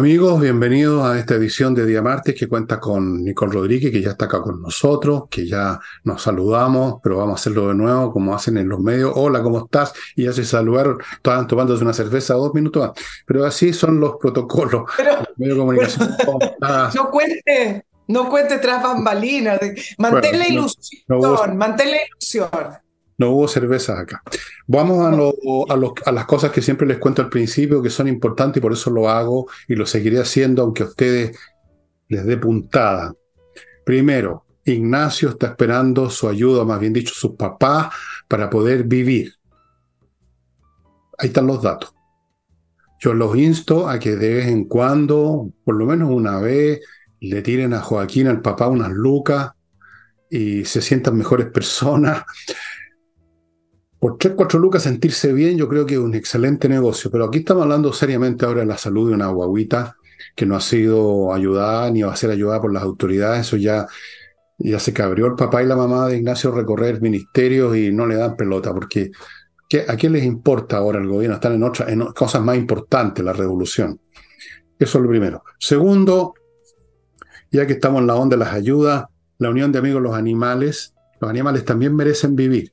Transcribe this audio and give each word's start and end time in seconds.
Amigos, 0.00 0.40
bienvenidos 0.40 1.04
a 1.04 1.18
esta 1.18 1.34
edición 1.34 1.74
de 1.74 1.84
Día 1.84 2.00
Martes 2.00 2.34
que 2.34 2.48
cuenta 2.48 2.80
con 2.80 3.22
Nicole 3.22 3.52
Rodríguez, 3.52 3.92
que 3.92 4.00
ya 4.00 4.12
está 4.12 4.24
acá 4.24 4.40
con 4.40 4.62
nosotros, 4.62 5.24
que 5.28 5.46
ya 5.46 5.78
nos 6.04 6.22
saludamos, 6.22 7.00
pero 7.02 7.18
vamos 7.18 7.32
a 7.32 7.34
hacerlo 7.34 7.68
de 7.68 7.74
nuevo 7.74 8.10
como 8.10 8.34
hacen 8.34 8.56
en 8.56 8.66
los 8.66 8.80
medios. 8.80 9.12
Hola, 9.14 9.42
¿cómo 9.42 9.58
estás? 9.58 9.92
Y 10.16 10.24
ya 10.24 10.32
se 10.32 10.46
saludaron, 10.46 11.02
estaban 11.12 11.46
tomándose 11.46 11.84
una 11.84 11.92
cerveza 11.92 12.32
dos 12.32 12.54
minutos 12.54 12.82
antes. 12.82 13.04
Pero 13.26 13.44
así 13.44 13.74
son 13.74 14.00
los 14.00 14.16
protocolos. 14.16 14.90
Pero, 14.96 15.18
medio 15.36 15.52
de 15.52 15.60
comunicación. 15.60 16.16
no 16.94 17.10
cuente, 17.10 17.84
no 18.08 18.30
cuente 18.30 18.56
tras 18.56 18.82
bambalinas. 18.82 19.60
Mantén 19.98 20.38
la 20.38 20.48
ilusión, 20.48 21.58
mantén 21.58 21.90
la 21.90 21.98
ilusión. 22.06 22.48
No 23.20 23.32
hubo 23.32 23.48
cervezas 23.48 23.98
acá. 23.98 24.22
Vamos 24.66 25.04
a, 25.66 26.10
las 26.10 26.24
cosas 26.24 26.50
que 26.52 26.62
siempre 26.62 26.86
les 26.86 26.96
cuento 26.96 27.20
al 27.20 27.28
principio, 27.28 27.82
que 27.82 27.90
son 27.90 28.08
importantes 28.08 28.56
y 28.56 28.62
por 28.62 28.72
eso 28.72 28.88
lo 28.88 29.10
hago 29.10 29.46
y 29.68 29.74
lo 29.74 29.84
seguiré 29.84 30.18
haciendo, 30.18 30.62
aunque 30.62 30.84
a 30.84 30.86
ustedes 30.86 31.38
les 32.08 32.24
dé 32.24 32.38
puntada. 32.38 33.12
Primero, 33.84 34.46
Ignacio 34.64 35.28
está 35.28 35.48
esperando 35.48 36.08
su 36.08 36.30
ayuda, 36.30 36.64
más 36.64 36.80
bien 36.80 36.94
dicho, 36.94 37.12
sus 37.12 37.32
papás, 37.32 37.92
para 38.26 38.48
poder 38.48 38.84
vivir. 38.84 39.34
Ahí 41.18 41.28
están 41.28 41.46
los 41.46 41.60
datos. 41.60 41.92
Yo 43.00 43.12
los 43.12 43.36
insto 43.36 43.86
a 43.86 43.98
que 43.98 44.16
de 44.16 44.32
vez 44.36 44.46
en 44.46 44.64
cuando, 44.64 45.52
por 45.62 45.74
lo 45.74 45.84
menos 45.84 46.08
una 46.10 46.38
vez, 46.40 46.80
le 47.20 47.42
tiren 47.42 47.74
a 47.74 47.82
Joaquín, 47.82 48.28
al 48.28 48.40
papá, 48.40 48.68
unas 48.68 48.90
lucas 48.90 49.50
y 50.30 50.64
se 50.64 50.80
sientan 50.80 51.18
mejores 51.18 51.48
personas 51.48 52.24
por 54.00 54.16
3, 54.16 54.32
4 54.34 54.58
lucas 54.58 54.82
sentirse 54.82 55.32
bien, 55.34 55.58
yo 55.58 55.68
creo 55.68 55.84
que 55.84 55.94
es 55.94 56.00
un 56.00 56.14
excelente 56.14 56.68
negocio. 56.68 57.10
Pero 57.10 57.26
aquí 57.26 57.40
estamos 57.40 57.62
hablando 57.64 57.92
seriamente 57.92 58.46
ahora 58.46 58.60
de 58.60 58.66
la 58.66 58.78
salud 58.78 59.10
de 59.10 59.14
una 59.14 59.28
guaguita 59.28 59.96
que 60.34 60.46
no 60.46 60.56
ha 60.56 60.60
sido 60.60 61.34
ayudada 61.34 61.90
ni 61.90 62.02
va 62.02 62.12
a 62.12 62.16
ser 62.16 62.30
ayudada 62.30 62.62
por 62.62 62.72
las 62.72 62.82
autoridades. 62.82 63.46
Eso 63.46 63.58
ya, 63.58 63.86
ya 64.58 64.78
se 64.78 64.94
cabrió 64.94 65.26
el 65.26 65.34
papá 65.34 65.62
y 65.62 65.66
la 65.66 65.76
mamá 65.76 66.08
de 66.08 66.16
Ignacio 66.16 66.50
recorrer 66.50 67.02
ministerios 67.02 67.76
y 67.76 67.92
no 67.92 68.06
le 68.06 68.16
dan 68.16 68.36
pelota, 68.36 68.72
porque 68.72 69.10
¿a 69.86 69.96
quién 69.96 70.14
les 70.14 70.24
importa 70.24 70.78
ahora 70.78 70.98
el 70.98 71.06
gobierno? 71.06 71.34
Están 71.34 71.54
en, 71.54 71.62
otras 71.62 71.90
en 71.90 72.00
cosas 72.12 72.42
más 72.42 72.56
importantes, 72.56 73.22
la 73.22 73.34
revolución. 73.34 74.00
Eso 74.78 74.96
es 74.96 75.04
lo 75.04 75.10
primero. 75.10 75.44
Segundo, 75.58 76.32
ya 77.50 77.66
que 77.66 77.74
estamos 77.74 78.00
en 78.00 78.06
la 78.06 78.16
onda 78.16 78.36
de 78.36 78.44
las 78.44 78.54
ayudas, 78.54 79.04
la 79.36 79.50
Unión 79.50 79.72
de 79.72 79.78
Amigos 79.78 80.00
los 80.00 80.14
Animales, 80.14 80.94
los 81.20 81.28
animales 81.28 81.66
también 81.66 81.94
merecen 81.94 82.34
vivir. 82.34 82.72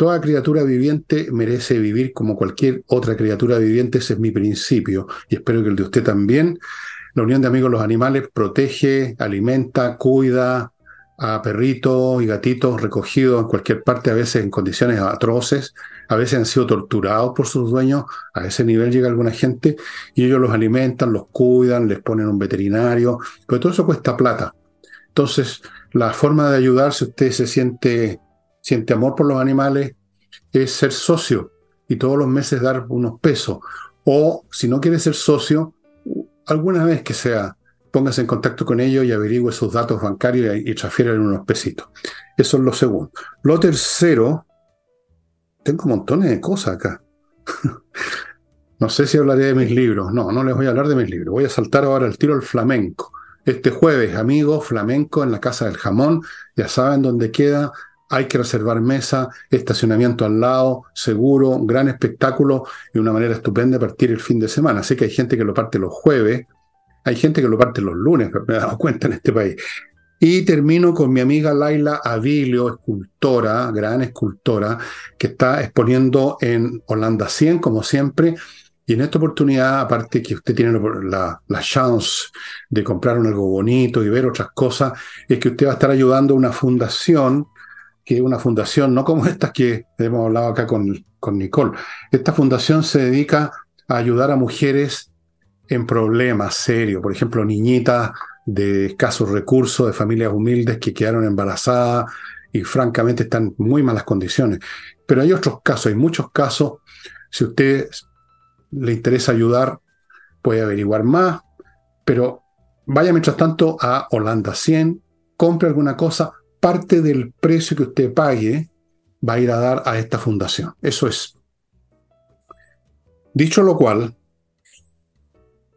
Toda 0.00 0.18
criatura 0.18 0.62
viviente 0.62 1.28
merece 1.30 1.78
vivir 1.78 2.14
como 2.14 2.34
cualquier 2.34 2.82
otra 2.86 3.18
criatura 3.18 3.58
viviente, 3.58 3.98
ese 3.98 4.14
es 4.14 4.18
mi 4.18 4.30
principio, 4.30 5.06
y 5.28 5.34
espero 5.34 5.62
que 5.62 5.68
el 5.68 5.76
de 5.76 5.82
usted 5.82 6.02
también. 6.02 6.58
La 7.12 7.22
Unión 7.22 7.42
de 7.42 7.48
Amigos 7.48 7.68
de 7.68 7.72
los 7.72 7.82
Animales 7.82 8.30
protege, 8.32 9.14
alimenta, 9.18 9.98
cuida 9.98 10.72
a 11.18 11.42
perritos 11.42 12.22
y 12.22 12.24
gatitos 12.24 12.80
recogidos 12.80 13.42
en 13.42 13.48
cualquier 13.48 13.82
parte, 13.82 14.10
a 14.10 14.14
veces 14.14 14.42
en 14.42 14.50
condiciones 14.50 14.98
atroces, 15.00 15.74
a 16.08 16.16
veces 16.16 16.38
han 16.38 16.46
sido 16.46 16.66
torturados 16.66 17.34
por 17.36 17.46
sus 17.46 17.70
dueños, 17.70 18.04
a 18.32 18.46
ese 18.46 18.64
nivel 18.64 18.90
llega 18.90 19.06
alguna 19.06 19.32
gente, 19.32 19.76
y 20.14 20.24
ellos 20.24 20.40
los 20.40 20.50
alimentan, 20.50 21.12
los 21.12 21.26
cuidan, 21.30 21.88
les 21.88 22.00
ponen 22.00 22.26
un 22.26 22.38
veterinario, 22.38 23.18
pero 23.46 23.60
todo 23.60 23.72
eso 23.72 23.84
cuesta 23.84 24.16
plata. 24.16 24.54
Entonces, 25.08 25.60
la 25.92 26.14
forma 26.14 26.50
de 26.50 26.56
ayudar, 26.56 26.94
si 26.94 27.04
usted 27.04 27.32
se 27.32 27.46
siente 27.46 28.18
siente 28.60 28.92
amor 28.92 29.14
por 29.14 29.26
los 29.26 29.40
animales, 29.40 29.94
es 30.52 30.72
ser 30.72 30.92
socio 30.92 31.52
y 31.88 31.96
todos 31.96 32.16
los 32.16 32.28
meses 32.28 32.60
dar 32.60 32.86
unos 32.88 33.20
pesos. 33.20 33.58
O 34.04 34.46
si 34.50 34.68
no 34.68 34.80
quiere 34.80 34.98
ser 34.98 35.14
socio, 35.14 35.74
alguna 36.46 36.84
vez 36.84 37.02
que 37.02 37.14
sea, 37.14 37.56
póngase 37.90 38.20
en 38.20 38.26
contacto 38.26 38.64
con 38.64 38.80
ellos 38.80 39.04
y 39.04 39.12
averigüe 39.12 39.52
sus 39.52 39.72
datos 39.72 40.00
bancarios 40.00 40.56
y, 40.56 40.70
y 40.70 41.08
unos 41.08 41.44
pesitos. 41.44 41.88
Eso 42.36 42.56
es 42.56 42.62
lo 42.62 42.72
segundo. 42.72 43.10
Lo 43.42 43.58
tercero, 43.58 44.46
tengo 45.62 45.86
montones 45.86 46.30
de 46.30 46.40
cosas 46.40 46.76
acá. 46.76 47.02
no 48.78 48.88
sé 48.88 49.06
si 49.06 49.18
hablaré 49.18 49.46
de 49.46 49.54
mis 49.54 49.70
libros. 49.70 50.12
No, 50.12 50.30
no 50.30 50.44
les 50.44 50.54
voy 50.54 50.66
a 50.66 50.70
hablar 50.70 50.88
de 50.88 50.96
mis 50.96 51.10
libros. 51.10 51.32
Voy 51.32 51.44
a 51.44 51.50
saltar 51.50 51.84
ahora 51.84 52.06
el 52.06 52.18
tiro 52.18 52.34
al 52.34 52.42
flamenco. 52.42 53.12
Este 53.44 53.70
jueves, 53.70 54.16
amigos, 54.16 54.66
flamenco 54.66 55.24
en 55.24 55.32
la 55.32 55.40
Casa 55.40 55.66
del 55.66 55.76
Jamón. 55.76 56.22
Ya 56.56 56.68
saben 56.68 57.02
dónde 57.02 57.30
queda 57.30 57.72
hay 58.10 58.26
que 58.26 58.38
reservar 58.38 58.80
mesa, 58.80 59.28
estacionamiento 59.48 60.24
al 60.24 60.40
lado, 60.40 60.84
seguro, 60.92 61.58
gran 61.62 61.88
espectáculo 61.88 62.64
y 62.92 62.98
una 62.98 63.12
manera 63.12 63.34
estupenda 63.34 63.78
de 63.78 63.86
partir 63.86 64.10
el 64.10 64.20
fin 64.20 64.40
de 64.40 64.48
semana. 64.48 64.80
Así 64.80 64.96
que 64.96 65.04
hay 65.04 65.10
gente 65.10 65.38
que 65.38 65.44
lo 65.44 65.54
parte 65.54 65.78
los 65.78 65.92
jueves, 65.92 66.44
hay 67.04 67.14
gente 67.14 67.40
que 67.40 67.48
lo 67.48 67.56
parte 67.56 67.80
los 67.80 67.94
lunes, 67.94 68.30
me 68.48 68.56
he 68.56 68.58
dado 68.58 68.76
cuenta 68.76 69.06
en 69.06 69.14
este 69.14 69.32
país. 69.32 69.56
Y 70.18 70.42
termino 70.42 70.92
con 70.92 71.12
mi 71.12 71.20
amiga 71.20 71.54
Laila 71.54 72.00
Avilio, 72.04 72.68
escultora, 72.68 73.70
gran 73.70 74.02
escultora, 74.02 74.76
que 75.16 75.28
está 75.28 75.62
exponiendo 75.62 76.36
en 76.40 76.82
Holanda 76.86 77.28
100, 77.28 77.60
como 77.60 77.82
siempre. 77.82 78.34
Y 78.84 78.94
en 78.94 79.02
esta 79.02 79.18
oportunidad, 79.18 79.80
aparte 79.80 80.20
que 80.20 80.34
usted 80.34 80.54
tiene 80.54 80.78
la, 81.04 81.40
la 81.46 81.60
chance 81.60 82.24
de 82.68 82.82
comprar 82.82 83.18
algo 83.18 83.46
bonito 83.46 84.04
y 84.04 84.10
ver 84.10 84.26
otras 84.26 84.48
cosas, 84.52 84.92
es 85.28 85.38
que 85.38 85.50
usted 85.50 85.66
va 85.66 85.70
a 85.70 85.74
estar 85.74 85.90
ayudando 85.92 86.34
a 86.34 86.36
una 86.36 86.52
fundación 86.52 87.46
que 88.10 88.20
una 88.20 88.40
fundación, 88.40 88.92
no 88.92 89.04
como 89.04 89.24
estas 89.26 89.52
que 89.52 89.86
hemos 89.96 90.26
hablado 90.26 90.48
acá 90.48 90.66
con, 90.66 91.06
con 91.20 91.38
Nicole. 91.38 91.78
Esta 92.10 92.32
fundación 92.32 92.82
se 92.82 93.02
dedica 93.04 93.52
a 93.86 93.96
ayudar 93.96 94.32
a 94.32 94.36
mujeres 94.36 95.12
en 95.68 95.86
problemas 95.86 96.56
serios, 96.56 97.00
por 97.00 97.12
ejemplo, 97.12 97.44
niñitas 97.44 98.10
de 98.46 98.86
escasos 98.86 99.30
recursos, 99.30 99.86
de 99.86 99.92
familias 99.92 100.32
humildes 100.32 100.78
que 100.78 100.92
quedaron 100.92 101.24
embarazadas 101.24 102.10
y 102.52 102.64
francamente 102.64 103.22
están 103.22 103.54
en 103.56 103.64
muy 103.64 103.84
malas 103.84 104.02
condiciones. 104.02 104.58
Pero 105.06 105.22
hay 105.22 105.32
otros 105.32 105.60
casos, 105.62 105.86
hay 105.86 105.94
muchos 105.94 106.32
casos. 106.32 106.78
Si 107.30 107.44
a 107.44 107.46
usted 107.46 107.90
le 108.72 108.92
interesa 108.92 109.30
ayudar, 109.30 109.78
puede 110.42 110.62
averiguar 110.62 111.04
más, 111.04 111.42
pero 112.04 112.42
vaya 112.86 113.12
mientras 113.12 113.36
tanto 113.36 113.76
a 113.80 114.08
Holanda 114.10 114.52
100, 114.52 115.00
compre 115.36 115.68
alguna 115.68 115.96
cosa, 115.96 116.32
parte 116.60 117.00
del 117.00 117.32
precio 117.32 117.76
que 117.76 117.84
usted 117.84 118.14
pague 118.14 118.70
va 119.26 119.34
a 119.34 119.40
ir 119.40 119.50
a 119.50 119.56
dar 119.56 119.82
a 119.86 119.98
esta 119.98 120.18
fundación. 120.18 120.74
Eso 120.80 121.08
es. 121.08 121.36
Dicho 123.32 123.62
lo 123.62 123.76
cual. 123.76 124.14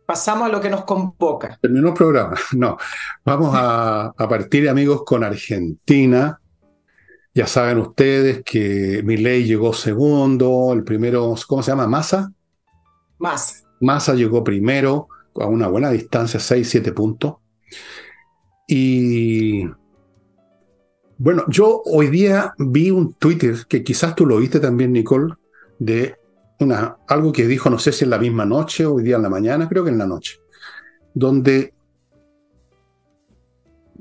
Pasamos 0.06 0.50
a 0.50 0.52
lo 0.52 0.60
que 0.60 0.70
nos 0.70 0.84
convoca. 0.84 1.58
Terminó 1.62 1.90
el 1.90 1.94
programa. 1.94 2.36
No. 2.54 2.78
Vamos 3.24 3.54
a, 3.56 4.14
partir, 4.18 4.70
amigos, 4.70 5.04
con 5.06 5.24
Argentina. 5.24 6.40
Ya 7.34 7.48
saben 7.48 7.80
ustedes 7.80 8.44
que 8.44 9.02
mi 9.04 9.18
ley 9.18 9.46
llegó 9.46 9.74
segundo, 9.74 10.72
el 10.74 10.84
primero, 10.84 11.34
¿cómo 11.48 11.64
se 11.64 11.72
llama? 11.72 11.88
¿Massa? 11.88 12.32
Massa. 13.18 13.64
Massa 13.80 14.14
llegó 14.14 14.44
primero, 14.44 15.08
a 15.36 15.48
una 15.48 15.68
buena 15.68 15.90
distancia, 15.90 16.40
6, 16.40 16.70
7 16.70 16.92
puntos. 16.92 17.36
Y 18.68 19.64
bueno, 21.24 21.46
yo 21.48 21.82
hoy 21.86 22.08
día 22.08 22.54
vi 22.58 22.92
un 22.92 23.14
Twitter 23.14 23.56
que 23.70 23.82
quizás 23.82 24.14
tú 24.14 24.26
lo 24.26 24.40
viste 24.40 24.60
también, 24.60 24.92
Nicole, 24.92 25.34
de 25.80 26.18
una, 26.60 26.98
algo 27.08 27.32
que 27.32 27.48
dijo, 27.48 27.70
no 27.70 27.80
sé 27.80 27.94
si 27.94 28.04
en 28.04 28.10
la 28.10 28.18
misma 28.18 28.44
noche 28.46 28.86
hoy 28.86 29.04
día 29.04 29.16
en 29.16 29.22
la 29.22 29.30
mañana, 29.30 29.70
creo 29.70 29.86
que 29.86 29.90
en 29.92 30.00
la 30.00 30.06
noche, 30.06 30.42
donde, 31.14 31.74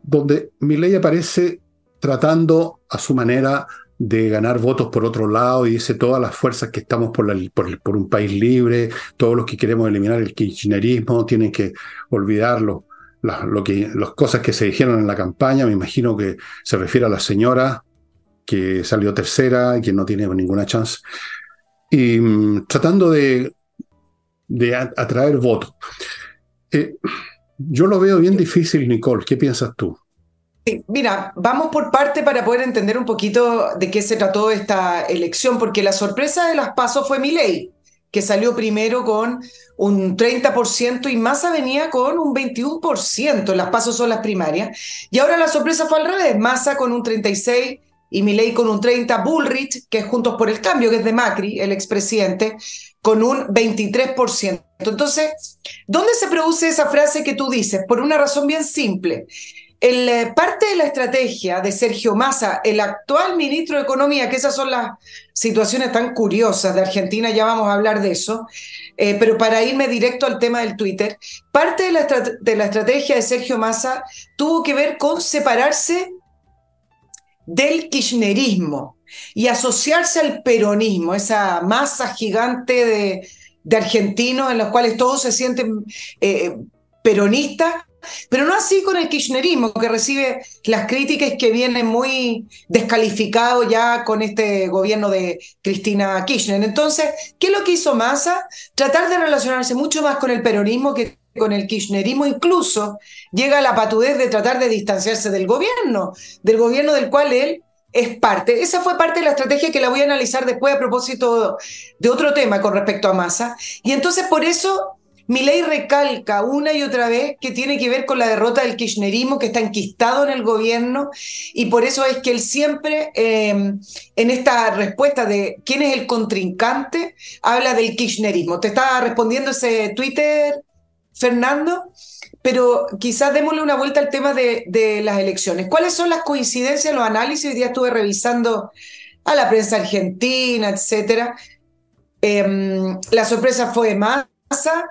donde 0.03 0.50
aparece 0.99 1.61
tratando 2.00 2.81
a 2.88 2.99
su 2.99 3.15
manera 3.15 3.69
de 3.97 4.28
ganar 4.28 4.59
votos 4.59 4.88
por 4.88 5.05
otro 5.05 5.28
lado 5.28 5.65
y 5.69 5.75
dice 5.75 5.94
todas 5.94 6.21
las 6.21 6.35
fuerzas 6.35 6.70
que 6.70 6.81
estamos 6.81 7.11
por, 7.11 7.32
por, 7.52 7.81
por, 7.82 7.96
un 7.96 8.08
país 8.08 8.32
libre, 8.32 8.91
todos 9.17 9.37
los 9.37 9.46
que 9.46 9.56
queremos 9.56 9.87
eliminar 9.88 10.20
el 10.20 10.35
kirchnerismo 10.35 11.25
tienen 11.25 11.52
que 11.52 11.73
olvidarlo 12.11 12.87
lo 13.22 13.62
que, 13.62 13.90
las 13.94 14.10
cosas 14.10 14.40
que 14.40 14.52
se 14.52 14.66
dijeron 14.66 14.98
en 14.98 15.06
la 15.06 15.14
campaña, 15.14 15.66
me 15.66 15.72
imagino 15.72 16.16
que 16.16 16.36
se 16.64 16.76
refiere 16.76 17.06
a 17.06 17.10
la 17.10 17.20
señora 17.20 17.84
que 18.44 18.82
salió 18.82 19.14
tercera 19.14 19.78
y 19.78 19.80
que 19.80 19.92
no 19.92 20.04
tiene 20.04 20.26
ninguna 20.26 20.66
chance, 20.66 20.98
y 21.90 22.19
mm, 22.19 22.66
tratando 22.66 23.10
de, 23.10 23.54
de 24.48 24.74
atraer 24.74 25.36
votos. 25.38 25.72
Eh, 26.70 26.96
yo 27.58 27.86
lo 27.86 28.00
veo 28.00 28.19
bien 28.19 28.36
difícil, 28.36 28.88
Nicole, 28.88 29.24
¿qué 29.24 29.36
piensas 29.36 29.72
tú? 29.76 29.96
mira, 30.86 31.32
vamos 31.34 31.70
por 31.72 31.90
parte 31.90 32.22
para 32.22 32.44
poder 32.44 32.60
entender 32.60 32.96
un 32.96 33.04
poquito 33.04 33.70
de 33.76 33.90
qué 33.90 34.00
se 34.00 34.16
trató 34.16 34.50
esta 34.50 35.02
elección, 35.02 35.58
porque 35.58 35.82
la 35.82 35.92
sorpresa 35.92 36.48
de 36.48 36.54
las 36.54 36.70
pasos 36.74 37.08
fue 37.08 37.19
mi 37.19 37.32
ley 37.32 37.72
que 38.12 38.23
salió 38.23 38.55
primero 38.55 39.05
con 39.05 39.43
un 39.76 40.17
30% 40.17 41.11
y 41.11 41.17
Massa 41.17 41.50
venía 41.50 41.91
con 41.91 42.19
un 42.19 42.35
21%, 42.35 43.55
las 43.55 43.70
pasos 43.70 43.97
son 43.97 44.11
las 44.11 44.20
primarias, 44.20 44.79
y 45.11 45.19
ahora 45.19 45.37
la 45.37 45.49
sorpresa 45.49 45.87
fue 45.87 46.00
al 46.00 46.06
revés, 46.06 46.38
Massa 46.38 46.76
con 46.76 46.93
un 46.93 47.03
36% 47.03 47.81
y 48.11 48.23
Milei 48.23 48.53
con 48.53 48.69
un 48.69 48.81
30%, 48.81 49.25
Bullrich, 49.25 49.88
que 49.88 49.99
es 49.99 50.05
Juntos 50.05 50.37
por 50.37 50.50
el 50.50 50.61
Cambio, 50.61 50.91
que 50.91 50.97
es 50.97 51.05
de 51.05 51.14
Macri, 51.14 51.61
el 51.61 51.73
expresidente, 51.73 52.59
con 53.00 53.23
un 53.23 53.47
23%. 53.47 54.62
Entonces, 54.79 55.58
¿dónde 55.87 56.12
se 56.15 56.29
produce 56.29 56.69
esa 56.69 56.91
frase 56.91 57.25
que 57.25 57.35
tú 57.35 57.49
dices? 57.49 57.81
Por 57.88 58.00
una 58.00 58.19
razón 58.19 58.47
bien 58.47 58.65
simple. 58.65 59.26
El, 59.81 60.08
eh, 60.08 60.32
parte 60.37 60.67
de 60.67 60.76
la 60.76 60.85
estrategia 60.85 61.61
de 61.61 61.73
Sergio 61.73 62.15
Massa, 62.15 62.61
el 62.62 62.79
actual 62.79 63.37
ministro 63.37 63.76
de 63.76 63.82
Economía, 63.82 64.29
que 64.29 64.37
esas 64.37 64.55
son 64.55 64.70
las 64.70 64.93
situaciones 65.32 65.93
tan 65.93 66.14
curiosas 66.14 66.75
de 66.75 66.82
Argentina, 66.82 67.31
ya 67.31 67.44
vamos 67.44 67.69
a 67.69 67.75
hablar 67.75 68.02
de 68.02 68.12
eso, 68.12 68.46
eh, 68.96 69.17
pero 69.19 69.38
para 69.38 69.62
irme 69.62 69.88
directo 69.88 70.26
al 70.26 70.38
tema 70.38 70.61
del 70.61 70.76
Twitter, 70.76 71.19
parte 71.50 71.84
de 71.84 71.93
la, 71.93 72.06
de 72.40 72.56
la 72.56 72.64
estrategia 72.64 73.17
de 73.17 73.23
Sergio 73.23 73.58
Massa 73.58 74.05
tuvo 74.37 74.62
que 74.62 74.75
ver 74.75 74.99
con 74.99 75.20
separarse 75.20 76.12
del 77.46 77.88
kirchnerismo 77.88 78.96
y 79.34 79.49
asociarse 79.49 80.20
al 80.20 80.43
peronismo, 80.43 81.14
esa 81.14 81.61
masa 81.61 82.14
gigante 82.14 82.84
de, 82.84 83.29
de 83.64 83.76
argentinos 83.76 84.50
en 84.50 84.58
los 84.58 84.69
cuales 84.69 84.96
todos 84.96 85.23
se 85.23 85.32
sienten 85.32 85.84
eh, 86.20 86.56
peronistas 87.02 87.75
pero 88.28 88.44
no 88.44 88.54
así 88.54 88.82
con 88.82 88.96
el 88.96 89.08
kirchnerismo, 89.08 89.72
que 89.72 89.88
recibe 89.88 90.43
las 90.64 90.87
críticas 90.87 91.32
que 91.38 91.50
vienen 91.50 91.87
muy 91.87 92.49
descalificado 92.69 93.69
ya 93.69 94.04
con 94.04 94.22
este 94.22 94.69
gobierno 94.69 95.10
de 95.10 95.38
Cristina 95.62 96.25
Kirchner. 96.25 96.62
Entonces, 96.62 97.34
¿qué 97.38 97.49
es 97.49 97.52
lo 97.52 97.64
que 97.64 97.72
hizo 97.72 97.94
Massa? 97.94 98.46
Tratar 98.75 99.08
de 99.08 99.19
relacionarse 99.19 99.75
mucho 99.75 100.02
más 100.02 100.16
con 100.16 100.31
el 100.31 100.43
peronismo 100.43 100.94
que 100.94 101.19
con 101.38 101.52
el 101.52 101.66
kirchnerismo, 101.66 102.26
incluso 102.26 102.99
llega 103.32 103.58
a 103.58 103.62
la 103.62 103.75
patudez 103.75 104.19
de 104.19 104.28
tratar 104.28 104.58
de 104.58 104.69
distanciarse 104.69 105.31
del 105.31 105.46
gobierno, 105.46 106.12
del 106.43 106.58
gobierno 106.58 106.93
del 106.93 107.08
cual 107.08 107.32
él 107.32 107.62
es 107.93 108.19
parte. 108.19 108.62
Esa 108.62 108.81
fue 108.81 108.96
parte 108.96 109.20
de 109.20 109.26
la 109.26 109.32
estrategia 109.32 109.70
que 109.70 109.81
la 109.81 109.88
voy 109.88 110.00
a 110.00 110.05
analizar 110.05 110.46
después 110.46 110.75
a 110.75 110.78
propósito 110.78 111.58
de 111.98 112.08
otro 112.08 112.32
tema 112.32 112.60
con 112.60 112.72
respecto 112.72 113.08
a 113.08 113.12
Massa. 113.12 113.56
Y 113.82 113.93
entonces 113.93 114.26
por 114.28 114.44
eso 114.44 114.92
ley 115.40 115.62
recalca 115.62 116.43
una 116.43 116.73
y 116.75 116.82
otra 116.82 117.08
vez 117.08 117.37
que 117.40 117.52
tiene 117.52 117.79
que 117.79 117.88
ver 117.88 118.05
con 118.05 118.19
la 118.19 118.29
derrota 118.29 118.62
del 118.62 118.76
kirchnerismo 118.76 119.38
que 119.38 119.46
está 119.46 119.61
enquistado 119.61 120.25
en 120.25 120.31
el 120.31 120.43
gobierno 120.43 121.11
y 121.55 121.67
por 121.67 121.84
eso 121.84 122.05
es 122.05 122.19
que 122.19 122.31
él 122.31 122.40
siempre 122.40 123.11
em, 123.14 123.81
en 124.17 124.31
esta 124.31 124.70
respuesta 124.75 125.25
de 125.25 125.56
quién 125.64 125.82
es 125.82 125.96
el 125.96 126.06
contrincante 126.06 127.14
habla 127.43 127.73
del 127.75 127.96
kirchnerismo. 127.96 128.61
Te 128.61 128.69
estaba 128.69 129.00
respondiendo 129.00 129.52
ese 129.52 129.94
Twitter, 129.96 130.62
Fernando, 131.14 131.84
pero 132.43 132.87
quizás 133.00 133.32
démosle 133.32 133.62
una 133.62 133.76
vuelta 133.76 134.00
al 134.00 134.11
tema 134.11 134.34
de, 134.34 134.64
de 134.67 135.02
las 135.02 135.19
elecciones. 135.19 135.69
¿Cuáles 135.69 135.94
son 135.94 136.11
las 136.11 136.23
coincidencias, 136.23 136.94
los 136.94 137.05
análisis? 137.05 137.46
Hoy 137.50 137.55
día 137.55 137.67
estuve 137.67 137.90
revisando 137.90 138.70
a 139.25 139.34
la 139.34 139.49
prensa 139.49 139.76
argentina, 139.76 140.69
etcétera. 140.69 141.37
Em, 142.20 142.99
la 143.11 143.25
sorpresa 143.25 143.73
fue 143.73 143.94
Massa, 143.94 144.88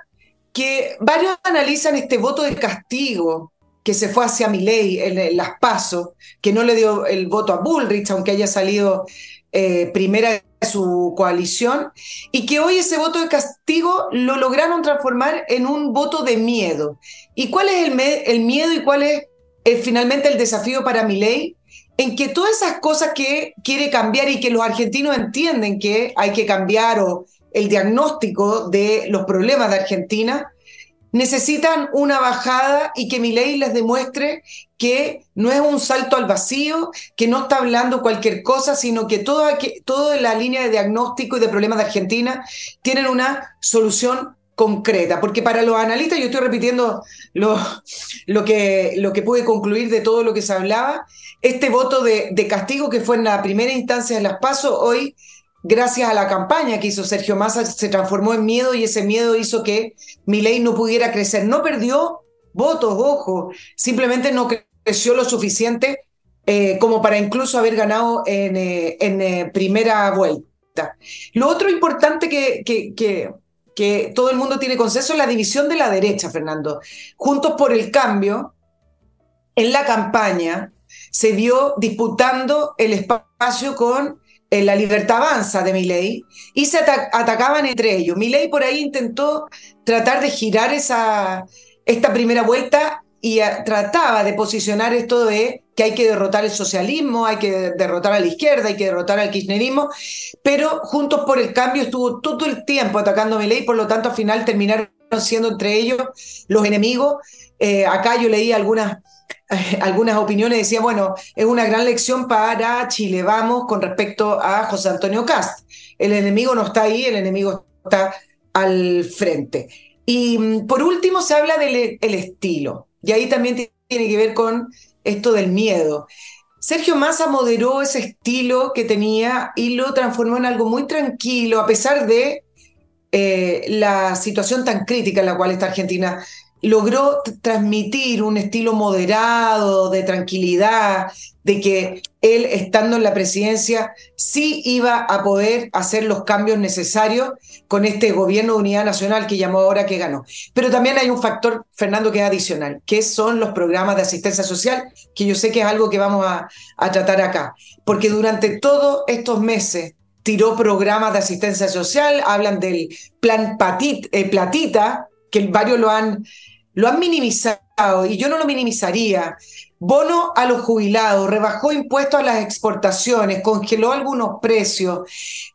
que 0.52 0.96
varios 1.00 1.36
analizan 1.42 1.96
este 1.96 2.18
voto 2.18 2.42
de 2.42 2.54
castigo 2.54 3.52
que 3.82 3.94
se 3.94 4.08
fue 4.08 4.24
hacia 4.24 4.48
Milei 4.48 5.00
en, 5.00 5.36
las 5.36 5.58
pasos, 5.60 6.10
que 6.40 6.52
no 6.52 6.62
le 6.62 6.74
dio 6.74 7.06
el 7.06 7.26
voto 7.26 7.52
a 7.52 7.58
Bullrich, 7.58 8.10
aunque 8.10 8.30
haya 8.30 8.46
salido 8.46 9.06
eh, 9.50 9.90
primera 9.92 10.30
de 10.30 10.42
su 10.62 11.14
coalición, 11.16 11.90
y 12.30 12.46
que 12.46 12.60
hoy 12.60 12.78
ese 12.78 12.98
voto 12.98 13.20
de 13.20 13.28
castigo 13.28 14.08
lo 14.12 14.36
lograron 14.36 14.82
transformar 14.82 15.44
en 15.48 15.66
un 15.66 15.92
voto 15.92 16.22
de 16.22 16.36
miedo. 16.36 16.98
¿Y 17.34 17.50
cuál 17.50 17.68
es 17.68 17.88
el, 17.88 17.98
el 18.00 18.40
miedo 18.40 18.72
y 18.72 18.84
cuál 18.84 19.02
es 19.02 19.24
eh, 19.64 19.76
finalmente 19.76 20.28
el 20.28 20.38
desafío 20.38 20.84
para 20.84 21.04
Milei? 21.04 21.56
En 21.96 22.16
que 22.16 22.28
todas 22.28 22.52
esas 22.52 22.80
cosas 22.80 23.10
que 23.14 23.52
quiere 23.62 23.90
cambiar 23.90 24.28
y 24.28 24.40
que 24.40 24.50
los 24.50 24.62
argentinos 24.62 25.16
entienden 25.16 25.78
que 25.78 26.14
hay 26.16 26.32
que 26.32 26.46
cambiar 26.46 27.00
o 27.00 27.26
el 27.54 27.68
diagnóstico 27.68 28.68
de 28.68 29.06
los 29.08 29.24
problemas 29.24 29.70
de 29.70 29.76
Argentina, 29.80 30.52
necesitan 31.12 31.90
una 31.92 32.18
bajada 32.18 32.90
y 32.94 33.08
que 33.08 33.20
mi 33.20 33.32
ley 33.32 33.58
les 33.58 33.74
demuestre 33.74 34.42
que 34.78 35.24
no 35.34 35.52
es 35.52 35.60
un 35.60 35.78
salto 35.78 36.16
al 36.16 36.26
vacío, 36.26 36.90
que 37.16 37.28
no 37.28 37.42
está 37.42 37.56
hablando 37.56 38.02
cualquier 38.02 38.42
cosa, 38.42 38.74
sino 38.74 39.06
que 39.06 39.18
toda, 39.18 39.56
la 40.20 40.34
línea 40.34 40.62
de 40.62 40.70
diagnóstico 40.70 41.36
y 41.36 41.40
de 41.40 41.48
problemas 41.48 41.78
de 41.78 41.84
Argentina 41.84 42.44
tienen 42.80 43.06
una 43.06 43.56
solución 43.60 44.36
concreta, 44.54 45.20
porque 45.20 45.42
para 45.42 45.62
los 45.62 45.76
analistas, 45.76 46.18
yo 46.18 46.26
estoy 46.26 46.40
repitiendo 46.40 47.02
lo, 47.32 47.58
que, 48.44 49.22
pude 49.24 49.44
concluir 49.44 49.90
de 49.90 50.00
todo 50.00 50.22
lo 50.22 50.34
que 50.34 50.42
se 50.42 50.52
hablaba, 50.52 51.06
este 51.42 51.68
voto 51.68 52.02
de, 52.02 52.30
de 52.32 52.46
castigo 52.48 52.88
que 52.88 53.00
fue 53.00 53.16
en 53.16 53.24
la 53.24 53.42
primera 53.42 53.72
instancia 53.72 54.16
de 54.16 54.22
las 54.22 54.38
PASO, 54.40 54.80
hoy 54.80 55.14
gracias 55.62 56.08
a 56.08 56.14
la 56.14 56.28
campaña 56.28 56.80
que 56.80 56.88
hizo 56.88 57.04
Sergio 57.04 57.36
Massa, 57.36 57.64
se 57.64 57.88
transformó 57.88 58.34
en 58.34 58.44
miedo 58.44 58.74
y 58.74 58.84
ese 58.84 59.02
miedo 59.02 59.36
hizo 59.36 59.62
que 59.62 59.94
ley 60.26 60.60
no 60.60 60.74
pudiera 60.74 61.12
crecer. 61.12 61.44
No 61.44 61.62
perdió 61.62 62.20
votos, 62.52 62.94
ojo, 62.96 63.52
simplemente 63.76 64.32
no 64.32 64.48
creció 64.84 65.14
lo 65.14 65.24
suficiente 65.24 66.00
eh, 66.46 66.78
como 66.80 67.00
para 67.00 67.18
incluso 67.18 67.58
haber 67.58 67.76
ganado 67.76 68.24
en, 68.26 68.56
eh, 68.56 68.96
en 69.00 69.20
eh, 69.20 69.50
primera 69.52 70.10
vuelta. 70.10 70.96
Lo 71.34 71.48
otro 71.48 71.70
importante 71.70 72.28
que, 72.28 72.62
que, 72.64 72.94
que, 72.94 73.32
que 73.76 74.12
todo 74.14 74.30
el 74.30 74.36
mundo 74.36 74.58
tiene 74.58 74.76
consenso 74.76 75.12
es 75.12 75.18
la 75.18 75.26
división 75.26 75.68
de 75.68 75.76
la 75.76 75.90
derecha, 75.90 76.30
Fernando. 76.30 76.80
Juntos 77.16 77.54
por 77.56 77.72
el 77.72 77.90
cambio, 77.90 78.54
en 79.54 79.72
la 79.72 79.84
campaña 79.84 80.72
se 81.10 81.32
vio 81.32 81.74
disputando 81.78 82.74
el 82.78 82.92
espacio 82.92 83.74
con 83.76 84.21
la 84.60 84.74
libertad 84.76 85.16
avanza 85.16 85.62
de 85.62 85.72
Milei 85.72 86.24
y 86.52 86.66
se 86.66 86.78
atacaban 86.78 87.64
entre 87.64 87.96
ellos. 87.96 88.16
Milei 88.16 88.48
por 88.48 88.62
ahí 88.62 88.80
intentó 88.80 89.46
tratar 89.84 90.20
de 90.20 90.30
girar 90.30 90.74
esa, 90.74 91.46
esta 91.86 92.12
primera 92.12 92.42
vuelta 92.42 93.02
y 93.20 93.40
trataba 93.64 94.24
de 94.24 94.34
posicionar 94.34 94.92
esto 94.92 95.24
de 95.24 95.62
que 95.76 95.84
hay 95.84 95.94
que 95.94 96.08
derrotar 96.08 96.44
el 96.44 96.50
socialismo, 96.50 97.24
hay 97.24 97.36
que 97.36 97.70
derrotar 97.78 98.12
a 98.12 98.20
la 98.20 98.26
izquierda, 98.26 98.68
hay 98.68 98.76
que 98.76 98.86
derrotar 98.86 99.18
al 99.18 99.30
kirchnerismo, 99.30 99.88
pero 100.42 100.80
Juntos 100.82 101.22
por 101.24 101.38
el 101.38 101.54
Cambio 101.54 101.84
estuvo 101.84 102.20
todo 102.20 102.44
el 102.44 102.64
tiempo 102.64 102.98
atacando 102.98 103.36
a 103.36 103.38
Milei, 103.38 103.64
por 103.64 103.76
lo 103.76 103.86
tanto 103.86 104.10
al 104.10 104.16
final 104.16 104.44
terminaron 104.44 104.90
siendo 105.20 105.48
entre 105.48 105.74
ellos 105.74 106.00
los 106.48 106.64
enemigos. 106.64 107.16
Eh, 107.58 107.86
acá 107.86 108.20
yo 108.20 108.28
leí 108.28 108.52
algunas 108.52 108.98
algunas 109.80 110.16
opiniones 110.16 110.58
decían, 110.58 110.82
bueno, 110.82 111.14
es 111.34 111.44
una 111.44 111.64
gran 111.66 111.84
lección 111.84 112.28
para 112.28 112.88
Chile, 112.88 113.22
vamos, 113.22 113.64
con 113.66 113.80
respecto 113.80 114.40
a 114.42 114.64
José 114.64 114.88
Antonio 114.88 115.24
Cast. 115.24 115.68
El 115.98 116.12
enemigo 116.12 116.54
no 116.54 116.66
está 116.66 116.82
ahí, 116.82 117.04
el 117.04 117.16
enemigo 117.16 117.64
está 117.84 118.14
al 118.52 119.04
frente. 119.04 119.68
Y 120.06 120.38
mm, 120.38 120.66
por 120.66 120.82
último 120.82 121.22
se 121.22 121.34
habla 121.34 121.58
del 121.58 121.98
el 122.00 122.14
estilo, 122.14 122.88
y 123.02 123.12
ahí 123.12 123.28
también 123.28 123.56
tiene 123.88 124.08
que 124.08 124.16
ver 124.16 124.34
con 124.34 124.68
esto 125.04 125.32
del 125.32 125.48
miedo. 125.48 126.06
Sergio 126.60 126.94
Massa 126.94 127.26
moderó 127.26 127.82
ese 127.82 127.98
estilo 127.98 128.72
que 128.72 128.84
tenía 128.84 129.50
y 129.56 129.74
lo 129.74 129.92
transformó 129.94 130.36
en 130.36 130.46
algo 130.46 130.68
muy 130.68 130.86
tranquilo, 130.86 131.60
a 131.60 131.66
pesar 131.66 132.06
de 132.06 132.44
eh, 133.10 133.66
la 133.68 134.14
situación 134.14 134.64
tan 134.64 134.84
crítica 134.84 135.20
en 135.20 135.26
la 135.26 135.36
cual 135.36 135.50
está 135.50 135.66
Argentina 135.66 136.24
logró 136.62 137.22
transmitir 137.42 138.22
un 138.22 138.36
estilo 138.36 138.72
moderado, 138.72 139.90
de 139.90 140.04
tranquilidad, 140.04 141.12
de 141.42 141.60
que 141.60 142.02
él, 142.20 142.44
estando 142.44 142.96
en 142.96 143.02
la 143.02 143.12
presidencia, 143.12 143.92
sí 144.16 144.62
iba 144.64 144.98
a 144.98 145.24
poder 145.24 145.70
hacer 145.72 146.04
los 146.04 146.22
cambios 146.22 146.58
necesarios 146.58 147.32
con 147.66 147.84
este 147.84 148.12
gobierno 148.12 148.54
de 148.54 148.60
unidad 148.60 148.84
nacional 148.84 149.26
que 149.26 149.36
llamó 149.36 149.58
ahora 149.58 149.86
que 149.86 149.98
ganó. 149.98 150.24
Pero 150.54 150.70
también 150.70 150.98
hay 150.98 151.10
un 151.10 151.20
factor, 151.20 151.66
Fernando, 151.72 152.12
que 152.12 152.20
es 152.20 152.26
adicional, 152.26 152.80
que 152.86 153.02
son 153.02 153.40
los 153.40 153.50
programas 153.50 153.96
de 153.96 154.02
asistencia 154.02 154.44
social, 154.44 154.84
que 155.16 155.26
yo 155.26 155.34
sé 155.34 155.50
que 155.50 155.60
es 155.60 155.66
algo 155.66 155.90
que 155.90 155.98
vamos 155.98 156.24
a, 156.24 156.48
tratar 156.92 157.20
acá, 157.22 157.54
porque 157.84 158.08
durante 158.08 158.58
todos 158.58 159.02
estos 159.08 159.40
meses 159.40 159.94
tiró 160.22 160.56
programas 160.56 161.12
de 161.12 161.20
asistencia 161.20 161.68
social, 161.68 162.22
hablan 162.24 162.60
del 162.60 162.88
plan 163.18 163.56
eh, 164.12 164.28
Platita, 164.28 165.08
que 165.30 165.46
varios 165.46 165.80
lo 165.80 165.90
han 165.90 166.24
lo 166.74 166.88
han 166.88 166.98
minimizado 166.98 168.06
y 168.08 168.16
yo 168.16 168.28
no 168.28 168.38
lo 168.38 168.44
minimizaría. 168.44 169.36
Bono 169.78 170.32
a 170.36 170.46
los 170.46 170.62
jubilados, 170.62 171.28
rebajó 171.28 171.72
impuestos 171.72 172.20
a 172.20 172.22
las 172.22 172.42
exportaciones, 172.42 173.42
congeló 173.42 173.92
algunos 173.92 174.38
precios, 174.40 175.00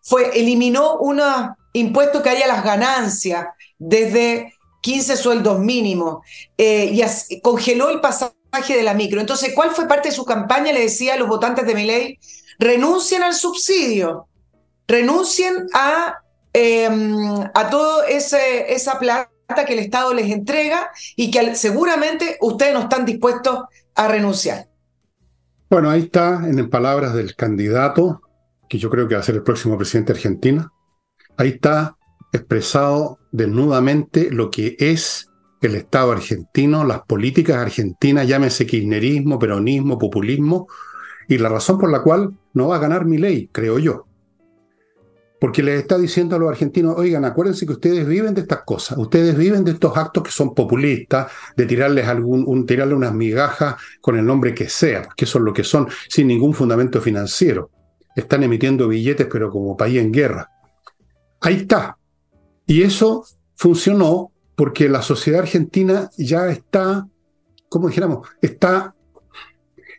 fue, 0.01 0.37
eliminó 0.37 0.97
unos 0.97 1.51
impuestos 1.73 2.21
que 2.21 2.29
hay 2.29 2.41
a 2.41 2.47
las 2.47 2.63
ganancias 2.63 3.47
desde 3.77 4.53
15 4.81 5.15
sueldos 5.15 5.59
mínimos 5.59 6.25
eh, 6.57 6.91
y 7.29 7.41
congeló 7.41 7.89
el 7.89 8.01
pasaje 8.01 8.75
de 8.75 8.83
la 8.83 8.93
micro. 8.93 9.21
Entonces, 9.21 9.53
¿cuál 9.55 9.71
fue 9.71 9.87
parte 9.87 10.09
de 10.09 10.15
su 10.15 10.25
campaña? 10.25 10.73
Le 10.73 10.81
decía 10.81 11.13
a 11.13 11.17
los 11.17 11.29
votantes 11.29 11.65
de 11.65 11.75
mi 11.75 11.85
ley, 11.85 12.19
renuncien 12.59 13.23
al 13.23 13.33
subsidio, 13.33 14.27
renuncien 14.87 15.67
a, 15.73 16.15
eh, 16.53 16.89
a 17.53 17.69
todo 17.69 18.03
ese, 18.03 18.73
esa 18.73 18.99
plata 18.99 19.31
que 19.65 19.73
el 19.73 19.79
Estado 19.79 20.13
les 20.13 20.29
entrega 20.31 20.91
y 21.15 21.31
que 21.31 21.55
seguramente 21.55 22.37
ustedes 22.41 22.73
no 22.73 22.81
están 22.81 23.05
dispuestos 23.05 23.63
a 23.95 24.07
renunciar. 24.07 24.67
Bueno, 25.69 25.89
ahí 25.89 26.03
está, 26.03 26.41
en 26.45 26.69
palabras 26.69 27.13
del 27.13 27.35
candidato, 27.35 28.21
que 28.69 28.77
yo 28.77 28.89
creo 28.89 29.07
que 29.07 29.15
va 29.15 29.21
a 29.21 29.23
ser 29.23 29.35
el 29.35 29.43
próximo 29.43 29.77
presidente 29.77 30.13
de 30.13 30.19
Argentina, 30.19 30.71
ahí 31.37 31.49
está 31.49 31.95
expresado 32.31 33.19
desnudamente 33.31 34.29
lo 34.31 34.49
que 34.49 34.75
es 34.79 35.29
el 35.61 35.75
Estado 35.75 36.11
argentino, 36.11 36.83
las 36.83 37.01
políticas 37.01 37.57
argentinas, 37.57 38.27
llámese 38.27 38.67
kirchnerismo, 38.67 39.39
peronismo, 39.39 39.97
populismo, 39.97 40.67
y 41.27 41.37
la 41.37 41.49
razón 41.49 41.77
por 41.77 41.91
la 41.91 42.03
cual 42.03 42.33
no 42.53 42.67
va 42.67 42.77
a 42.77 42.79
ganar 42.79 43.05
mi 43.05 43.17
ley, 43.17 43.49
creo 43.51 43.79
yo. 43.79 44.06
Porque 45.39 45.61
les 45.61 45.81
está 45.81 45.97
diciendo 45.97 46.35
a 46.35 46.39
los 46.39 46.49
argentinos, 46.49 46.95
oigan, 46.97 47.23
acuérdense 47.23 47.65
que 47.65 47.73
ustedes 47.73 48.07
viven 48.07 48.33
de 48.33 48.41
estas 48.41 48.63
cosas, 48.63 48.97
ustedes 48.97 49.37
viven 49.37 49.63
de 49.63 49.71
estos 49.71 49.95
actos 49.95 50.23
que 50.23 50.31
son 50.31 50.55
populistas, 50.55 51.31
de 51.55 51.65
tirarles 51.65 52.07
un, 52.23 52.65
tirarle 52.65 52.95
unas 52.95 53.13
migajas 53.13 53.75
con 54.01 54.17
el 54.17 54.25
nombre 54.25 54.55
que 54.55 54.67
sea, 54.67 55.07
que 55.15 55.27
son 55.27 55.45
lo 55.45 55.53
que 55.53 55.63
son, 55.63 55.87
sin 56.09 56.27
ningún 56.27 56.53
fundamento 56.53 56.99
financiero. 57.01 57.69
Están 58.15 58.43
emitiendo 58.43 58.87
billetes, 58.87 59.27
pero 59.31 59.51
como 59.51 59.77
país 59.77 59.99
en 59.99 60.11
guerra. 60.11 60.49
Ahí 61.41 61.57
está. 61.57 61.97
Y 62.65 62.81
eso 62.81 63.23
funcionó 63.55 64.31
porque 64.55 64.89
la 64.89 65.03
sociedad 65.03 65.41
argentina 65.41 66.09
ya 66.17 66.49
está, 66.49 67.07
como 67.69 67.89
dijéramos, 67.89 68.27
está 68.41 68.95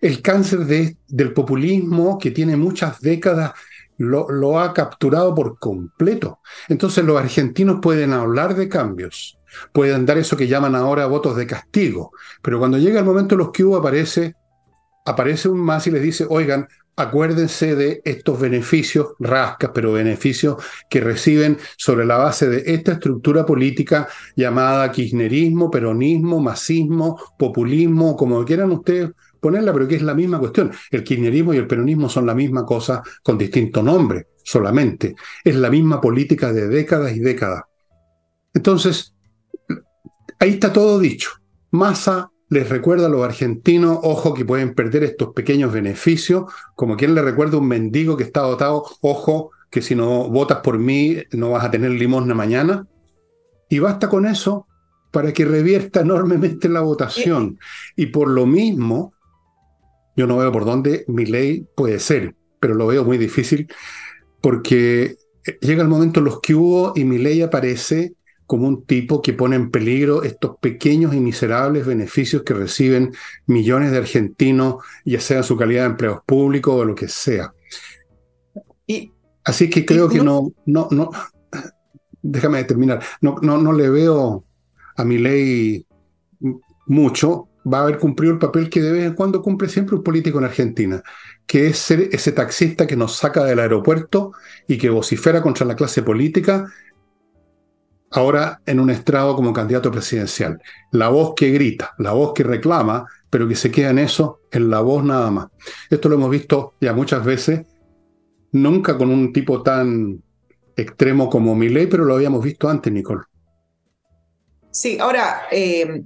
el 0.00 0.20
cáncer 0.20 0.60
de, 0.60 0.96
del 1.06 1.32
populismo 1.32 2.18
que 2.18 2.30
tiene 2.30 2.56
muchas 2.56 3.00
décadas 3.00 3.52
lo, 3.98 4.60
ha 4.60 4.72
capturado 4.72 5.34
por 5.34 5.58
completo. 5.58 6.40
Entonces 6.68 7.04
los 7.04 7.18
argentinos 7.18 7.78
pueden 7.82 8.12
hablar 8.12 8.54
de 8.54 8.68
cambios, 8.68 9.38
pueden 9.72 10.06
dar 10.06 10.18
eso 10.18 10.36
que 10.36 10.48
llaman 10.48 10.74
ahora 10.74 11.06
votos 11.06 11.36
de 11.36 11.46
castigo, 11.46 12.12
pero 12.42 12.58
cuando 12.58 12.78
llega 12.78 13.00
el 13.00 13.06
momento 13.06 13.34
en 13.34 13.40
los 13.40 13.50
que 13.50 13.64
hubo 13.64 13.76
aparece, 13.76 14.34
aparece 15.04 15.48
un 15.48 15.58
más 15.58 15.86
y 15.86 15.90
les 15.90 16.02
dice, 16.02 16.26
oigan, 16.28 16.68
acuérdense 16.98 17.76
de 17.76 18.02
estos 18.04 18.40
beneficios, 18.40 19.14
rascas, 19.20 19.70
pero 19.72 19.92
beneficios 19.92 20.56
que 20.90 21.00
reciben 21.00 21.56
sobre 21.76 22.04
la 22.04 22.18
base 22.18 22.48
de 22.48 22.74
esta 22.74 22.92
estructura 22.92 23.46
política 23.46 24.08
llamada 24.34 24.90
kirchnerismo, 24.90 25.70
peronismo, 25.70 26.40
masismo, 26.40 27.16
populismo, 27.38 28.16
como 28.16 28.44
quieran 28.44 28.72
ustedes 28.72 29.10
ponerla, 29.40 29.72
pero 29.72 29.88
que 29.88 29.96
es 29.96 30.02
la 30.02 30.14
misma 30.14 30.38
cuestión. 30.38 30.70
El 30.90 31.04
kirchnerismo 31.04 31.54
y 31.54 31.58
el 31.58 31.66
peronismo 31.66 32.08
son 32.08 32.26
la 32.26 32.34
misma 32.34 32.64
cosa 32.64 33.02
con 33.22 33.38
distinto 33.38 33.82
nombre 33.82 34.28
solamente. 34.44 35.14
Es 35.44 35.56
la 35.56 35.70
misma 35.70 36.00
política 36.00 36.52
de 36.52 36.68
décadas 36.68 37.14
y 37.14 37.20
décadas. 37.20 37.62
Entonces, 38.54 39.14
ahí 40.38 40.50
está 40.50 40.72
todo 40.72 40.98
dicho. 40.98 41.30
Massa 41.70 42.30
les 42.50 42.68
recuerda 42.68 43.06
a 43.06 43.10
los 43.10 43.22
argentinos, 43.22 43.98
ojo 44.02 44.32
que 44.32 44.44
pueden 44.44 44.74
perder 44.74 45.04
estos 45.04 45.34
pequeños 45.34 45.70
beneficios, 45.72 46.44
como 46.74 46.96
quien 46.96 47.14
le 47.14 47.20
recuerda 47.20 47.56
a 47.56 47.60
un 47.60 47.68
mendigo 47.68 48.16
que 48.16 48.24
está 48.24 48.40
dotado, 48.40 48.84
ojo 49.02 49.50
que 49.70 49.82
si 49.82 49.94
no 49.94 50.30
votas 50.30 50.60
por 50.60 50.78
mí 50.78 51.18
no 51.32 51.50
vas 51.50 51.64
a 51.64 51.70
tener 51.70 51.90
limosna 51.90 52.34
mañana. 52.34 52.86
Y 53.68 53.80
basta 53.80 54.08
con 54.08 54.24
eso 54.24 54.66
para 55.10 55.32
que 55.32 55.44
revierta 55.44 56.00
enormemente 56.00 56.70
la 56.70 56.80
votación. 56.80 57.58
Y 57.96 58.06
por 58.06 58.30
lo 58.30 58.46
mismo, 58.46 59.12
yo 60.18 60.26
no 60.26 60.36
veo 60.36 60.52
por 60.52 60.64
dónde 60.64 61.04
mi 61.08 61.24
ley 61.24 61.66
puede 61.74 61.98
ser, 61.98 62.34
pero 62.60 62.74
lo 62.74 62.88
veo 62.88 63.04
muy 63.04 63.16
difícil 63.16 63.72
porque 64.40 65.16
llega 65.60 65.82
el 65.82 65.88
momento 65.88 66.20
en 66.20 66.26
los 66.26 66.40
que 66.40 66.54
hubo 66.54 66.92
y 66.94 67.04
mi 67.04 67.18
ley 67.18 67.40
aparece 67.40 68.14
como 68.46 68.66
un 68.66 68.84
tipo 68.84 69.22
que 69.22 69.32
pone 69.32 69.56
en 69.56 69.70
peligro 69.70 70.22
estos 70.22 70.56
pequeños 70.58 71.14
y 71.14 71.20
miserables 71.20 71.86
beneficios 71.86 72.42
que 72.42 72.54
reciben 72.54 73.12
millones 73.46 73.92
de 73.92 73.98
argentinos, 73.98 74.76
ya 75.04 75.20
sea 75.20 75.38
en 75.38 75.44
su 75.44 75.56
calidad 75.56 75.84
de 75.84 75.90
empleos 75.90 76.20
públicos 76.26 76.74
o 76.74 76.84
lo 76.84 76.94
que 76.94 77.08
sea. 77.08 77.54
Y, 78.86 79.12
Así 79.48 79.70
que 79.70 79.86
creo 79.86 80.10
que 80.10 80.18
no, 80.18 80.52
no, 80.66 80.88
no, 80.90 81.10
déjame 82.20 82.64
terminar, 82.64 83.02
no, 83.22 83.36
no, 83.40 83.56
no 83.56 83.72
le 83.72 83.88
veo 83.88 84.44
a 84.94 85.04
mi 85.04 85.16
ley 85.16 85.86
mucho, 86.86 87.47
va 87.70 87.78
a 87.78 87.82
haber 87.82 87.98
cumplido 87.98 88.32
el 88.32 88.38
papel 88.38 88.70
que 88.70 88.80
de 88.80 88.92
vez 88.92 89.06
en 89.06 89.14
cuando 89.14 89.42
cumple 89.42 89.68
siempre 89.68 89.96
un 89.96 90.02
político 90.02 90.38
en 90.38 90.44
Argentina, 90.44 91.02
que 91.46 91.68
es 91.68 91.78
ser 91.78 92.08
ese 92.12 92.32
taxista 92.32 92.86
que 92.86 92.96
nos 92.96 93.16
saca 93.16 93.44
del 93.44 93.58
aeropuerto 93.58 94.32
y 94.66 94.78
que 94.78 94.90
vocifera 94.90 95.42
contra 95.42 95.66
la 95.66 95.76
clase 95.76 96.02
política, 96.02 96.70
ahora 98.10 98.60
en 98.66 98.80
un 98.80 98.90
estrado 98.90 99.34
como 99.36 99.52
candidato 99.52 99.90
presidencial. 99.90 100.60
La 100.92 101.08
voz 101.08 101.34
que 101.34 101.50
grita, 101.50 101.94
la 101.98 102.12
voz 102.12 102.32
que 102.34 102.42
reclama, 102.42 103.06
pero 103.30 103.48
que 103.48 103.54
se 103.54 103.70
queda 103.70 103.90
en 103.90 103.98
eso, 103.98 104.40
en 104.50 104.70
la 104.70 104.80
voz 104.80 105.04
nada 105.04 105.30
más. 105.30 105.48
Esto 105.90 106.08
lo 106.08 106.14
hemos 106.14 106.30
visto 106.30 106.74
ya 106.80 106.92
muchas 106.92 107.24
veces, 107.24 107.66
nunca 108.52 108.96
con 108.96 109.10
un 109.10 109.32
tipo 109.32 109.62
tan 109.62 110.22
extremo 110.76 111.28
como 111.28 111.54
Milei, 111.54 111.86
pero 111.86 112.04
lo 112.04 112.14
habíamos 112.14 112.42
visto 112.42 112.68
antes, 112.68 112.92
Nicole. 112.92 113.22
Sí, 114.70 114.98
ahora, 114.98 115.42
eh, 115.50 116.04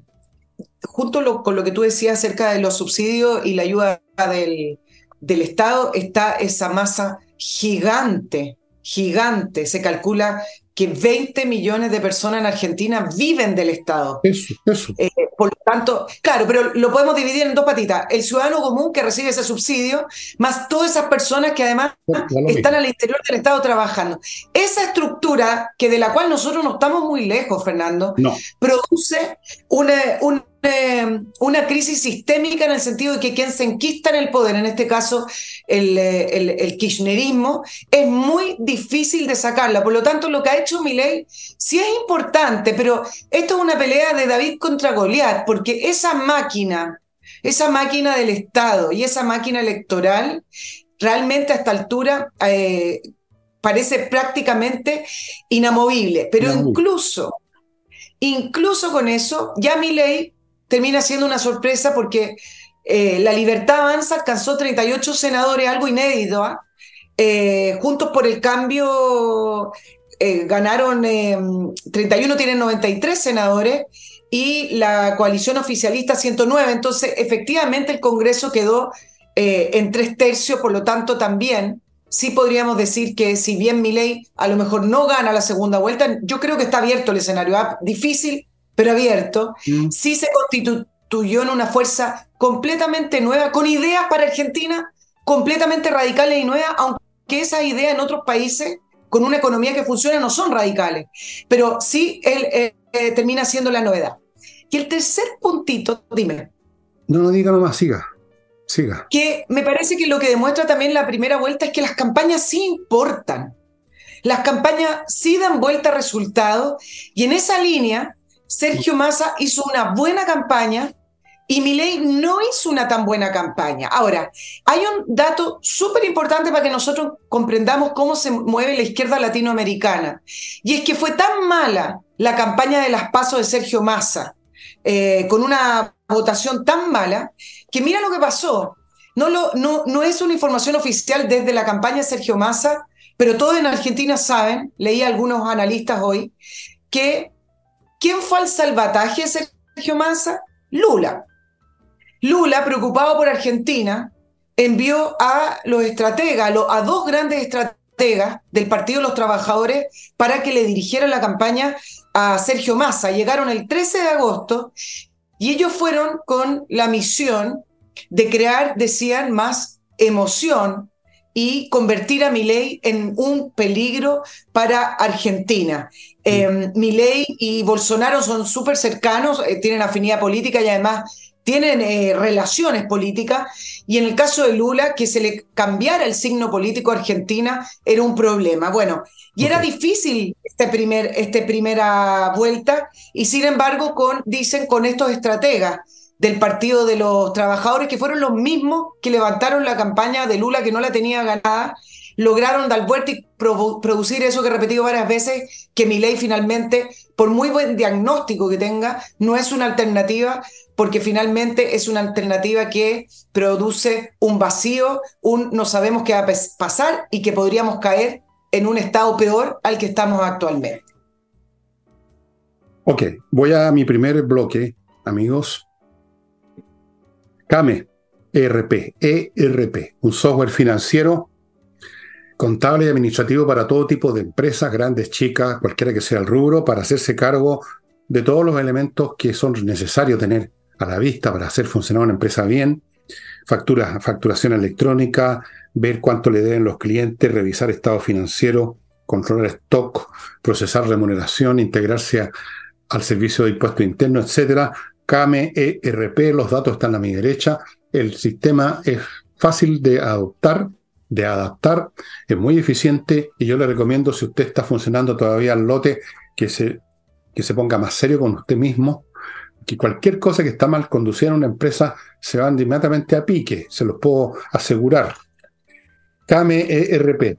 junto 0.84 1.42
con 1.42 1.56
lo 1.56 1.64
que 1.64 1.70
tú 1.70 1.82
decías 1.82 2.18
acerca 2.18 2.52
de 2.52 2.60
los 2.60 2.76
subsidios 2.76 3.44
y 3.44 3.54
la 3.54 3.62
ayuda 3.62 4.02
del, 4.30 4.78
del 5.20 5.42
Estado, 5.42 5.92
está 5.94 6.32
esa 6.32 6.68
masa 6.68 7.18
gigante, 7.36 8.58
gigante. 8.82 9.66
Se 9.66 9.80
calcula 9.80 10.42
que 10.74 10.86
20 10.86 11.44
millones 11.46 11.90
de 11.90 12.00
personas 12.00 12.40
en 12.40 12.46
Argentina 12.46 13.08
viven 13.16 13.54
del 13.54 13.68
Estado. 13.70 14.20
Eso, 14.22 14.54
eso. 14.64 14.94
Eh, 14.96 15.10
por 15.36 15.48
lo 15.48 15.62
tanto, 15.64 16.06
claro, 16.22 16.46
pero 16.46 16.74
lo 16.74 16.90
podemos 16.90 17.14
dividir 17.14 17.42
en 17.42 17.54
dos 17.54 17.64
patitas. 17.64 18.06
El 18.10 18.22
ciudadano 18.22 18.62
común 18.62 18.92
que 18.92 19.02
recibe 19.02 19.28
ese 19.28 19.44
subsidio, 19.44 20.06
más 20.38 20.68
todas 20.68 20.92
esas 20.92 21.06
personas 21.06 21.52
que 21.52 21.64
además 21.64 21.94
están 22.46 22.74
al 22.74 22.86
interior 22.86 23.20
del 23.28 23.38
Estado 23.38 23.60
trabajando. 23.60 24.20
Esa 24.54 24.84
estructura, 24.84 25.70
que 25.76 25.90
de 25.90 25.98
la 25.98 26.12
cual 26.12 26.30
nosotros 26.30 26.64
no 26.64 26.74
estamos 26.74 27.04
muy 27.04 27.26
lejos, 27.26 27.62
Fernando, 27.64 28.14
produce 28.58 29.38
una, 29.68 29.94
una 30.20 30.44
una 31.40 31.66
crisis 31.66 32.02
sistémica 32.02 32.66
en 32.66 32.72
el 32.72 32.80
sentido 32.80 33.14
de 33.14 33.20
que 33.20 33.34
quien 33.34 33.50
se 33.50 33.64
enquista 33.64 34.10
en 34.10 34.16
el 34.16 34.30
poder, 34.30 34.54
en 34.54 34.66
este 34.66 34.86
caso 34.86 35.26
el, 35.66 35.98
el, 35.98 36.76
kirchnerismo, 36.76 37.64
es 37.90 38.06
muy 38.06 38.56
difícil 38.60 39.26
de 39.26 39.34
sacarla. 39.34 39.82
Por 39.82 39.92
lo 39.92 40.02
tanto, 40.02 40.30
lo 40.30 40.42
que 40.42 40.50
ha 40.50 40.58
hecho 40.58 40.82
Milei 40.82 41.26
sí 41.28 41.80
es 41.80 41.86
importante, 42.00 42.74
pero 42.74 43.02
esto 43.30 43.56
es 43.56 43.60
una 43.60 43.76
pelea 43.76 44.14
de 44.14 44.26
David 44.26 44.58
contra 44.58 44.92
Goliat, 44.92 45.44
porque 45.46 45.88
esa 45.90 46.14
máquina, 46.14 47.00
esa 47.42 47.68
máquina 47.70 48.16
del 48.16 48.28
Estado 48.28 48.92
y 48.92 49.02
esa 49.02 49.24
máquina 49.24 49.60
electoral, 49.60 50.44
realmente 51.00 51.52
a 51.52 51.56
esta 51.56 51.72
altura 51.72 52.32
eh, 52.46 53.02
parece 53.60 53.98
prácticamente 54.00 55.04
inamovible. 55.48 56.28
Pero 56.30 56.52
incluso, 56.52 57.34
incluso 58.20 58.92
con 58.92 59.08
eso, 59.08 59.54
ya 59.56 59.74
Milei 59.74 60.34
termina 60.72 61.02
siendo 61.02 61.26
una 61.26 61.38
sorpresa 61.38 61.92
porque 61.92 62.34
eh, 62.82 63.18
la 63.18 63.34
Libertad 63.34 63.80
Avanza 63.80 64.14
alcanzó 64.14 64.56
38 64.56 65.12
senadores, 65.12 65.68
algo 65.68 65.86
inédito. 65.86 66.42
¿ah? 66.42 66.64
Eh, 67.18 67.78
Juntos 67.82 68.08
por 68.14 68.26
el 68.26 68.40
Cambio 68.40 69.70
eh, 70.18 70.46
ganaron, 70.46 71.02
31 71.92 72.36
tienen 72.38 72.58
93 72.58 73.18
senadores 73.18 73.82
y 74.30 74.70
la 74.76 75.14
coalición 75.18 75.58
oficialista 75.58 76.16
109. 76.16 76.72
Entonces, 76.72 77.12
efectivamente, 77.18 77.92
el 77.92 78.00
Congreso 78.00 78.50
quedó 78.50 78.92
en 79.36 79.92
tres 79.92 80.16
tercios, 80.16 80.60
por 80.60 80.72
lo 80.72 80.84
tanto, 80.84 81.18
también 81.18 81.82
sí 82.08 82.30
podríamos 82.30 82.78
decir 82.78 83.14
que 83.14 83.36
si 83.36 83.56
bien 83.56 83.82
mi 83.82 83.92
ley 83.92 84.26
a 84.36 84.48
lo 84.48 84.56
mejor 84.56 84.86
no 84.86 85.06
gana 85.06 85.32
la 85.32 85.42
segunda 85.42 85.78
vuelta, 85.78 86.18
yo 86.22 86.40
creo 86.40 86.56
que 86.56 86.64
está 86.64 86.78
abierto 86.78 87.12
el 87.12 87.18
escenario. 87.18 87.58
¿ah? 87.58 87.76
Difícil, 87.82 88.46
pero 88.74 88.92
abierto, 88.92 89.54
mm. 89.66 89.90
sí 89.90 90.14
se 90.14 90.28
constituyó 90.32 91.42
en 91.42 91.50
una 91.50 91.66
fuerza 91.66 92.28
completamente 92.38 93.20
nueva, 93.20 93.52
con 93.52 93.66
ideas 93.66 94.04
para 94.08 94.24
Argentina 94.24 94.92
completamente 95.24 95.90
radicales 95.90 96.38
y 96.38 96.44
nuevas, 96.44 96.70
aunque 96.78 97.40
esas 97.40 97.62
ideas 97.62 97.94
en 97.94 98.00
otros 98.00 98.22
países 98.26 98.78
con 99.08 99.24
una 99.24 99.36
economía 99.36 99.74
que 99.74 99.84
funciona 99.84 100.18
no 100.18 100.30
son 100.30 100.52
radicales, 100.52 101.06
pero 101.48 101.80
sí 101.80 102.20
él, 102.24 102.46
eh, 102.50 102.74
eh, 102.92 103.12
termina 103.12 103.44
siendo 103.44 103.70
la 103.70 103.82
novedad. 103.82 104.16
Y 104.70 104.78
el 104.78 104.88
tercer 104.88 105.24
puntito, 105.40 106.04
dime. 106.10 106.50
No, 107.08 107.18
no 107.18 107.30
diga 107.30 107.52
nomás, 107.52 107.76
siga. 107.76 108.06
Siga. 108.66 109.06
Que 109.10 109.44
me 109.48 109.62
parece 109.62 109.98
que 109.98 110.06
lo 110.06 110.18
que 110.18 110.30
demuestra 110.30 110.66
también 110.66 110.94
la 110.94 111.06
primera 111.06 111.36
vuelta 111.36 111.66
es 111.66 111.72
que 111.72 111.82
las 111.82 111.94
campañas 111.94 112.48
sí 112.48 112.64
importan. 112.64 113.54
Las 114.22 114.40
campañas 114.40 115.02
sí 115.08 115.36
dan 115.36 115.60
vuelta 115.60 115.90
a 115.90 115.94
resultados 115.94 116.82
y 117.14 117.24
en 117.24 117.32
esa 117.32 117.60
línea 117.60 118.16
Sergio 118.52 118.94
Massa 118.94 119.34
hizo 119.38 119.64
una 119.64 119.94
buena 119.94 120.26
campaña 120.26 120.92
y 121.46 121.62
Milei 121.62 122.00
no 122.00 122.36
hizo 122.42 122.68
una 122.68 122.86
tan 122.86 123.06
buena 123.06 123.32
campaña. 123.32 123.88
Ahora, 123.88 124.30
hay 124.66 124.80
un 124.80 125.04
dato 125.06 125.58
súper 125.62 126.04
importante 126.04 126.50
para 126.52 126.62
que 126.62 126.70
nosotros 126.70 127.14
comprendamos 127.30 127.92
cómo 127.94 128.14
se 128.14 128.30
mueve 128.30 128.76
la 128.76 128.82
izquierda 128.82 129.18
latinoamericana. 129.18 130.22
Y 130.62 130.74
es 130.74 130.82
que 130.82 130.94
fue 130.94 131.12
tan 131.12 131.48
mala 131.48 132.00
la 132.18 132.36
campaña 132.36 132.80
de 132.82 132.90
las 132.90 133.10
pasos 133.10 133.38
de 133.38 133.44
Sergio 133.44 133.80
Massa, 133.80 134.34
eh, 134.84 135.26
con 135.30 135.42
una 135.42 135.96
votación 136.06 136.62
tan 136.62 136.92
mala, 136.92 137.32
que 137.70 137.80
mira 137.80 138.00
lo 138.00 138.10
que 138.10 138.18
pasó. 138.18 138.76
no, 139.14 139.30
lo, 139.30 139.52
no, 139.54 139.84
no 139.86 140.02
es 140.02 140.20
una 140.20 140.34
información 140.34 140.76
oficial 140.76 141.26
desde 141.26 141.54
la 141.54 141.64
campaña 141.64 142.02
Sergio 142.02 142.36
Massa, 142.36 142.86
pero 143.16 143.38
todos 143.38 143.56
en 143.56 143.66
Argentina 143.66 144.18
saben, 144.18 144.74
leí 144.76 145.00
a 145.00 145.06
algunos 145.06 145.48
analistas 145.48 146.02
hoy, 146.02 146.32
que 146.90 147.31
¿quién 148.02 148.20
fue 148.20 148.40
al 148.40 148.48
salvataje 148.48 149.22
de 149.22 149.28
Sergio 149.28 149.94
Massa? 149.94 150.42
Lula. 150.70 151.24
Lula, 152.20 152.64
preocupado 152.64 153.16
por 153.16 153.28
Argentina, 153.28 154.12
envió 154.56 155.16
a 155.20 155.60
los 155.64 155.84
estrategas, 155.84 156.52
a 156.68 156.82
dos 156.82 157.06
grandes 157.06 157.42
estrategas 157.42 158.40
del 158.50 158.68
Partido 158.68 159.00
de 159.00 159.06
los 159.06 159.14
Trabajadores 159.14 159.86
para 160.16 160.42
que 160.42 160.52
le 160.52 160.64
dirigieran 160.64 161.10
la 161.10 161.20
campaña 161.20 161.76
a 162.12 162.38
Sergio 162.38 162.74
Massa. 162.74 163.12
Llegaron 163.12 163.48
el 163.48 163.68
13 163.68 163.98
de 163.98 164.08
agosto 164.08 164.72
y 165.38 165.52
ellos 165.52 165.72
fueron 165.72 166.18
con 166.26 166.66
la 166.68 166.88
misión 166.88 167.64
de 168.10 168.28
crear, 168.28 168.74
decían, 168.76 169.30
más 169.30 169.80
emoción 169.98 170.90
y 171.34 171.68
convertir 171.68 172.24
a 172.24 172.30
Milei 172.30 172.80
en 172.82 173.14
un 173.16 173.52
peligro 173.52 174.22
para 174.52 174.82
Argentina. 174.82 175.90
Eh, 176.24 176.70
Milei 176.74 177.26
y 177.28 177.62
Bolsonaro 177.62 178.22
son 178.22 178.46
súper 178.46 178.76
cercanos, 178.76 179.42
eh, 179.46 179.56
tienen 179.56 179.82
afinidad 179.82 180.20
política 180.20 180.60
y 180.60 180.68
además 180.68 181.32
tienen 181.44 181.80
eh, 181.80 182.14
relaciones 182.14 182.86
políticas, 182.86 183.82
y 183.86 183.98
en 183.98 184.04
el 184.04 184.14
caso 184.14 184.46
de 184.46 184.52
Lula, 184.52 184.94
que 184.94 185.08
se 185.08 185.20
le 185.20 185.44
cambiara 185.54 186.04
el 186.04 186.14
signo 186.14 186.50
político 186.50 186.92
a 186.92 186.96
Argentina 186.96 187.68
era 187.84 188.02
un 188.02 188.14
problema. 188.14 188.70
Bueno, 188.70 189.02
y 189.34 189.46
era 189.46 189.60
difícil 189.60 190.36
esta 190.44 190.70
primer, 190.70 191.06
este 191.16 191.42
primera 191.42 192.32
vuelta, 192.36 192.90
y 193.12 193.24
sin 193.24 193.44
embargo, 193.44 193.94
con, 193.94 194.22
dicen 194.24 194.66
con 194.66 194.84
estos 194.84 195.10
estrategas 195.10 195.80
del 196.18 196.38
Partido 196.38 196.86
de 196.86 196.94
los 196.94 197.32
Trabajadores, 197.32 197.88
que 197.88 197.98
fueron 197.98 198.20
los 198.20 198.34
mismos 198.34 198.92
que 199.02 199.10
levantaron 199.10 199.64
la 199.64 199.76
campaña 199.76 200.28
de 200.28 200.38
Lula, 200.38 200.62
que 200.62 200.70
no 200.70 200.78
la 200.78 200.92
tenía 200.92 201.24
ganada, 201.24 201.74
lograron 202.16 202.68
dar 202.68 202.86
vuelta 202.86 203.12
y 203.12 203.26
producir 203.36 204.22
eso 204.22 204.42
que 204.42 204.48
he 204.48 204.52
repetido 204.52 204.84
varias 204.84 205.08
veces, 205.08 205.70
que 205.74 205.86
mi 205.86 205.98
ley 205.98 206.16
finalmente, 206.16 206.88
por 207.16 207.30
muy 207.30 207.50
buen 207.50 207.76
diagnóstico 207.76 208.48
que 208.48 208.58
tenga, 208.58 209.02
no 209.18 209.36
es 209.36 209.52
una 209.52 209.66
alternativa, 209.66 210.42
porque 210.76 211.00
finalmente 211.00 211.76
es 211.76 211.88
una 211.88 212.00
alternativa 212.00 212.70
que 212.70 213.06
produce 213.32 214.14
un 214.18 214.38
vacío, 214.38 215.00
un 215.20 215.50
no 215.52 215.64
sabemos 215.64 216.02
qué 216.02 216.14
va 216.14 216.20
a 216.20 216.28
pasar 216.58 217.06
y 217.10 217.22
que 217.22 217.32
podríamos 217.32 217.78
caer 217.78 218.22
en 218.50 218.66
un 218.66 218.78
estado 218.78 219.16
peor 219.16 219.60
al 219.62 219.78
que 219.78 219.86
estamos 219.86 220.20
actualmente. 220.22 220.84
Ok, 222.84 223.02
voy 223.30 223.52
a 223.52 223.70
mi 223.70 223.84
primer 223.84 224.22
bloque, 224.22 224.74
amigos. 225.04 225.66
CAME, 227.46 227.86
ERP, 228.32 228.94
ERP, 229.00 229.94
un 230.00 230.12
software 230.12 230.50
financiero 230.50 231.28
contable 232.36 232.86
y 232.86 232.88
administrativo 232.88 233.46
para 233.46 233.66
todo 233.66 233.86
tipo 233.86 234.12
de 234.12 234.22
empresas, 234.22 234.72
grandes, 234.72 235.10
chicas, 235.10 235.58
cualquiera 235.60 235.92
que 235.92 236.00
sea 236.00 236.18
el 236.18 236.26
rubro, 236.26 236.64
para 236.64 236.82
hacerse 236.82 237.14
cargo 237.14 237.64
de 238.08 238.22
todos 238.22 238.44
los 238.44 238.60
elementos 238.60 239.12
que 239.16 239.32
son 239.32 239.52
necesarios 239.64 240.18
tener 240.18 240.50
a 240.78 240.86
la 240.86 240.98
vista 240.98 241.32
para 241.32 241.46
hacer 241.46 241.66
funcionar 241.66 242.04
una 242.04 242.14
empresa 242.14 242.44
bien, 242.44 242.82
factura, 243.46 244.00
facturación 244.00 244.52
electrónica, 244.52 245.42
ver 245.74 246.00
cuánto 246.00 246.30
le 246.30 246.42
deben 246.42 246.64
los 246.64 246.78
clientes, 246.78 247.32
revisar 247.32 247.70
estado 247.70 248.00
financiero, 248.00 248.78
controlar 249.06 249.46
stock, 249.46 250.10
procesar 250.40 250.88
remuneración, 250.88 251.58
integrarse 251.58 252.30
al 252.88 253.02
servicio 253.02 253.44
de 253.44 253.52
impuesto 253.52 253.82
interno, 253.82 254.20
etcétera. 254.20 254.72
CAME, 255.06 255.52
ERP, 255.54 256.34
los 256.34 256.50
datos 256.50 256.74
están 256.74 256.94
a 256.94 256.98
mi 256.98 257.12
derecha. 257.14 257.58
El 257.92 258.14
sistema 258.14 258.80
es 258.84 259.00
fácil 259.36 259.82
de 259.82 260.00
adoptar, 260.00 260.68
de 261.12 261.26
adaptar, 261.26 261.90
es 262.26 262.38
muy 262.38 262.58
eficiente 262.58 263.32
y 263.38 263.44
yo 263.44 263.58
le 263.58 263.66
recomiendo, 263.66 264.14
si 264.14 264.24
usted 264.24 264.46
está 264.46 264.64
funcionando 264.64 265.14
todavía 265.14 265.52
al 265.52 265.66
lote, 265.66 266.00
que 266.34 266.48
se, 266.48 266.80
que 267.34 267.42
se 267.42 267.52
ponga 267.52 267.76
más 267.76 267.92
serio 267.92 268.18
con 268.18 268.34
usted 268.34 268.56
mismo, 268.56 269.04
que 269.66 269.76
cualquier 269.76 270.18
cosa 270.18 270.42
que 270.42 270.48
está 270.48 270.66
mal 270.66 270.88
conducida 270.88 271.28
en 271.28 271.36
una 271.36 271.46
empresa 271.46 271.94
se 272.18 272.38
va 272.38 272.48
inmediatamente 272.48 273.14
a 273.14 273.26
pique, 273.26 273.66
se 273.68 273.84
los 273.84 273.96
puedo 274.00 274.38
asegurar. 274.52 275.14
CAME 276.26 276.66
ERP. 276.70 277.36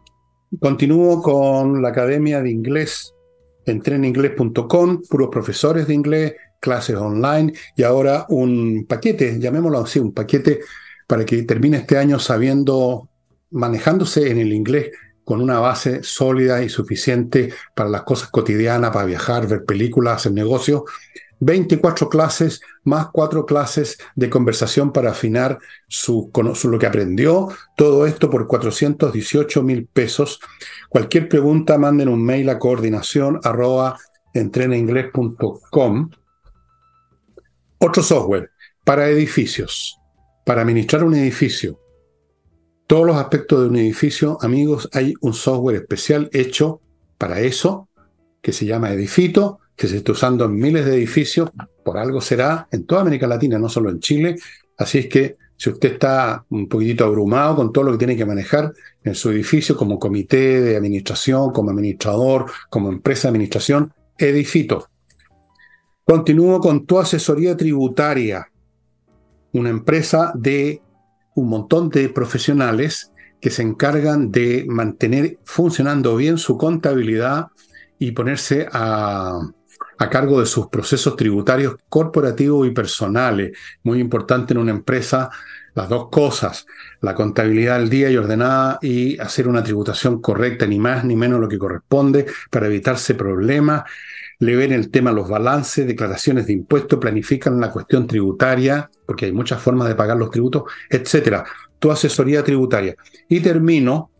Continúo 0.59 1.23
con 1.23 1.81
la 1.81 1.89
Academia 1.89 2.43
de 2.43 2.51
Inglés, 2.51 3.11
entreninglés.com, 3.65 5.01
puros 5.09 5.29
profesores 5.31 5.87
de 5.87 5.95
inglés, 5.95 6.33
clases 6.59 6.95
online 6.95 7.53
y 7.75 7.81
ahora 7.81 8.27
un 8.29 8.85
paquete, 8.87 9.39
llamémoslo 9.39 9.79
así, 9.79 9.97
un 9.97 10.13
paquete 10.13 10.59
para 11.07 11.25
que 11.25 11.41
termine 11.41 11.77
este 11.77 11.97
año 11.97 12.19
sabiendo 12.19 13.09
manejándose 13.53 14.29
en 14.29 14.39
el 14.39 14.51
inglés 14.51 14.91
con 15.23 15.41
una 15.41 15.59
base 15.59 16.03
sólida 16.03 16.63
y 16.63 16.69
suficiente 16.69 17.53
para 17.75 17.89
las 17.89 18.03
cosas 18.03 18.29
cotidianas, 18.29 18.91
para 18.91 19.05
viajar, 19.05 19.47
ver 19.47 19.63
películas, 19.63 20.17
hacer 20.17 20.33
negocios. 20.33 20.83
24 21.39 22.09
clases 22.09 22.61
más 22.83 23.07
4 23.11 23.45
clases 23.45 23.97
de 24.15 24.29
conversación 24.29 24.91
para 24.91 25.11
afinar 25.11 25.59
su, 25.87 26.31
lo 26.63 26.79
que 26.79 26.85
aprendió. 26.85 27.49
Todo 27.75 28.05
esto 28.05 28.29
por 28.29 28.47
418 28.47 29.63
mil 29.63 29.87
pesos. 29.87 30.39
Cualquier 30.89 31.27
pregunta, 31.29 31.77
manden 31.77 32.09
un 32.09 32.23
mail 32.23 32.49
a 32.49 32.59
coordinación 32.59 33.39
Otro 37.77 38.03
software 38.03 38.51
para 38.85 39.09
edificios, 39.09 39.97
para 40.45 40.61
administrar 40.61 41.03
un 41.03 41.15
edificio 41.15 41.82
todos 42.93 43.07
los 43.07 43.17
aspectos 43.17 43.59
de 43.59 43.69
un 43.69 43.75
edificio, 43.77 44.37
amigos, 44.41 44.87
hay 44.93 45.15
un 45.21 45.33
software 45.33 45.77
especial 45.77 46.29
hecho 46.31 46.79
para 47.17 47.39
eso, 47.39 47.89
que 48.39 48.53
se 48.53 48.67
llama 48.67 48.91
Edifito, 48.91 49.61
que 49.75 49.87
se 49.87 49.97
está 49.97 50.11
usando 50.11 50.45
en 50.45 50.55
miles 50.55 50.85
de 50.85 50.97
edificios, 50.97 51.49
por 51.83 51.97
algo 51.97 52.21
será 52.21 52.67
en 52.71 52.85
toda 52.85 53.01
América 53.01 53.25
Latina, 53.25 53.57
no 53.57 53.67
solo 53.67 53.89
en 53.89 53.99
Chile. 53.99 54.35
Así 54.77 54.99
es 54.99 55.07
que 55.07 55.37
si 55.57 55.71
usted 55.71 55.93
está 55.93 56.45
un 56.49 56.69
poquitito 56.69 57.03
abrumado 57.03 57.55
con 57.55 57.73
todo 57.73 57.85
lo 57.85 57.93
que 57.93 57.97
tiene 57.97 58.15
que 58.15 58.27
manejar 58.27 58.71
en 59.03 59.15
su 59.15 59.31
edificio 59.31 59.75
como 59.75 59.97
comité 59.97 60.61
de 60.61 60.77
administración, 60.77 61.51
como 61.51 61.71
administrador, 61.71 62.45
como 62.69 62.89
empresa 62.89 63.23
de 63.23 63.29
administración, 63.29 63.91
Edifito. 64.19 64.87
Continúo 66.03 66.59
con 66.59 66.85
tu 66.85 66.99
asesoría 66.99 67.57
tributaria, 67.57 68.47
una 69.51 69.71
empresa 69.71 70.31
de 70.35 70.82
un 71.35 71.49
montón 71.49 71.89
de 71.89 72.09
profesionales 72.09 73.11
que 73.39 73.49
se 73.49 73.61
encargan 73.61 74.31
de 74.31 74.65
mantener 74.69 75.37
funcionando 75.43 76.15
bien 76.15 76.37
su 76.37 76.57
contabilidad 76.57 77.47
y 77.99 78.11
ponerse 78.11 78.67
a, 78.71 79.39
cargo 80.11 80.41
de 80.41 80.45
sus 80.45 80.67
procesos 80.67 81.15
tributarios 81.15 81.75
corporativos 81.87 82.67
y 82.67 82.71
personales. 82.71 83.57
Muy 83.83 83.99
importante 83.99 84.53
en 84.53 84.59
una 84.59 84.71
empresa 84.71 85.29
las 85.75 85.87
dos 85.87 86.09
cosas, 86.09 86.65
la 87.01 87.15
contabilidad 87.15 87.77
al 87.77 87.89
día 87.89 88.09
y 88.11 88.17
ordenada 88.17 88.79
y 88.81 89.17
hacer 89.19 89.47
una 89.47 89.63
tributación 89.63 90.21
correcta, 90.21 90.67
ni 90.67 90.77
más 90.77 91.05
ni 91.05 91.15
menos 91.15 91.39
lo 91.39 91.47
que 91.47 91.57
corresponde, 91.57 92.25
para 92.49 92.67
evitarse 92.67 93.15
problemas. 93.15 93.83
Le 94.43 94.57
ven 94.57 94.73
el 94.73 94.91
tema 94.91 95.13
los 95.13 95.29
balances, 95.29 95.87
declaraciones 95.87 96.47
de 96.47 96.53
impuestos, 96.53 96.99
planifican 96.99 97.61
la 97.61 97.71
cuestión 97.71 98.05
tributaria, 98.05 98.91
porque 99.05 99.27
hay 99.27 99.31
muchas 99.31 99.61
formas 99.61 99.87
de 99.87 99.95
pagar 99.95 100.17
los 100.17 100.31
tributos, 100.31 100.63
etcétera. 100.89 101.45
Tu 101.79 101.89
asesoría 101.89 102.43
tributaria. 102.43 102.93
Y 103.29 103.39
termino 103.39 104.11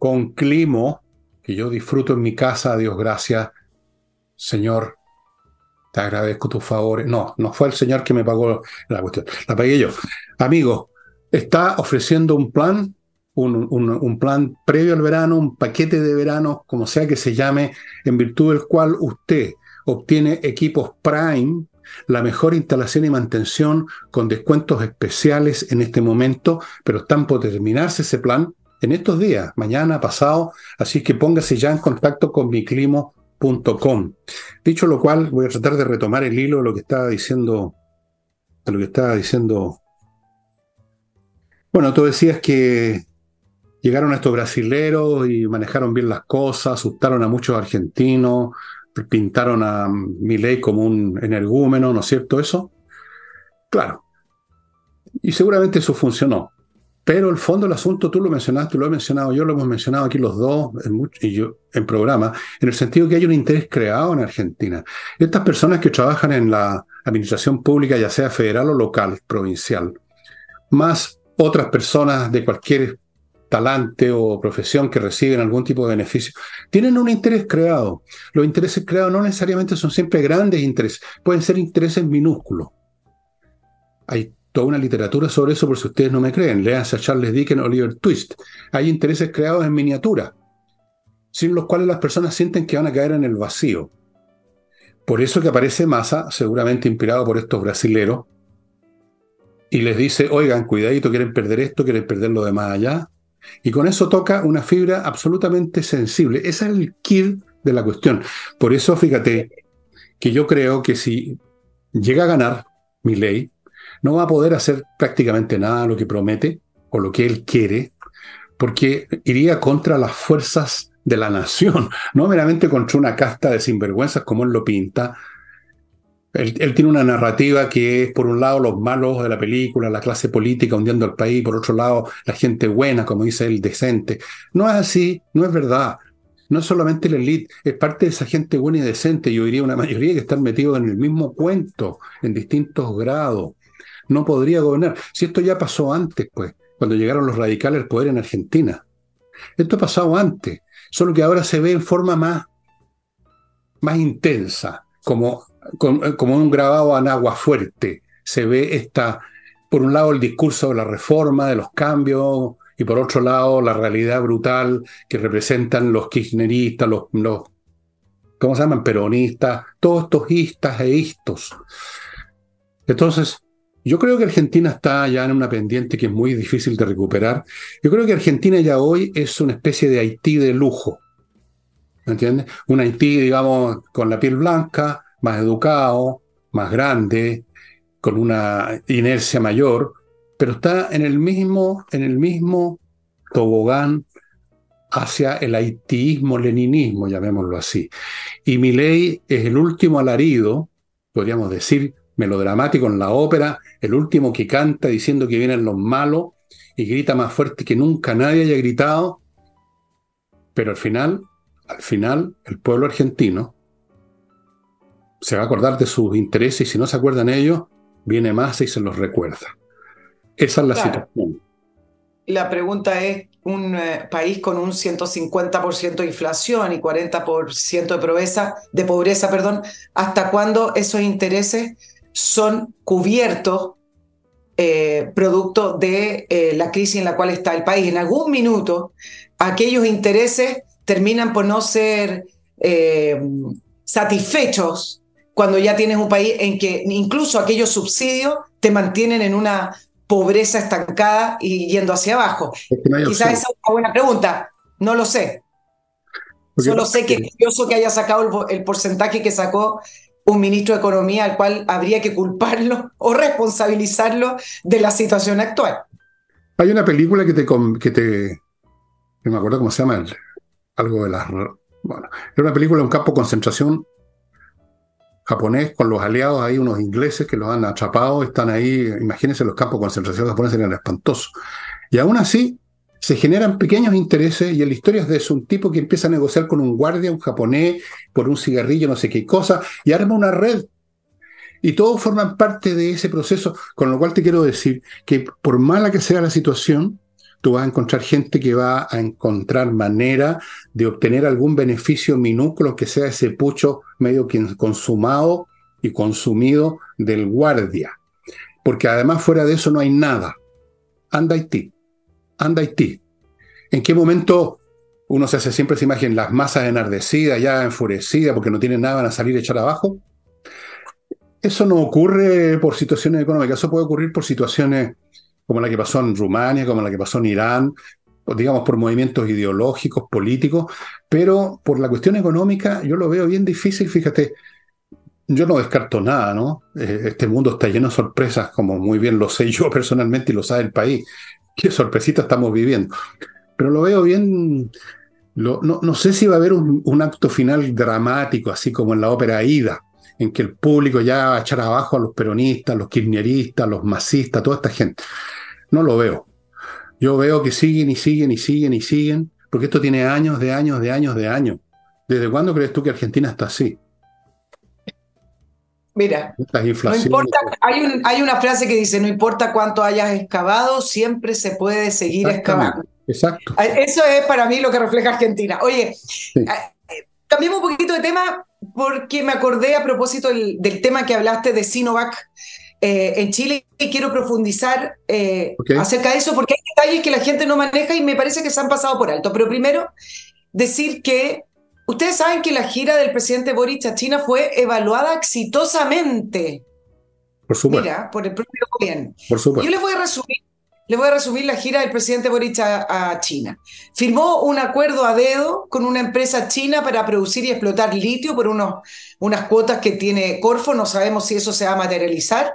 con 0.00 0.32
Climo, 0.32 1.02
que 1.44 1.54
yo 1.54 1.70
disfruto 1.70 2.14
en 2.14 2.22
mi 2.22 2.34
casa, 2.34 2.76
Dios 2.76 2.96
gracias, 2.98 3.50
Señor, 4.34 4.96
te 5.92 6.00
agradezco 6.00 6.48
tus 6.48 6.64
favores. 6.64 7.06
No, 7.06 7.32
no 7.38 7.52
fue 7.52 7.68
el 7.68 7.74
Señor 7.74 8.02
que 8.02 8.14
me 8.14 8.24
pagó 8.24 8.62
la 8.88 9.00
cuestión, 9.00 9.26
la 9.46 9.54
pagué 9.54 9.78
yo. 9.78 9.90
Amigo, 10.38 10.90
está 11.30 11.76
ofreciendo 11.76 12.34
un 12.34 12.50
plan, 12.50 12.96
un, 13.34 14.18
plan 14.18 14.56
previo 14.66 14.94
al 14.94 15.02
verano, 15.02 15.36
un 15.36 15.56
paquete 15.56 16.00
de 16.00 16.14
verano, 16.14 16.64
como 16.66 16.86
sea 16.86 17.06
que 17.06 17.16
se 17.16 17.34
llame, 17.34 17.72
en 18.04 18.18
virtud 18.18 18.52
del 18.52 18.66
cual 18.66 18.96
usted 18.98 19.52
obtiene 19.86 20.40
equipos 20.42 20.92
Prime, 21.02 21.66
la 22.06 22.22
mejor 22.22 22.54
instalación 22.54 23.04
y 23.04 23.10
mantención 23.10 23.86
con 24.10 24.28
descuentos 24.28 24.82
especiales 24.82 25.70
en 25.72 25.82
este 25.82 26.00
momento, 26.00 26.60
pero 26.84 26.98
están 26.98 27.26
por 27.26 27.40
terminarse 27.40 28.02
ese 28.02 28.18
plan 28.18 28.54
en 28.82 28.92
estos 28.92 29.18
días, 29.18 29.52
mañana, 29.56 30.00
pasado, 30.00 30.52
así 30.78 31.02
que 31.02 31.14
póngase 31.14 31.56
ya 31.56 31.70
en 31.70 31.78
contacto 31.78 32.32
con 32.32 32.48
miclimo.com. 32.48 34.12
Dicho 34.64 34.86
lo 34.86 35.00
cual, 35.00 35.30
voy 35.30 35.46
a 35.46 35.48
tratar 35.48 35.76
de 35.76 35.84
retomar 35.84 36.24
el 36.24 36.38
hilo 36.38 36.58
de 36.58 36.62
lo 36.62 36.74
que 36.74 36.80
estaba 36.80 37.08
diciendo, 37.08 37.74
de 38.64 38.72
lo 38.72 38.78
que 38.78 38.84
estaba 38.84 39.14
diciendo 39.16 39.80
bueno, 41.72 41.94
tú 41.94 42.04
decías 42.04 42.40
que 42.40 43.04
llegaron 43.82 44.12
estos 44.12 44.32
brasileros 44.32 45.28
y 45.28 45.46
manejaron 45.46 45.94
bien 45.94 46.08
las 46.08 46.24
cosas, 46.24 46.74
asustaron 46.74 47.22
a 47.22 47.28
muchos 47.28 47.56
argentinos, 47.56 48.50
pintaron 49.08 49.62
a 49.62 49.88
Milei 49.88 50.60
como 50.60 50.82
un 50.82 51.18
energúmeno, 51.22 51.92
¿no 51.92 52.00
es 52.00 52.06
cierto 52.06 52.40
eso? 52.40 52.70
Claro. 53.70 54.04
Y 55.22 55.32
seguramente 55.32 55.78
eso 55.78 55.94
funcionó. 55.94 56.52
Pero 57.02 57.30
el 57.30 57.38
fondo 57.38 57.66
del 57.66 57.72
asunto, 57.72 58.10
tú 58.10 58.20
lo 58.20 58.30
mencionaste, 58.30 58.76
lo 58.76 58.86
he 58.86 58.90
mencionado 58.90 59.32
yo, 59.32 59.44
lo 59.44 59.54
hemos 59.54 59.66
mencionado 59.66 60.04
aquí 60.04 60.18
los 60.18 60.36
dos 60.36 60.70
en, 60.84 61.10
y 61.22 61.32
yo, 61.32 61.56
en 61.72 61.86
programa, 61.86 62.32
en 62.60 62.68
el 62.68 62.74
sentido 62.74 63.08
que 63.08 63.16
hay 63.16 63.24
un 63.24 63.32
interés 63.32 63.66
creado 63.68 64.12
en 64.12 64.20
Argentina. 64.20 64.84
Estas 65.18 65.42
personas 65.42 65.80
que 65.80 65.90
trabajan 65.90 66.32
en 66.32 66.50
la 66.50 66.84
administración 67.04 67.62
pública, 67.62 67.96
ya 67.96 68.10
sea 68.10 68.30
federal 68.30 68.70
o 68.70 68.74
local, 68.74 69.18
provincial, 69.26 69.92
más 70.70 71.18
otras 71.36 71.66
personas 71.66 72.30
de 72.30 72.44
cualquier 72.44 72.99
talante 73.50 74.10
o 74.10 74.40
profesión 74.40 74.88
que 74.88 75.00
reciben 75.00 75.40
algún 75.40 75.64
tipo 75.64 75.86
de 75.86 75.96
beneficio, 75.96 76.32
tienen 76.70 76.96
un 76.96 77.08
interés 77.08 77.46
creado. 77.46 78.02
Los 78.32 78.46
intereses 78.46 78.84
creados 78.86 79.12
no 79.12 79.20
necesariamente 79.20 79.76
son 79.76 79.90
siempre 79.90 80.22
grandes 80.22 80.62
intereses, 80.62 81.00
pueden 81.22 81.42
ser 81.42 81.58
intereses 81.58 82.04
minúsculos. 82.04 82.68
Hay 84.06 84.32
toda 84.52 84.68
una 84.68 84.78
literatura 84.78 85.28
sobre 85.28 85.52
eso, 85.52 85.66
por 85.66 85.76
si 85.76 85.88
ustedes 85.88 86.10
no 86.10 86.20
me 86.20 86.32
creen. 86.32 86.64
Leanse 86.64 86.96
a 86.96 86.98
Charles 86.98 87.32
Dickens, 87.32 87.60
Oliver 87.60 87.94
Twist. 87.96 88.34
Hay 88.72 88.88
intereses 88.88 89.30
creados 89.32 89.64
en 89.64 89.72
miniatura, 89.72 90.34
sin 91.30 91.54
los 91.54 91.66
cuales 91.66 91.86
las 91.86 91.98
personas 91.98 92.34
sienten 92.34 92.66
que 92.66 92.76
van 92.76 92.86
a 92.86 92.92
caer 92.92 93.12
en 93.12 93.24
el 93.24 93.34
vacío. 93.34 93.90
Por 95.06 95.20
eso 95.20 95.40
que 95.40 95.48
aparece 95.48 95.86
Massa, 95.86 96.30
seguramente 96.30 96.88
inspirado 96.88 97.24
por 97.24 97.36
estos 97.36 97.60
brasileros, 97.60 98.26
y 99.72 99.82
les 99.82 99.96
dice, 99.96 100.28
oigan, 100.30 100.66
cuidadito, 100.66 101.10
quieren 101.10 101.32
perder 101.32 101.60
esto, 101.60 101.84
quieren 101.84 102.06
perder 102.06 102.30
lo 102.30 102.44
de 102.44 102.52
más 102.52 102.72
allá. 102.72 103.08
Y 103.62 103.70
con 103.70 103.86
eso 103.86 104.08
toca 104.08 104.42
una 104.44 104.62
fibra 104.62 105.02
absolutamente 105.02 105.82
sensible. 105.82 106.40
Ese 106.40 106.66
es 106.66 106.72
el 106.72 106.94
kit 107.02 107.42
de 107.62 107.72
la 107.72 107.84
cuestión. 107.84 108.22
Por 108.58 108.72
eso, 108.72 108.96
fíjate, 108.96 109.50
que 110.18 110.32
yo 110.32 110.46
creo 110.46 110.82
que 110.82 110.96
si 110.96 111.38
llega 111.92 112.24
a 112.24 112.28
ganar 112.28 112.66
mi 113.02 113.16
ley, 113.16 113.50
no 114.02 114.14
va 114.14 114.24
a 114.24 114.28
poder 114.28 114.54
hacer 114.54 114.84
prácticamente 114.98 115.58
nada 115.58 115.86
lo 115.86 115.96
que 115.96 116.06
promete 116.06 116.60
o 116.90 116.98
lo 116.98 117.12
que 117.12 117.26
él 117.26 117.44
quiere, 117.44 117.92
porque 118.58 119.08
iría 119.24 119.60
contra 119.60 119.98
las 119.98 120.12
fuerzas 120.12 120.92
de 121.04 121.16
la 121.16 121.30
nación, 121.30 121.88
no 122.14 122.28
meramente 122.28 122.68
contra 122.68 122.98
una 122.98 123.16
casta 123.16 123.50
de 123.50 123.60
sinvergüenzas 123.60 124.24
como 124.24 124.44
él 124.44 124.50
lo 124.50 124.64
pinta. 124.64 125.16
Él, 126.32 126.74
tiene 126.74 126.90
una 126.90 127.02
narrativa 127.02 127.68
que 127.68 128.04
es, 128.04 128.12
por 128.12 128.26
un 128.26 128.38
lado, 128.38 128.60
los 128.60 128.78
malos 128.78 129.22
de 129.22 129.28
la 129.28 129.38
película, 129.38 129.90
la 129.90 130.00
clase 130.00 130.28
política 130.28 130.76
hundiendo 130.76 131.04
al 131.04 131.14
país, 131.14 131.42
por 131.42 131.56
otro 131.56 131.74
lado, 131.74 132.08
la 132.24 132.34
gente 132.34 132.68
buena, 132.68 133.04
como 133.04 133.24
dice 133.24 133.46
él, 133.46 133.60
decente. 133.60 134.20
No 134.52 134.68
es 134.68 134.74
así, 134.74 135.22
no 135.34 135.44
es 135.44 135.52
verdad. 135.52 135.98
No 136.48 136.60
es 136.60 136.64
solamente 136.64 137.08
la 137.08 137.16
élite, 137.16 137.52
es 137.64 137.74
parte 137.74 138.06
de 138.06 138.10
esa 138.10 138.26
gente 138.26 138.58
buena 138.58 138.78
y 138.78 138.80
decente, 138.80 139.32
yo 139.32 139.44
diría 139.44 139.62
una 139.62 139.76
mayoría 139.76 140.14
que 140.14 140.20
están 140.20 140.42
metidos 140.42 140.78
en 140.78 140.88
el 140.88 140.96
mismo 140.96 141.32
cuento, 141.32 141.98
en 142.22 142.34
distintos 142.34 142.96
grados 142.96 143.52
no 144.10 144.24
podría 144.24 144.60
gobernar. 144.60 144.96
Si 145.14 145.24
esto 145.24 145.40
ya 145.40 145.56
pasó 145.56 145.92
antes, 145.92 146.28
pues, 146.34 146.54
cuando 146.76 146.96
llegaron 146.96 147.26
los 147.26 147.36
radicales 147.36 147.82
al 147.82 147.88
poder 147.88 148.08
en 148.08 148.18
Argentina. 148.18 148.84
Esto 149.56 149.76
ha 149.76 149.78
pasado 149.78 150.16
antes, 150.16 150.60
solo 150.90 151.14
que 151.14 151.22
ahora 151.22 151.44
se 151.44 151.60
ve 151.60 151.72
en 151.72 151.80
forma 151.80 152.16
más, 152.16 152.44
más 153.80 153.96
intensa, 153.96 154.84
como, 155.04 155.44
como 155.78 156.36
un 156.36 156.50
grabado 156.50 156.96
en 156.98 157.08
agua 157.08 157.34
fuerte. 157.34 158.02
Se 158.24 158.46
ve 158.46 158.76
esta, 158.76 159.20
por 159.70 159.82
un 159.82 159.92
lado, 159.92 160.12
el 160.12 160.20
discurso 160.20 160.68
de 160.68 160.76
la 160.76 160.84
reforma, 160.84 161.48
de 161.48 161.56
los 161.56 161.70
cambios, 161.72 162.56
y 162.76 162.84
por 162.84 162.98
otro 162.98 163.20
lado, 163.20 163.60
la 163.60 163.74
realidad 163.74 164.22
brutal 164.22 164.82
que 165.08 165.18
representan 165.18 165.92
los 165.92 166.08
kirchneristas, 166.08 166.88
los, 166.88 167.04
los 167.12 167.42
¿cómo 168.38 168.54
se 168.54 168.62
llaman? 168.62 168.82
Peronistas, 168.82 169.64
todos 169.78 170.04
estos 170.04 170.30
istas 170.30 170.80
e 170.80 170.88
istos. 170.88 171.54
Entonces, 172.86 173.38
yo 173.84 173.98
creo 173.98 174.16
que 174.16 174.24
Argentina 174.24 174.70
está 174.70 175.06
ya 175.08 175.24
en 175.24 175.32
una 175.32 175.48
pendiente 175.48 175.98
que 175.98 176.06
es 176.06 176.12
muy 176.12 176.34
difícil 176.34 176.76
de 176.76 176.86
recuperar. 176.86 177.44
Yo 177.82 177.90
creo 177.90 178.06
que 178.06 178.14
Argentina 178.14 178.58
ya 178.60 178.78
hoy 178.78 179.12
es 179.14 179.40
una 179.40 179.52
especie 179.52 179.90
de 179.90 180.00
Haití 180.00 180.36
de 180.36 180.54
lujo. 180.54 180.98
¿Me 182.06 182.12
entiendes? 182.12 182.46
Un 182.66 182.80
Haití, 182.80 183.20
digamos, 183.20 183.78
con 183.92 184.08
la 184.08 184.18
piel 184.18 184.36
blanca, 184.36 185.04
más 185.20 185.38
educado, 185.38 186.22
más 186.52 186.70
grande, 186.70 187.44
con 188.00 188.16
una 188.18 188.82
inercia 188.88 189.40
mayor, 189.40 189.92
pero 190.38 190.52
está 190.52 190.88
en 190.90 191.02
el 191.02 191.18
mismo, 191.18 191.84
en 191.92 192.02
el 192.02 192.18
mismo 192.18 192.78
tobogán 193.32 194.06
hacia 194.90 195.36
el 195.36 195.54
haitiismo, 195.54 196.38
leninismo, 196.38 197.08
llamémoslo 197.08 197.56
así. 197.56 197.88
Y 198.44 198.58
mi 198.58 198.72
ley 198.72 199.22
es 199.28 199.44
el 199.44 199.56
último 199.56 199.98
alarido, 199.98 200.68
podríamos 201.12 201.50
decir, 201.50 201.94
melodramático 202.16 202.86
en 202.86 202.98
la 202.98 203.10
ópera, 203.10 203.58
el 203.80 203.94
último 203.94 204.32
que 204.32 204.46
canta 204.46 204.88
diciendo 204.88 205.28
que 205.28 205.38
vienen 205.38 205.64
los 205.64 205.76
malos 205.76 206.30
y 206.76 206.84
grita 206.86 207.14
más 207.14 207.32
fuerte 207.32 207.64
que 207.64 207.76
nunca 207.76 208.14
nadie 208.14 208.42
haya 208.42 208.56
gritado, 208.56 209.20
pero 210.54 210.72
al 210.72 210.76
final, 210.76 211.22
al 211.68 211.82
final, 211.82 212.36
el 212.44 212.58
pueblo 212.58 212.86
argentino 212.86 213.54
se 215.20 215.36
va 215.36 215.42
a 215.42 215.44
acordar 215.46 215.78
de 215.78 215.86
sus 215.86 216.16
intereses 216.16 216.62
y 216.62 216.70
si 216.70 216.78
no 216.78 216.86
se 216.86 216.96
acuerdan 216.96 217.28
ellos, 217.28 217.64
viene 218.04 218.32
más 218.32 218.60
y 218.60 218.66
se 218.66 218.80
los 218.80 218.96
recuerda. 218.96 219.58
Esa 220.36 220.60
es 220.62 220.66
la 220.66 220.76
situación. 220.76 221.40
La 222.26 222.48
pregunta 222.48 223.02
es, 223.04 223.30
un 223.42 223.74
eh, 223.74 224.06
país 224.10 224.38
con 224.40 224.58
un 224.58 224.72
150% 224.72 225.96
de 225.96 226.06
inflación 226.06 226.72
y 226.72 226.78
40% 226.78 227.86
de 227.86 227.98
pobreza, 227.98 228.54
de 228.72 228.84
pobreza, 228.84 229.30
perdón, 229.30 229.62
¿hasta 229.94 230.30
cuándo 230.30 230.74
esos 230.74 231.00
intereses 231.00 231.76
son 232.12 232.74
cubiertos 232.84 233.72
eh, 234.56 235.10
producto 235.14 235.78
de 235.78 236.26
eh, 236.28 236.52
la 236.54 236.70
crisis 236.70 236.96
en 236.96 237.04
la 237.04 237.16
cual 237.16 237.30
está 237.30 237.54
el 237.54 237.64
país. 237.64 237.86
En 237.86 237.96
algún 237.96 238.30
minuto, 238.30 238.92
aquellos 239.38 239.86
intereses 239.86 240.58
terminan 240.84 241.32
por 241.32 241.46
no 241.46 241.62
ser 241.62 242.26
satisfechos 243.84 244.99
cuando 245.40 245.56
ya 245.56 245.74
tienes 245.74 245.96
un 245.96 246.10
país 246.10 246.34
en 246.38 246.58
que 246.58 246.82
incluso 246.84 247.38
aquellos 247.38 247.70
subsidios 247.70 248.34
te 248.60 248.70
mantienen 248.70 249.22
en 249.22 249.34
una 249.34 249.74
pobreza 250.06 250.58
estancada 250.58 251.38
y 251.40 251.66
yendo 251.66 251.94
hacia 251.94 252.12
abajo. 252.12 252.52
Quizás 252.68 253.32
esa 253.32 253.48
es 253.48 253.56
una 253.64 253.72
buena 253.72 253.90
pregunta, 253.90 254.50
no 254.80 254.94
lo 254.94 255.06
sé. 255.06 255.42
Solo 256.58 256.84
sé 256.84 257.06
que 257.06 257.14
es 257.14 257.32
curioso 257.32 257.66
que 257.66 257.74
haya 257.74 257.88
sacado 257.88 258.48
el 258.48 258.64
porcentaje 258.64 259.22
que 259.22 259.30
sacó 259.30 259.80
un 260.26 260.40
ministro 260.40 260.74
de 260.74 260.80
Economía 260.80 261.24
al 261.24 261.38
cual 261.38 261.64
habría 261.68 262.02
que 262.02 262.14
culparlo 262.14 262.90
o 262.98 263.14
responsabilizarlo 263.14 264.36
de 264.62 264.80
la 264.80 264.90
situación 264.90 265.40
actual. 265.40 265.84
Hay 266.58 266.70
una 266.70 266.84
película 266.84 267.24
que 267.24 267.32
te... 267.32 267.46
Que 267.80 267.90
te 267.90 268.38
no 269.24 269.32
me 269.32 269.38
acuerdo 269.38 269.56
cómo 269.56 269.70
se 269.70 269.84
llama, 269.84 270.04
algo 270.76 271.04
de 271.04 271.08
las... 271.08 271.30
Bueno, 271.30 272.10
era 272.36 272.44
una 272.44 272.52
película 272.52 272.80
de 272.80 272.84
un 272.84 272.90
campo 272.90 273.12
de 273.12 273.16
concentración 273.16 273.86
japonés 275.30 275.74
con 275.76 275.88
los 275.88 276.02
aliados 276.02 276.42
ahí, 276.42 276.58
unos 276.58 276.80
ingleses 276.80 277.24
que 277.24 277.36
los 277.36 277.48
han 277.48 277.64
atrapado, 277.64 278.24
están 278.24 278.50
ahí, 278.50 278.92
imagínense 279.00 279.44
los 279.44 279.54
campos 279.54 279.78
de 279.78 279.84
concentración 279.84 280.26
japoneses 280.26 280.58
eran 280.58 280.72
espantosos. 280.72 281.32
Y 281.88 281.98
aún 281.98 282.16
así, 282.16 282.58
se 283.00 283.14
generan 283.14 283.56
pequeños 283.56 283.94
intereses 283.94 284.52
y 284.52 284.62
en 284.62 284.68
la 284.68 284.74
historia 284.74 285.02
es 285.02 285.08
de 285.08 285.32
un 285.32 285.46
tipo 285.46 285.70
que 285.70 285.78
empieza 285.78 286.08
a 286.08 286.10
negociar 286.10 286.48
con 286.48 286.60
un 286.60 286.76
guardia, 286.76 287.12
un 287.12 287.20
japonés, 287.20 287.82
por 288.12 288.28
un 288.28 288.36
cigarrillo, 288.36 288.88
no 288.88 288.96
sé 288.96 289.08
qué 289.08 289.24
cosa, 289.24 289.62
y 289.84 289.92
arma 289.92 290.16
una 290.16 290.32
red. 290.32 290.64
Y 291.62 291.74
todos 291.74 292.02
forman 292.02 292.36
parte 292.36 292.74
de 292.74 292.90
ese 292.90 293.08
proceso, 293.08 293.56
con 293.76 293.90
lo 293.90 293.98
cual 293.98 294.12
te 294.12 294.22
quiero 294.22 294.42
decir 294.42 294.82
que 295.06 295.24
por 295.42 295.60
mala 295.60 295.92
que 295.92 296.00
sea 296.00 296.20
la 296.20 296.30
situación, 296.30 296.98
tú 297.40 297.52
vas 297.52 297.64
a 297.64 297.66
encontrar 297.66 298.02
gente 298.02 298.38
que 298.38 298.54
va 298.54 298.86
a 298.90 299.00
encontrar 299.00 299.72
manera 299.72 300.40
de 300.74 300.86
obtener 300.86 301.26
algún 301.26 301.56
beneficio 301.56 302.16
minúsculo 302.16 302.76
que 302.76 302.86
sea 302.86 303.06
ese 303.06 303.30
pucho 303.30 303.82
medio 303.98 304.26
consumado 304.56 305.46
y 305.82 305.92
consumido 305.92 306.80
del 306.98 307.26
guardia. 307.26 307.98
Porque 308.62 308.88
además 308.88 309.22
fuera 309.22 309.44
de 309.44 309.54
eso 309.54 309.70
no 309.70 309.80
hay 309.80 309.90
nada. 309.90 310.36
Anda 311.10 311.34
Haití 311.34 311.72
anda 312.40 312.62
Haití. 312.62 313.00
¿En 313.70 313.82
qué 313.82 313.94
momento 313.94 314.58
uno 315.08 315.28
se 315.28 315.36
hace 315.36 315.52
siempre 315.52 315.76
esa 315.76 315.84
imagen, 315.84 316.16
las 316.16 316.32
masas 316.32 316.64
enardecidas, 316.64 317.40
ya 317.40 317.62
enfurecidas 317.62 318.34
porque 318.34 318.50
no 318.50 318.58
tienen 318.58 318.80
nada, 318.80 318.96
van 318.96 319.06
a 319.06 319.10
salir 319.12 319.36
a 319.36 319.40
echar 319.40 319.58
abajo? 319.58 319.98
Eso 321.42 321.66
no 321.66 321.76
ocurre 321.76 322.58
por 322.58 322.74
situaciones 322.74 323.22
económicas, 323.22 323.58
eso 323.58 323.70
puede 323.70 323.84
ocurrir 323.84 324.12
por 324.12 324.24
situaciones 324.24 324.96
como 325.50 325.60
la 325.60 325.68
que 325.68 325.76
pasó 325.76 325.98
en 325.98 326.14
Rumania, 326.14 326.64
como 326.64 326.80
la 326.80 326.92
que 326.92 326.96
pasó 326.96 327.18
en 327.18 327.26
Irán, 327.26 327.74
digamos 328.36 328.62
por 328.62 328.76
movimientos 328.76 329.28
ideológicos, 329.28 330.04
políticos, 330.08 330.72
pero 331.08 331.60
por 331.64 331.80
la 331.80 331.88
cuestión 331.88 332.14
económica 332.14 332.84
yo 332.84 332.94
lo 332.94 333.08
veo 333.08 333.26
bien 333.26 333.44
difícil, 333.44 333.88
fíjate, 333.88 334.34
yo 335.26 335.46
no 335.46 335.58
descarto 335.58 336.00
nada, 336.00 336.32
¿no? 336.34 336.62
Eh, 336.76 337.00
este 337.06 337.26
mundo 337.26 337.50
está 337.50 337.66
lleno 337.66 337.88
de 337.88 337.94
sorpresas, 337.96 338.52
como 338.52 338.78
muy 338.78 339.00
bien 339.00 339.18
lo 339.18 339.28
sé 339.28 339.50
yo 339.50 339.68
personalmente 339.68 340.30
y 340.30 340.36
lo 340.36 340.44
sabe 340.44 340.62
el 340.62 340.72
país 340.72 341.04
qué 341.56 341.68
sorpresita 341.72 342.22
estamos 342.22 342.52
viviendo. 342.52 342.94
Pero 343.56 343.70
lo 343.70 343.82
veo 343.82 344.02
bien, 344.02 344.70
no, 345.34 345.58
no, 345.62 345.94
sé 345.96 346.12
si 346.12 346.28
va 346.28 346.34
a 346.34 346.38
haber 346.38 346.52
un, 346.52 347.02
acto 347.02 347.28
final 347.28 347.74
dramático, 347.74 348.52
así 348.52 348.70
como 348.70 348.94
en 348.94 349.00
la 349.00 349.10
ópera 349.10 349.38
Aida, 349.38 349.80
en 350.16 350.30
que 350.30 350.42
el 350.42 350.54
público 350.54 351.00
ya 351.00 351.30
va 351.30 351.36
a 351.38 351.40
echar 351.40 351.60
abajo 351.60 351.96
a 351.96 352.00
los 352.00 352.14
peronistas, 352.14 352.76
los 352.76 352.88
kirchneristas, 352.88 353.68
los 353.68 353.82
masistas, 353.82 354.44
toda 354.44 354.54
esta 354.54 354.68
gente. 354.68 355.02
No 355.70 355.82
lo 355.82 355.96
veo. 355.96 356.26
Yo 357.00 357.16
veo 357.16 357.42
que 357.42 357.50
siguen 357.50 357.90
y 357.90 357.96
siguen 357.96 358.30
y 358.30 358.36
siguen 358.36 358.74
y 358.74 358.80
siguen, 358.80 359.30
porque 359.50 359.66
esto 359.66 359.80
tiene 359.80 360.04
años 360.04 360.38
de 360.38 360.52
años 360.52 360.80
de 360.80 360.90
años 360.90 361.14
de 361.14 361.28
años. 361.28 361.58
¿Desde 362.08 362.30
cuándo 362.30 362.54
crees 362.54 362.72
tú 362.72 362.82
que 362.82 362.90
Argentina 362.90 363.30
está 363.30 363.46
así? 363.46 363.78
Mira, 365.94 366.34
no 366.38 366.96
importa, 366.96 367.38
hay, 367.60 368.00
hay, 368.04 368.22
una 368.22 368.40
frase 368.40 368.66
que 368.66 368.74
dice, 368.74 369.00
no 369.00 369.08
importa 369.08 369.52
cuánto 369.52 369.82
hayas 369.82 370.12
excavado, 370.12 370.80
siempre 370.80 371.34
se 371.34 371.56
puede 371.56 371.90
seguir 371.90 372.28
excavando. 372.28 372.84
Exacto. 373.06 373.54
Eso 373.58 374.04
es 374.04 374.24
para 374.26 374.46
mí 374.46 374.60
lo 374.60 374.70
que 374.70 374.78
refleja 374.78 375.10
Argentina. 375.10 375.58
Oye, 375.62 375.94
eh, 376.36 376.46
cambiemos 377.26 377.60
un 377.60 377.70
poquito 377.70 377.92
de 377.92 378.00
tema 378.00 378.46
porque 378.74 379.22
me 379.22 379.32
acordé 379.32 379.74
a 379.74 379.82
propósito 379.82 380.28
del, 380.28 380.80
tema 380.80 381.06
que 381.06 381.14
hablaste 381.14 381.52
de 381.52 381.64
Sinovac 381.64 382.30
eh, 382.80 383.14
en 383.16 383.30
Chile 383.30 383.66
y 383.78 383.90
quiero 383.90 384.10
profundizar 384.10 384.94
eh, 385.06 385.56
acerca 385.78 386.12
de 386.12 386.18
eso 386.18 386.34
porque 386.34 386.54
hay 386.54 386.60
detalles 386.74 387.02
que 387.02 387.10
la 387.10 387.20
gente 387.20 387.44
no 387.44 387.56
maneja 387.56 387.94
y 387.94 388.02
me 388.02 388.16
parece 388.16 388.42
que 388.42 388.50
se 388.50 388.60
han 388.60 388.68
pasado 388.68 388.98
por 388.98 389.10
alto. 389.10 389.32
Pero 389.32 389.48
primero, 389.48 389.88
decir 390.52 391.02
que 391.02 391.44
ustedes 391.86 392.16
saben 392.16 392.42
que 392.42 392.52
la 392.52 392.64
gira 392.64 392.96
del 392.96 393.12
presidente 393.12 393.52
Boric 393.52 393.84
a 393.86 393.94
China 393.94 394.20
fue 394.20 394.60
evaluada 394.60 395.14
exitosamente. 395.14 396.64
Por 397.46 397.56
supuesto. 397.56 397.84
Mira, 397.84 398.10
por 398.10 398.26
el 398.26 398.34
propio 398.34 398.66
gobierno. 398.78 399.14
Por 399.28 399.38
supuesto. 399.38 399.64
Yo 399.64 399.70
les 399.70 399.80
voy 399.80 399.92
a 399.92 399.98
resumir 399.98 400.38
les 400.90 400.98
voy 400.98 401.06
a 401.06 401.12
resumir 401.12 401.44
la 401.44 401.54
gira 401.54 401.82
del 401.82 401.92
presidente 401.92 402.28
Boric 402.28 402.58
a, 402.58 403.20
China. 403.20 403.56
Firmó 403.94 404.42
un 404.42 404.58
acuerdo 404.58 405.04
a 405.04 405.14
dedo 405.14 405.68
con 405.68 405.84
una 405.84 406.00
empresa 406.00 406.48
china 406.48 406.82
para 406.82 407.06
producir 407.06 407.44
y 407.44 407.50
explotar 407.52 407.94
litio 407.94 408.34
por 408.34 408.48
unos, 408.48 408.80
unas 409.20 409.44
cuotas 409.44 409.78
que 409.78 409.92
tiene 409.92 410.40
Corfo, 410.40 410.74
no 410.74 410.86
sabemos 410.86 411.26
si 411.26 411.36
eso 411.36 411.52
se 411.52 411.64
va 411.64 411.74
a 411.74 411.76
materializar. 411.76 412.54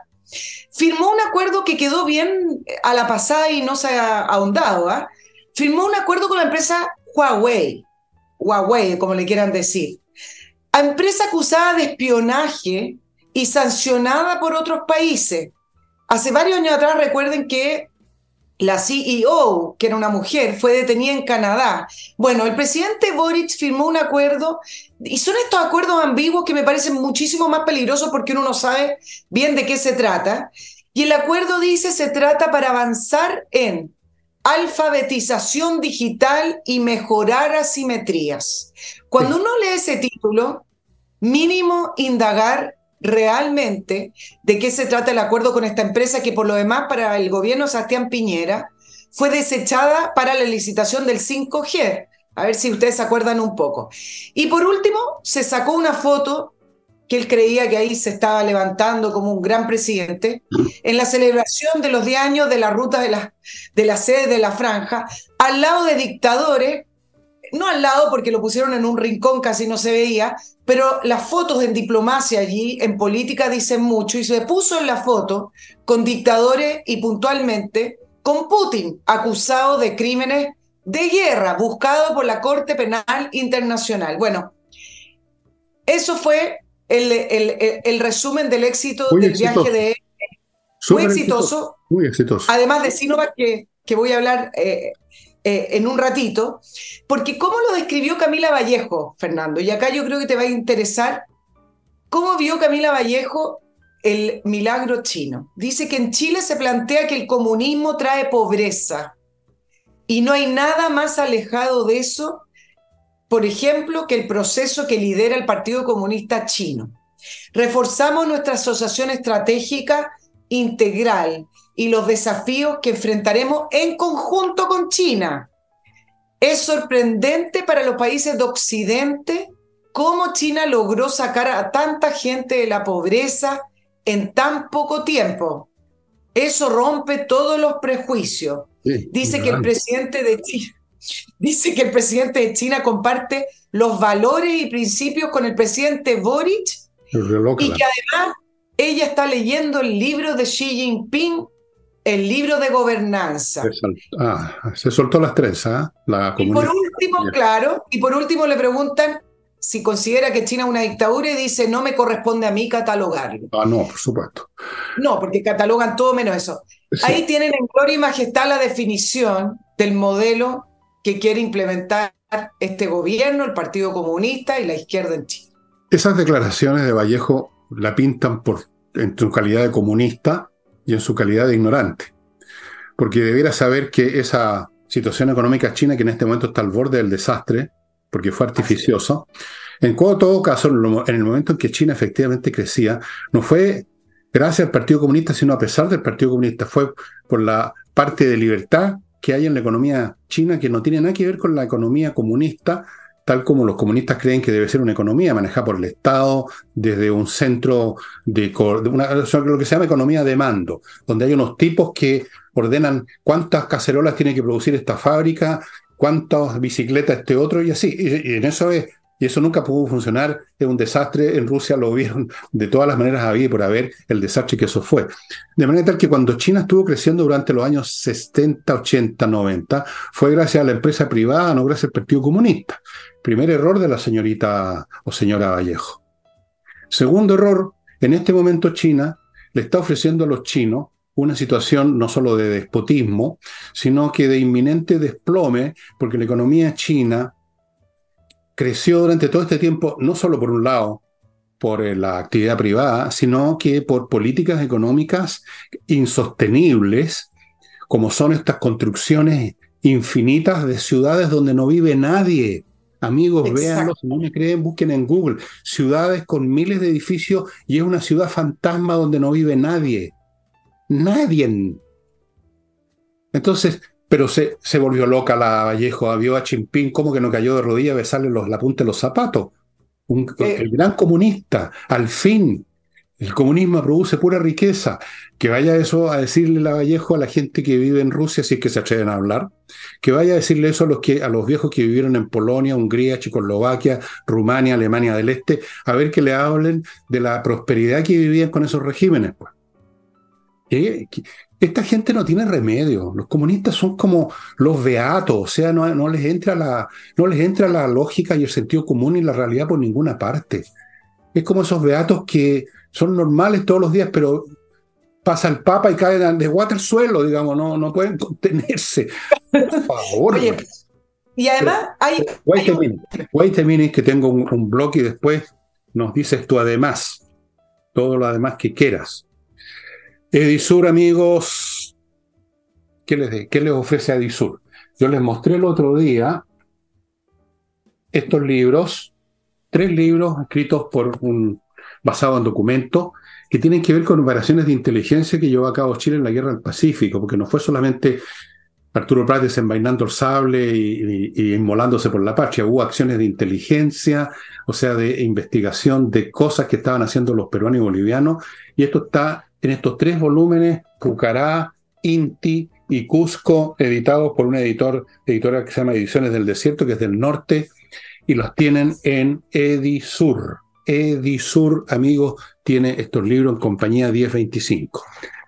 Firmó 0.76 1.10
un 1.10 1.22
acuerdo 1.22 1.64
que 1.64 1.78
quedó 1.78 2.04
bien 2.04 2.66
a 2.84 2.94
la 2.94 3.08
pasada 3.08 3.50
y 3.50 3.62
no 3.62 3.78
se 3.78 3.88
ha 3.88 4.22
ahondado. 4.22 4.90
¿ah? 4.90 5.08
Firmó 5.54 5.86
un 5.86 5.96
acuerdo 5.96 6.28
con 6.28 6.38
la 6.38 6.44
empresa 6.44 6.94
Huawei, 7.16 7.86
Huawei, 8.38 8.98
como 8.98 9.14
le 9.14 9.26
quieran 9.26 9.54
decir. 9.54 10.02
A 10.74 10.82
empresa 10.82 11.26
acusada 11.26 11.76
de 11.76 11.84
espionaje 11.84 12.98
y 13.32 13.46
sancionada 13.46 14.42
por 14.42 14.54
otros 14.54 14.82
países. 14.86 15.50
Hace 16.10 16.32
varios 16.32 16.58
años 16.58 16.74
atrás 16.74 16.98
recuerden 16.98 17.48
que 17.48 17.88
la 18.58 18.80
CEO, 18.80 19.76
que 19.78 19.88
era 19.88 19.96
una 19.96 20.10
mujer, 20.10 20.58
fue 20.60 20.74
detenida 20.74 21.12
en 21.12 21.26
Canadá. 21.26 21.88
Bueno, 22.18 22.46
el 22.46 22.56
presidente 22.56 23.12
Boric 23.12 23.50
firmó 23.58 23.86
un 23.88 23.98
acuerdo 23.98 24.60
y 25.04 25.18
son 25.18 25.36
estos 25.44 25.60
acuerdos 25.60 26.04
ambiguos 26.04 26.46
que 26.46 26.54
me 26.54 26.64
parecen 26.64 26.94
muchísimo 26.94 27.50
más 27.50 27.62
peligrosos 27.66 28.10
porque 28.10 28.32
uno 28.32 28.44
no 28.44 28.54
sabe 28.54 28.98
bien 29.30 29.56
de 29.56 29.66
qué 29.66 29.78
se 29.78 29.94
trata. 29.94 30.52
Y 30.94 31.04
el 31.04 31.12
acuerdo 31.12 31.60
dice 31.60 31.92
se 31.92 32.10
trata 32.10 32.52
para 32.52 32.70
avanzar 32.70 33.46
en 33.52 33.94
alfabetización 34.44 35.82
digital 35.82 36.62
y 36.66 36.80
mejorar 36.80 37.56
asimetrías. 37.56 38.72
Cuando 39.10 39.38
uno 39.38 39.50
lee 39.60 39.76
ese 39.76 39.98
título, 39.98 40.66
mínimo 41.20 41.94
indagar 41.98 42.75
realmente 43.00 44.14
de 44.44 44.60
qué 44.60 44.72
se 44.72 44.86
trata 44.86 45.12
el 45.12 45.20
acuerdo 45.20 45.54
con 45.54 45.64
esta 45.64 45.82
empresa 45.82 46.24
que 46.24 46.34
por 46.34 46.48
lo 46.48 46.56
demás 46.56 46.86
para 46.90 47.18
el 47.18 47.30
gobierno 47.30 47.68
Sebastián 47.68 48.10
Piñera 48.10 48.70
fue 49.12 49.30
desechada 49.30 50.14
para 50.14 50.34
la 50.34 50.44
licitación 50.44 51.06
del 51.06 51.20
5G. 51.20 52.08
A 52.36 52.46
ver 52.46 52.56
si 52.56 52.72
ustedes 52.72 52.98
se 52.98 53.02
acuerdan 53.02 53.40
un 53.40 53.56
poco. 53.56 53.90
Y 54.34 54.48
por 54.48 54.66
último, 54.66 55.00
se 55.24 55.44
sacó 55.44 55.72
una 55.72 55.94
foto 55.94 56.54
que 57.08 57.18
él 57.18 57.28
creía 57.28 57.70
que 57.70 57.78
ahí 57.78 57.96
se 57.96 58.10
estaba 58.10 58.44
levantando 58.44 59.14
como 59.14 59.32
un 59.32 59.42
gran 59.42 59.68
presidente, 59.68 60.44
en 60.84 60.98
la 60.98 61.06
celebración 61.06 61.82
de 61.82 61.90
los 61.90 62.04
10 62.04 62.20
años 62.20 62.50
de 62.50 62.58
la 62.58 62.72
ruta 62.72 63.00
de 63.00 63.10
la, 63.10 63.34
de 63.74 63.86
la 63.86 63.98
sede 63.98 64.28
de 64.28 64.40
la 64.40 64.52
franja, 64.52 65.06
al 65.38 65.62
lado 65.62 65.86
de 65.86 65.96
dictadores 65.96 66.86
no 67.56 67.68
al 67.68 67.82
lado 67.82 68.10
porque 68.10 68.32
lo 68.32 68.42
pusieron 68.42 68.74
en 68.74 68.86
un 68.86 68.98
rincón, 68.98 69.42
casi 69.42 69.68
no 69.68 69.78
se 69.78 69.92
veía, 69.92 70.36
pero 70.66 71.02
las 71.04 71.28
fotos 71.28 71.64
en 71.64 71.74
diplomacia 71.74 72.40
allí, 72.40 72.78
en 72.82 72.98
política, 72.98 73.50
dicen 73.50 73.82
mucho 73.82 74.18
y 74.18 74.24
se 74.24 74.42
puso 74.42 74.80
en 74.80 74.88
la 74.88 74.98
foto 74.98 75.52
con 75.86 76.04
dictadores 76.04 76.82
y 76.86 76.98
puntualmente 76.98 78.00
con 78.22 78.48
Putin, 78.48 79.02
acusado 79.06 79.78
de 79.78 79.96
crímenes 79.96 80.50
de 80.84 81.10
guerra, 81.10 81.56
buscado 81.58 82.14
por 82.14 82.26
la 82.26 82.42
Corte 82.42 82.76
Penal 82.76 83.30
Internacional. 83.32 84.18
Bueno, 84.18 84.54
eso 85.86 86.16
fue 86.16 86.60
el, 86.88 87.12
el, 87.84 88.00
resumen 88.00 88.50
del 88.50 88.64
éxito 88.64 89.08
del 89.12 89.34
viaje 89.34 89.72
de 89.72 89.88
él. 89.90 89.96
Muy 90.90 91.04
exitoso, 91.04 91.76
Muy 91.90 92.08
exitoso. 92.08 92.52
Además 92.52 92.84
de 92.84 92.92
Sinovac, 92.92 93.34
que, 93.36 93.68
que 93.86 93.96
voy 93.96 94.12
a 94.12 94.18
hablar 94.18 94.52
eh, 94.56 94.94
eh, 95.48 95.78
en 95.78 95.88
un 95.88 96.00
ratito, 96.00 96.60
porque 97.06 97.38
cómo 97.38 97.54
lo 97.70 97.76
describió 97.76 98.18
Camila 98.18 98.50
Vallejo, 98.50 99.16
Fernando, 99.20 99.62
y 99.62 99.70
acá 99.70 99.92
yo 99.92 100.04
creo 100.04 100.18
que 100.18 100.26
te 100.26 100.36
va 100.36 100.42
a 100.42 100.46
interesar 100.46 101.26
cómo 102.10 102.36
vio 102.36 102.58
Camila 102.58 102.92
Vallejo 102.92 103.60
el 104.02 104.42
milagro 104.44 105.04
chino. 105.04 105.52
Dice 105.56 105.88
que 105.88 105.98
en 105.98 106.10
Chile 106.10 106.42
se 106.42 106.56
plantea 106.56 107.06
que 107.06 107.16
el 107.16 107.28
comunismo 107.28 107.96
trae 107.96 108.26
pobreza 108.26 109.14
y 110.08 110.22
no 110.22 110.34
hay 110.34 110.48
nada 110.48 110.90
más 110.90 111.20
alejado 111.20 111.86
de 111.86 112.00
eso, 112.00 112.42
por 113.28 113.46
ejemplo, 113.46 114.08
que 114.08 114.16
el 114.16 114.26
proceso 114.28 114.88
que 114.88 114.98
lidera 114.98 115.36
el 115.36 115.46
Partido 115.46 115.84
Comunista 115.84 116.48
Chino. 116.48 116.90
Reforzamos 117.54 118.28
nuestra 118.28 118.56
asociación 118.56 119.12
estratégica 119.12 120.12
integral 120.50 121.48
y 121.76 121.90
los 121.90 122.08
desafíos 122.08 122.80
que 122.82 122.92
enfrentaremos 122.92 123.68
en 123.72 123.98
conjunto 123.98 124.68
con 124.68 124.90
China. 124.90 125.50
Es 126.40 126.62
sorprendente 126.62 127.64
para 127.64 127.84
los 127.84 127.96
países 127.96 128.38
de 128.38 128.44
Occidente 128.44 129.50
cómo 129.92 130.34
China 130.34 130.66
logró 130.66 131.10
sacar 131.10 131.48
a 131.48 131.72
tanta 131.72 132.12
gente 132.12 132.58
de 132.58 132.68
la 132.68 132.84
pobreza 132.84 133.62
en 134.04 134.34
tan 134.34 134.70
poco 134.70 135.04
tiempo. 135.04 135.70
Eso 136.34 136.70
rompe 136.70 137.20
todos 137.20 137.60
los 137.60 137.76
prejuicios. 137.82 138.64
dice 138.84 139.42
que 139.42 139.50
el 139.50 139.62
presidente 139.62 140.22
de 140.24 140.42
China 140.42 140.76
dice 141.40 141.74
que 141.74 141.84
el 141.84 141.92
presidente 141.92 142.40
de 142.42 142.54
China 142.54 142.84
comparte 142.84 143.48
los 143.72 144.00
valores 144.00 144.54
y 144.62 144.68
principios 144.68 145.32
con 145.32 145.46
el 145.46 145.56
presidente 145.56 146.16
Boric 146.16 146.68
y 147.12 147.72
que 147.72 147.84
además 147.84 148.36
ella 148.78 149.06
está 149.06 149.26
leyendo 149.26 149.82
el 149.82 149.98
libro 150.00 150.36
de 150.36 150.44
Xi 150.44 150.66
Jinping 150.66 151.48
el 152.06 152.30
libro 152.30 152.60
de 152.60 152.70
gobernanza. 152.70 153.64
Ah, 154.20 154.72
se 154.76 154.92
soltó 154.92 155.20
las 155.20 155.34
tres, 155.34 155.66
¿ah? 155.66 155.92
La 156.06 156.36
y 156.38 156.52
por 156.52 156.70
último, 156.70 157.26
claro, 157.34 157.84
y 157.90 157.98
por 157.98 158.16
último 158.16 158.46
le 158.46 158.56
preguntan 158.56 159.20
si 159.60 159.82
considera 159.82 160.32
que 160.32 160.46
China 160.46 160.64
es 160.64 160.70
una 160.70 160.82
dictadura 160.82 161.32
y 161.32 161.36
dice 161.36 161.68
no 161.68 161.82
me 161.82 161.96
corresponde 161.96 162.46
a 162.46 162.52
mí 162.52 162.70
catalogarlo. 162.70 163.48
Ah, 163.54 163.66
no, 163.66 163.88
por 163.88 163.98
supuesto. 163.98 164.52
No, 164.98 165.20
porque 165.20 165.42
catalogan 165.42 165.96
todo 165.96 166.14
menos 166.14 166.36
eso. 166.36 166.62
Ahí 167.04 167.24
tienen 167.24 167.52
en 167.60 167.66
gloria 167.74 167.96
y 167.96 167.98
majestad 167.98 168.48
la 168.48 168.60
definición 168.60 169.58
del 169.76 169.96
modelo 169.96 170.66
que 171.04 171.18
quiere 171.18 171.40
implementar 171.40 172.14
este 172.60 172.86
gobierno, 172.86 173.46
el 173.46 173.54
Partido 173.54 173.92
Comunista 173.94 174.60
y 174.60 174.68
la 174.68 174.76
izquierda 174.76 175.16
en 175.16 175.26
Chile. 175.26 175.54
Esas 175.90 176.16
declaraciones 176.18 176.86
de 176.86 176.92
Vallejo 176.92 177.55
la 177.72 177.96
pintan 177.96 178.44
por, 178.44 178.62
en 178.94 179.18
su 179.18 179.30
calidad 179.32 179.64
de 179.64 179.72
comunista 179.72 180.50
y 180.86 180.94
en 180.94 181.00
su 181.00 181.16
calidad 181.16 181.48
de 181.48 181.56
ignorante. 181.56 182.14
Porque 182.96 183.22
debiera 183.22 183.52
saber 183.52 183.90
que 183.92 184.20
esa 184.20 184.70
situación 184.88 185.30
económica 185.30 185.74
china, 185.74 185.98
que 185.98 186.04
en 186.04 186.10
este 186.10 186.26
momento 186.26 186.48
está 186.48 186.62
al 186.62 186.70
borde 186.70 186.98
del 186.98 187.10
desastre, 187.10 187.72
porque 188.10 188.32
fue 188.32 188.48
artificioso, 188.48 189.28
en 189.82 189.96
todo 189.96 190.42
caso, 190.42 190.70
en 190.70 191.16
el 191.16 191.24
momento 191.24 191.52
en 191.52 191.58
que 191.58 191.72
China 191.72 191.94
efectivamente 191.94 192.52
crecía, 192.52 193.00
no 193.32 193.42
fue 193.42 193.86
gracias 194.34 194.68
al 194.68 194.72
Partido 194.72 195.00
Comunista, 195.00 195.34
sino 195.34 195.54
a 195.54 195.60
pesar 195.60 195.90
del 195.90 196.02
Partido 196.02 196.32
Comunista, 196.32 196.66
fue 196.66 196.94
por 197.28 197.42
la 197.42 197.74
parte 197.94 198.28
de 198.28 198.38
libertad 198.38 198.96
que 199.22 199.34
hay 199.34 199.46
en 199.46 199.54
la 199.54 199.60
economía 199.60 200.16
china, 200.28 200.60
que 200.60 200.70
no 200.70 200.82
tiene 200.82 201.02
nada 201.02 201.14
que 201.14 201.26
ver 201.26 201.38
con 201.38 201.56
la 201.56 201.64
economía 201.64 202.14
comunista, 202.14 202.86
tal 203.26 203.44
como 203.44 203.66
los 203.66 203.76
comunistas 203.76 204.20
creen 204.20 204.42
que 204.42 204.52
debe 204.52 204.70
ser 204.70 204.82
una 204.82 204.92
economía 204.92 205.34
manejada 205.34 205.66
por 205.66 205.76
el 205.78 205.86
Estado 205.86 206.46
desde 206.76 207.10
un 207.10 207.26
centro 207.26 207.96
de, 208.24 208.54
lo 208.54 209.58
que 209.58 209.66
se 209.66 209.76
llama 209.76 209.86
economía 209.86 210.24
de 210.24 210.36
mando, 210.36 210.82
donde 211.08 211.26
hay 211.26 211.34
unos 211.34 211.58
tipos 211.58 211.92
que 211.94 212.28
ordenan 212.54 213.06
cuántas 213.24 213.66
cacerolas 213.66 214.16
tiene 214.16 214.36
que 214.36 214.44
producir 214.44 214.76
esta 214.76 214.96
fábrica, 214.96 215.60
cuántas 215.98 216.60
bicicletas 216.60 217.20
este 217.20 217.36
otro 217.36 217.64
y 217.64 217.72
así. 217.72 217.96
Y, 217.98 218.36
en 218.36 218.46
eso 218.46 218.72
es 218.72 218.86
y 219.18 219.26
eso 219.26 219.40
nunca 219.40 219.64
pudo 219.64 219.88
funcionar, 219.88 220.42
es 220.60 220.68
un 220.68 220.76
desastre, 220.76 221.38
en 221.38 221.48
Rusia 221.48 221.78
lo 221.78 221.94
vieron 221.94 222.30
de 222.52 222.68
todas 222.68 222.86
las 222.86 222.98
maneras 222.98 223.24
había 223.24 223.50
por 223.50 223.64
haber 223.64 223.94
el 224.10 224.20
desastre 224.20 224.58
que 224.58 224.66
eso 224.66 224.82
fue. 224.82 225.08
De 225.56 225.66
manera 225.66 225.86
tal 225.86 225.98
que 225.98 226.10
cuando 226.10 226.36
China 226.36 226.62
estuvo 226.62 226.84
creciendo 226.84 227.24
durante 227.24 227.54
los 227.54 227.64
años 227.64 227.94
70, 227.94 228.76
80, 228.76 229.26
90, 229.26 229.86
fue 230.12 230.32
gracias 230.32 230.62
a 230.62 230.66
la 230.66 230.74
empresa 230.74 231.08
privada, 231.08 231.56
no 231.56 231.64
gracias 231.64 231.86
al 231.86 231.92
Partido 231.92 232.22
Comunista. 232.22 232.82
Primer 233.26 233.50
error 233.50 233.80
de 233.80 233.88
la 233.88 233.98
señorita 233.98 234.88
o 235.04 235.12
señora 235.12 235.50
Vallejo. 235.50 236.04
Segundo 236.90 237.34
error, 237.34 237.74
en 238.00 238.14
este 238.14 238.32
momento 238.32 238.70
China 238.70 239.18
le 239.52 239.64
está 239.64 239.80
ofreciendo 239.80 240.26
a 240.26 240.28
los 240.28 240.44
chinos 240.44 240.90
una 241.16 241.36
situación 241.36 241.98
no 241.98 242.08
solo 242.08 242.38
de 242.38 242.50
despotismo, 242.50 243.40
sino 243.74 244.12
que 244.12 244.28
de 244.28 244.38
inminente 244.38 245.00
desplome, 245.00 245.74
porque 245.98 246.20
la 246.20 246.26
economía 246.26 246.76
china 246.76 247.34
creció 248.54 249.00
durante 249.00 249.28
todo 249.28 249.42
este 249.42 249.58
tiempo, 249.58 249.98
no 250.00 250.14
solo 250.14 250.40
por 250.40 250.52
un 250.52 250.64
lado, 250.64 251.02
por 251.58 251.84
eh, 251.84 251.96
la 251.96 252.20
actividad 252.20 252.56
privada, 252.56 253.10
sino 253.10 253.58
que 253.58 253.82
por 253.82 254.08
políticas 254.08 254.62
económicas 254.62 255.44
insostenibles, 255.88 257.32
como 257.88 258.12
son 258.12 258.34
estas 258.34 258.58
construcciones 258.58 259.56
infinitas 259.82 260.68
de 260.68 260.78
ciudades 260.78 261.32
donde 261.32 261.56
no 261.56 261.66
vive 261.66 261.96
nadie. 261.96 262.66
Amigos, 263.02 263.52
véanlo, 263.54 263.94
si 263.96 264.08
no 264.08 264.18
me 264.18 264.32
creen, 264.32 264.64
busquen 264.64 264.92
en 264.92 265.06
Google. 265.06 265.38
Ciudades 265.64 266.26
con 266.26 266.48
miles 266.48 266.80
de 266.80 266.90
edificios 266.90 267.50
y 267.68 267.78
es 267.78 267.84
una 267.84 268.02
ciudad 268.02 268.30
fantasma 268.30 268.96
donde 268.96 269.20
no 269.20 269.32
vive 269.32 269.56
nadie. 269.56 270.12
Nadie. 270.90 271.76
Entonces, 273.34 273.82
pero 274.08 274.28
se, 274.28 274.58
se 274.62 274.80
volvió 274.80 275.06
loca 275.06 275.36
la 275.36 275.64
Vallejo, 275.66 276.18
vio 276.18 276.36
a 276.36 276.44
Chimpín 276.44 276.92
como 276.92 277.12
que 277.12 277.22
no 277.22 277.32
cayó 277.32 277.56
de 277.56 277.62
rodillas 277.62 277.94
a 277.94 277.98
besarle 277.98 278.30
los, 278.30 278.48
la 278.48 278.60
punta 278.60 278.84
de 278.84 278.88
los 278.88 278.98
zapatos. 278.98 279.50
Un, 280.08 280.28
eh. 280.40 280.58
el 280.60 280.70
gran 280.70 280.94
comunista, 280.94 281.72
al 281.90 282.08
fin, 282.08 282.66
el 283.18 283.34
comunismo 283.34 283.82
produce 283.82 284.18
pura 284.18 284.40
riqueza. 284.40 285.00
Que 285.38 285.50
vaya 285.50 285.76
eso 285.76 286.12
a 286.12 286.18
decirle 286.18 286.62
la 286.62 286.74
Vallejo 286.74 287.16
a 287.16 287.18
la 287.18 287.28
gente 287.28 287.64
que 287.64 287.78
vive 287.78 288.02
en 288.02 288.12
Rusia, 288.12 288.44
si 288.44 288.56
es 288.56 288.60
que 288.60 288.70
se 288.70 288.80
atreven 288.80 289.10
a 289.10 289.16
hablar. 289.16 289.50
Que 290.02 290.12
vaya 290.12 290.34
a 290.34 290.38
decirle 290.38 290.70
eso 290.70 290.86
a 290.86 290.88
los, 290.88 291.00
a 291.22 291.30
los 291.30 291.46
viejos 291.46 291.70
que 291.72 291.84
vivieron 291.84 292.16
en 292.16 292.30
Polonia, 292.30 292.76
Hungría, 292.76 293.20
Checoslovaquia, 293.20 294.00
Rumania, 294.28 294.76
Alemania 294.76 295.16
del 295.16 295.30
Este, 295.30 295.60
a 295.86 295.94
ver 295.94 296.12
que 296.12 296.22
le 296.22 296.34
hablen 296.34 296.84
de 297.10 297.20
la 297.20 297.42
prosperidad 297.44 298.04
que 298.04 298.18
vivían 298.18 298.50
con 298.50 298.64
esos 298.64 298.82
regímenes. 298.82 299.34
Pues. 299.38 299.52
Esta 301.60 301.84
gente 301.84 302.14
no 302.14 302.26
tiene 302.26 302.46
remedio. 302.46 303.14
Los 303.16 303.28
comunistas 303.28 303.76
son 303.76 303.96
como 303.96 304.34
los 304.58 304.84
beatos, 304.84 305.36
o 305.38 305.48
sea, 305.48 305.72
no, 305.72 305.94
no, 305.96 306.10
les 306.10 306.26
entra 306.26 306.56
la, 306.56 306.88
no 307.18 307.28
les 307.28 307.40
entra 307.40 307.68
la 307.68 307.88
lógica 307.88 308.36
y 308.36 308.44
el 308.44 308.50
sentido 308.50 308.86
común 308.86 309.16
y 309.16 309.22
la 309.22 309.34
realidad 309.34 309.68
por 309.68 309.80
ninguna 309.80 310.18
parte. 310.18 310.64
Es 311.34 311.44
como 311.44 311.62
esos 311.62 311.82
beatos 311.82 312.24
que 312.26 312.66
son 312.96 313.14
normales 313.14 313.66
todos 313.66 313.82
los 313.82 313.92
días, 313.92 314.10
pero 314.12 314.46
pasa 315.22 315.50
el 315.50 315.60
Papa 315.60 315.92
y 315.92 315.96
caen 315.96 316.38
de 316.38 316.48
guata 316.48 316.76
al 316.76 316.80
suelo, 316.80 317.26
digamos, 317.26 317.58
no, 317.58 317.78
no 317.78 317.92
pueden 317.92 318.18
contenerse. 318.18 319.10
Por 319.52 319.84
favor. 319.84 320.38
y 321.36 321.48
además 321.50 321.90
hay... 322.00 322.26
Wait, 322.46 323.60
a 323.60 323.64
minute, 323.64 323.92
que 323.92 324.02
tengo 324.02 324.30
un, 324.30 324.48
un 324.50 324.70
blog 324.70 324.96
y 324.96 325.02
después 325.02 325.44
nos 325.94 326.14
dices 326.14 326.48
tú 326.48 326.58
además, 326.58 327.30
todo 327.94 328.16
lo 328.16 328.28
además 328.28 328.56
que 328.58 328.74
quieras. 328.74 329.28
Edisur, 330.32 330.88
amigos, 330.88 331.98
¿qué 333.06 333.18
les, 333.18 333.50
¿qué 333.50 333.60
les 333.60 333.74
ofrece 333.74 334.14
Edisur? 334.14 334.62
Yo 334.98 335.10
les 335.10 335.20
mostré 335.20 335.56
el 335.56 335.66
otro 335.66 335.98
día 335.98 336.46
estos 338.14 338.42
libros, 338.42 339.14
tres 339.70 339.92
libros 339.92 340.38
escritos 340.44 340.86
por 340.90 341.18
un 341.20 341.60
basado 342.06 342.38
en 342.38 342.44
documentos 342.44 343.10
que 343.50 343.60
tienen 343.60 343.82
que 343.82 343.94
ver 343.94 344.04
con 344.04 344.20
operaciones 344.20 344.68
de 344.68 344.72
inteligencia 344.72 345.40
que 345.40 345.50
llevó 345.50 345.68
a 345.68 345.74
cabo 345.74 345.96
Chile 345.96 346.18
en 346.18 346.24
la 346.24 346.32
guerra 346.32 346.52
del 346.52 346.62
Pacífico, 346.62 347.20
porque 347.20 347.36
no 347.36 347.48
fue 347.48 347.60
solamente 347.60 348.20
Arturo 348.94 349.26
Prat 349.26 349.42
desenvainando 349.42 350.06
el 350.06 350.12
sable 350.12 350.68
y, 350.68 351.34
y, 351.36 351.54
inmolándose 351.54 352.10
por 352.10 352.24
la 352.24 352.36
patria, 352.36 352.66
hubo 352.66 352.82
acciones 352.82 353.18
de 353.18 353.26
inteligencia, 353.26 354.30
o 354.68 354.72
sea, 354.72 354.94
de 354.94 355.22
investigación 355.22 356.12
de 356.12 356.32
cosas 356.32 356.68
que 356.68 356.78
estaban 356.78 357.02
haciendo 357.02 357.34
los 357.34 357.50
peruanos 357.50 357.78
y 357.78 357.82
bolivianos, 357.82 358.44
y 358.76 358.84
esto 358.84 359.06
está 359.06 359.48
en 359.62 359.72
estos 359.72 359.98
tres 359.98 360.20
volúmenes, 360.20 360.82
Pucará, 361.00 361.74
Inti 362.04 362.70
y 362.88 363.08
Cusco, 363.08 363.76
editados 363.80 364.34
por 364.38 364.46
una 364.46 364.60
editor, 364.62 365.08
editora 365.26 365.66
que 365.66 365.72
se 365.72 365.82
llama 365.82 365.94
Ediciones 365.94 366.32
del 366.32 366.46
Desierto, 366.46 366.86
que 366.86 366.94
es 366.94 367.00
del 367.00 367.20
norte, 367.20 367.70
y 368.28 368.36
los 368.36 368.54
tienen 368.56 368.96
en 369.04 369.44
Edisur. 369.52 370.65
Edisur, 370.86 371.86
amigos, 371.90 372.42
tiene 372.64 373.00
estos 373.00 373.24
libros 373.24 373.54
en 373.54 373.60
compañía 373.60 374.12
1025. 374.12 375.04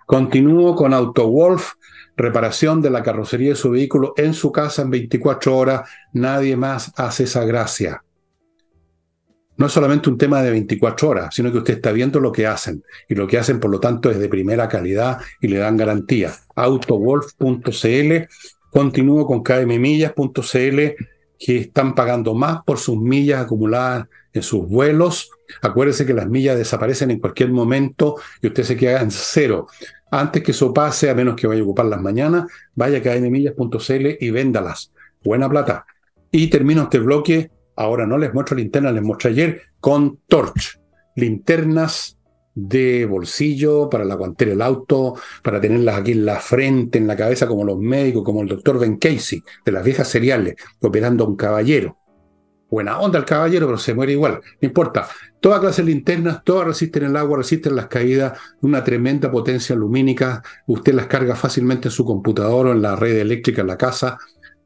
Continúo 0.06 0.74
con 0.74 0.94
AutoWolf, 0.94 1.72
reparación 2.16 2.80
de 2.80 2.90
la 2.90 3.02
carrocería 3.02 3.50
de 3.50 3.56
su 3.56 3.70
vehículo 3.70 4.14
en 4.16 4.34
su 4.34 4.50
casa 4.50 4.82
en 4.82 4.90
24 4.90 5.56
horas. 5.56 5.90
Nadie 6.12 6.56
más 6.56 6.92
hace 6.96 7.24
esa 7.24 7.44
gracia 7.44 8.02
no 9.58 9.66
es 9.66 9.72
solamente 9.72 10.08
un 10.08 10.16
tema 10.16 10.40
de 10.40 10.52
24 10.52 11.08
horas, 11.08 11.34
sino 11.34 11.50
que 11.50 11.58
usted 11.58 11.74
está 11.74 11.90
viendo 11.90 12.20
lo 12.20 12.30
que 12.30 12.46
hacen. 12.46 12.84
Y 13.08 13.16
lo 13.16 13.26
que 13.26 13.38
hacen, 13.38 13.58
por 13.58 13.70
lo 13.70 13.80
tanto, 13.80 14.08
es 14.08 14.18
de 14.18 14.28
primera 14.28 14.68
calidad 14.68 15.18
y 15.40 15.48
le 15.48 15.58
dan 15.58 15.76
garantía. 15.76 16.32
Autowolf.cl, 16.54 18.12
continúo 18.70 19.26
con 19.26 19.42
kmmillas.cl, 19.42 20.78
que 21.40 21.56
están 21.56 21.94
pagando 21.96 22.34
más 22.34 22.60
por 22.64 22.78
sus 22.78 22.98
millas 22.98 23.42
acumuladas 23.42 24.06
en 24.32 24.42
sus 24.42 24.68
vuelos. 24.68 25.30
Acuérdese 25.62 26.06
que 26.06 26.14
las 26.14 26.28
millas 26.28 26.58
desaparecen 26.58 27.10
en 27.10 27.20
cualquier 27.20 27.50
momento 27.50 28.16
y 28.42 28.48
usted 28.48 28.64
se 28.64 28.76
queda 28.76 29.00
en 29.00 29.10
cero. 29.10 29.66
Antes 30.10 30.42
que 30.42 30.52
eso 30.52 30.72
pase, 30.72 31.10
a 31.10 31.14
menos 31.14 31.36
que 31.36 31.46
vaya 31.46 31.60
a 31.60 31.64
ocupar 31.64 31.86
las 31.86 32.00
mañanas, 32.00 32.44
vaya 32.74 32.98
a 32.98 33.02
kmmillas.cl 33.02 34.06
y 34.20 34.30
véndalas. 34.30 34.92
Buena 35.22 35.48
plata. 35.48 35.86
Y 36.30 36.48
termino 36.48 36.82
este 36.82 36.98
bloque 36.98 37.50
Ahora 37.78 38.06
no 38.06 38.18
les 38.18 38.34
muestro 38.34 38.56
linternas, 38.56 38.92
les 38.92 39.04
mostré 39.04 39.30
ayer 39.30 39.62
con 39.78 40.18
Torch. 40.26 40.80
Linternas 41.14 42.18
de 42.52 43.06
bolsillo 43.06 43.88
para 43.88 44.04
la 44.04 44.16
guantera 44.16 44.50
del 44.50 44.62
auto, 44.62 45.14
para 45.44 45.60
tenerlas 45.60 46.00
aquí 46.00 46.10
en 46.10 46.26
la 46.26 46.40
frente, 46.40 46.98
en 46.98 47.06
la 47.06 47.14
cabeza, 47.14 47.46
como 47.46 47.62
los 47.62 47.78
médicos, 47.78 48.24
como 48.24 48.42
el 48.42 48.48
doctor 48.48 48.80
Ben 48.80 48.96
Casey, 48.96 49.44
de 49.64 49.70
las 49.70 49.84
viejas 49.84 50.08
seriales, 50.08 50.56
operando 50.80 51.22
a 51.22 51.28
un 51.28 51.36
caballero. 51.36 51.96
Buena 52.70 52.98
onda 52.98 53.18
el 53.18 53.24
caballero, 53.24 53.66
pero 53.66 53.78
se 53.78 53.94
muere 53.94 54.12
igual. 54.12 54.40
No 54.60 54.68
importa. 54.68 55.08
Toda 55.40 55.60
clase 55.60 55.82
de 55.82 55.88
linternas, 55.88 56.42
todas 56.44 56.66
resisten 56.66 57.04
el 57.04 57.16
agua, 57.16 57.38
resisten 57.38 57.76
las 57.76 57.86
caídas, 57.86 58.38
una 58.60 58.84
tremenda 58.84 59.30
potencia 59.30 59.74
lumínica. 59.74 60.42
Usted 60.66 60.92
las 60.94 61.06
carga 61.06 61.34
fácilmente 61.34 61.88
en 61.88 61.92
su 61.92 62.04
computador 62.04 62.66
o 62.66 62.72
en 62.72 62.82
la 62.82 62.96
red 62.96 63.16
eléctrica 63.18 63.62
en 63.62 63.68
la 63.68 63.78
casa 63.78 64.18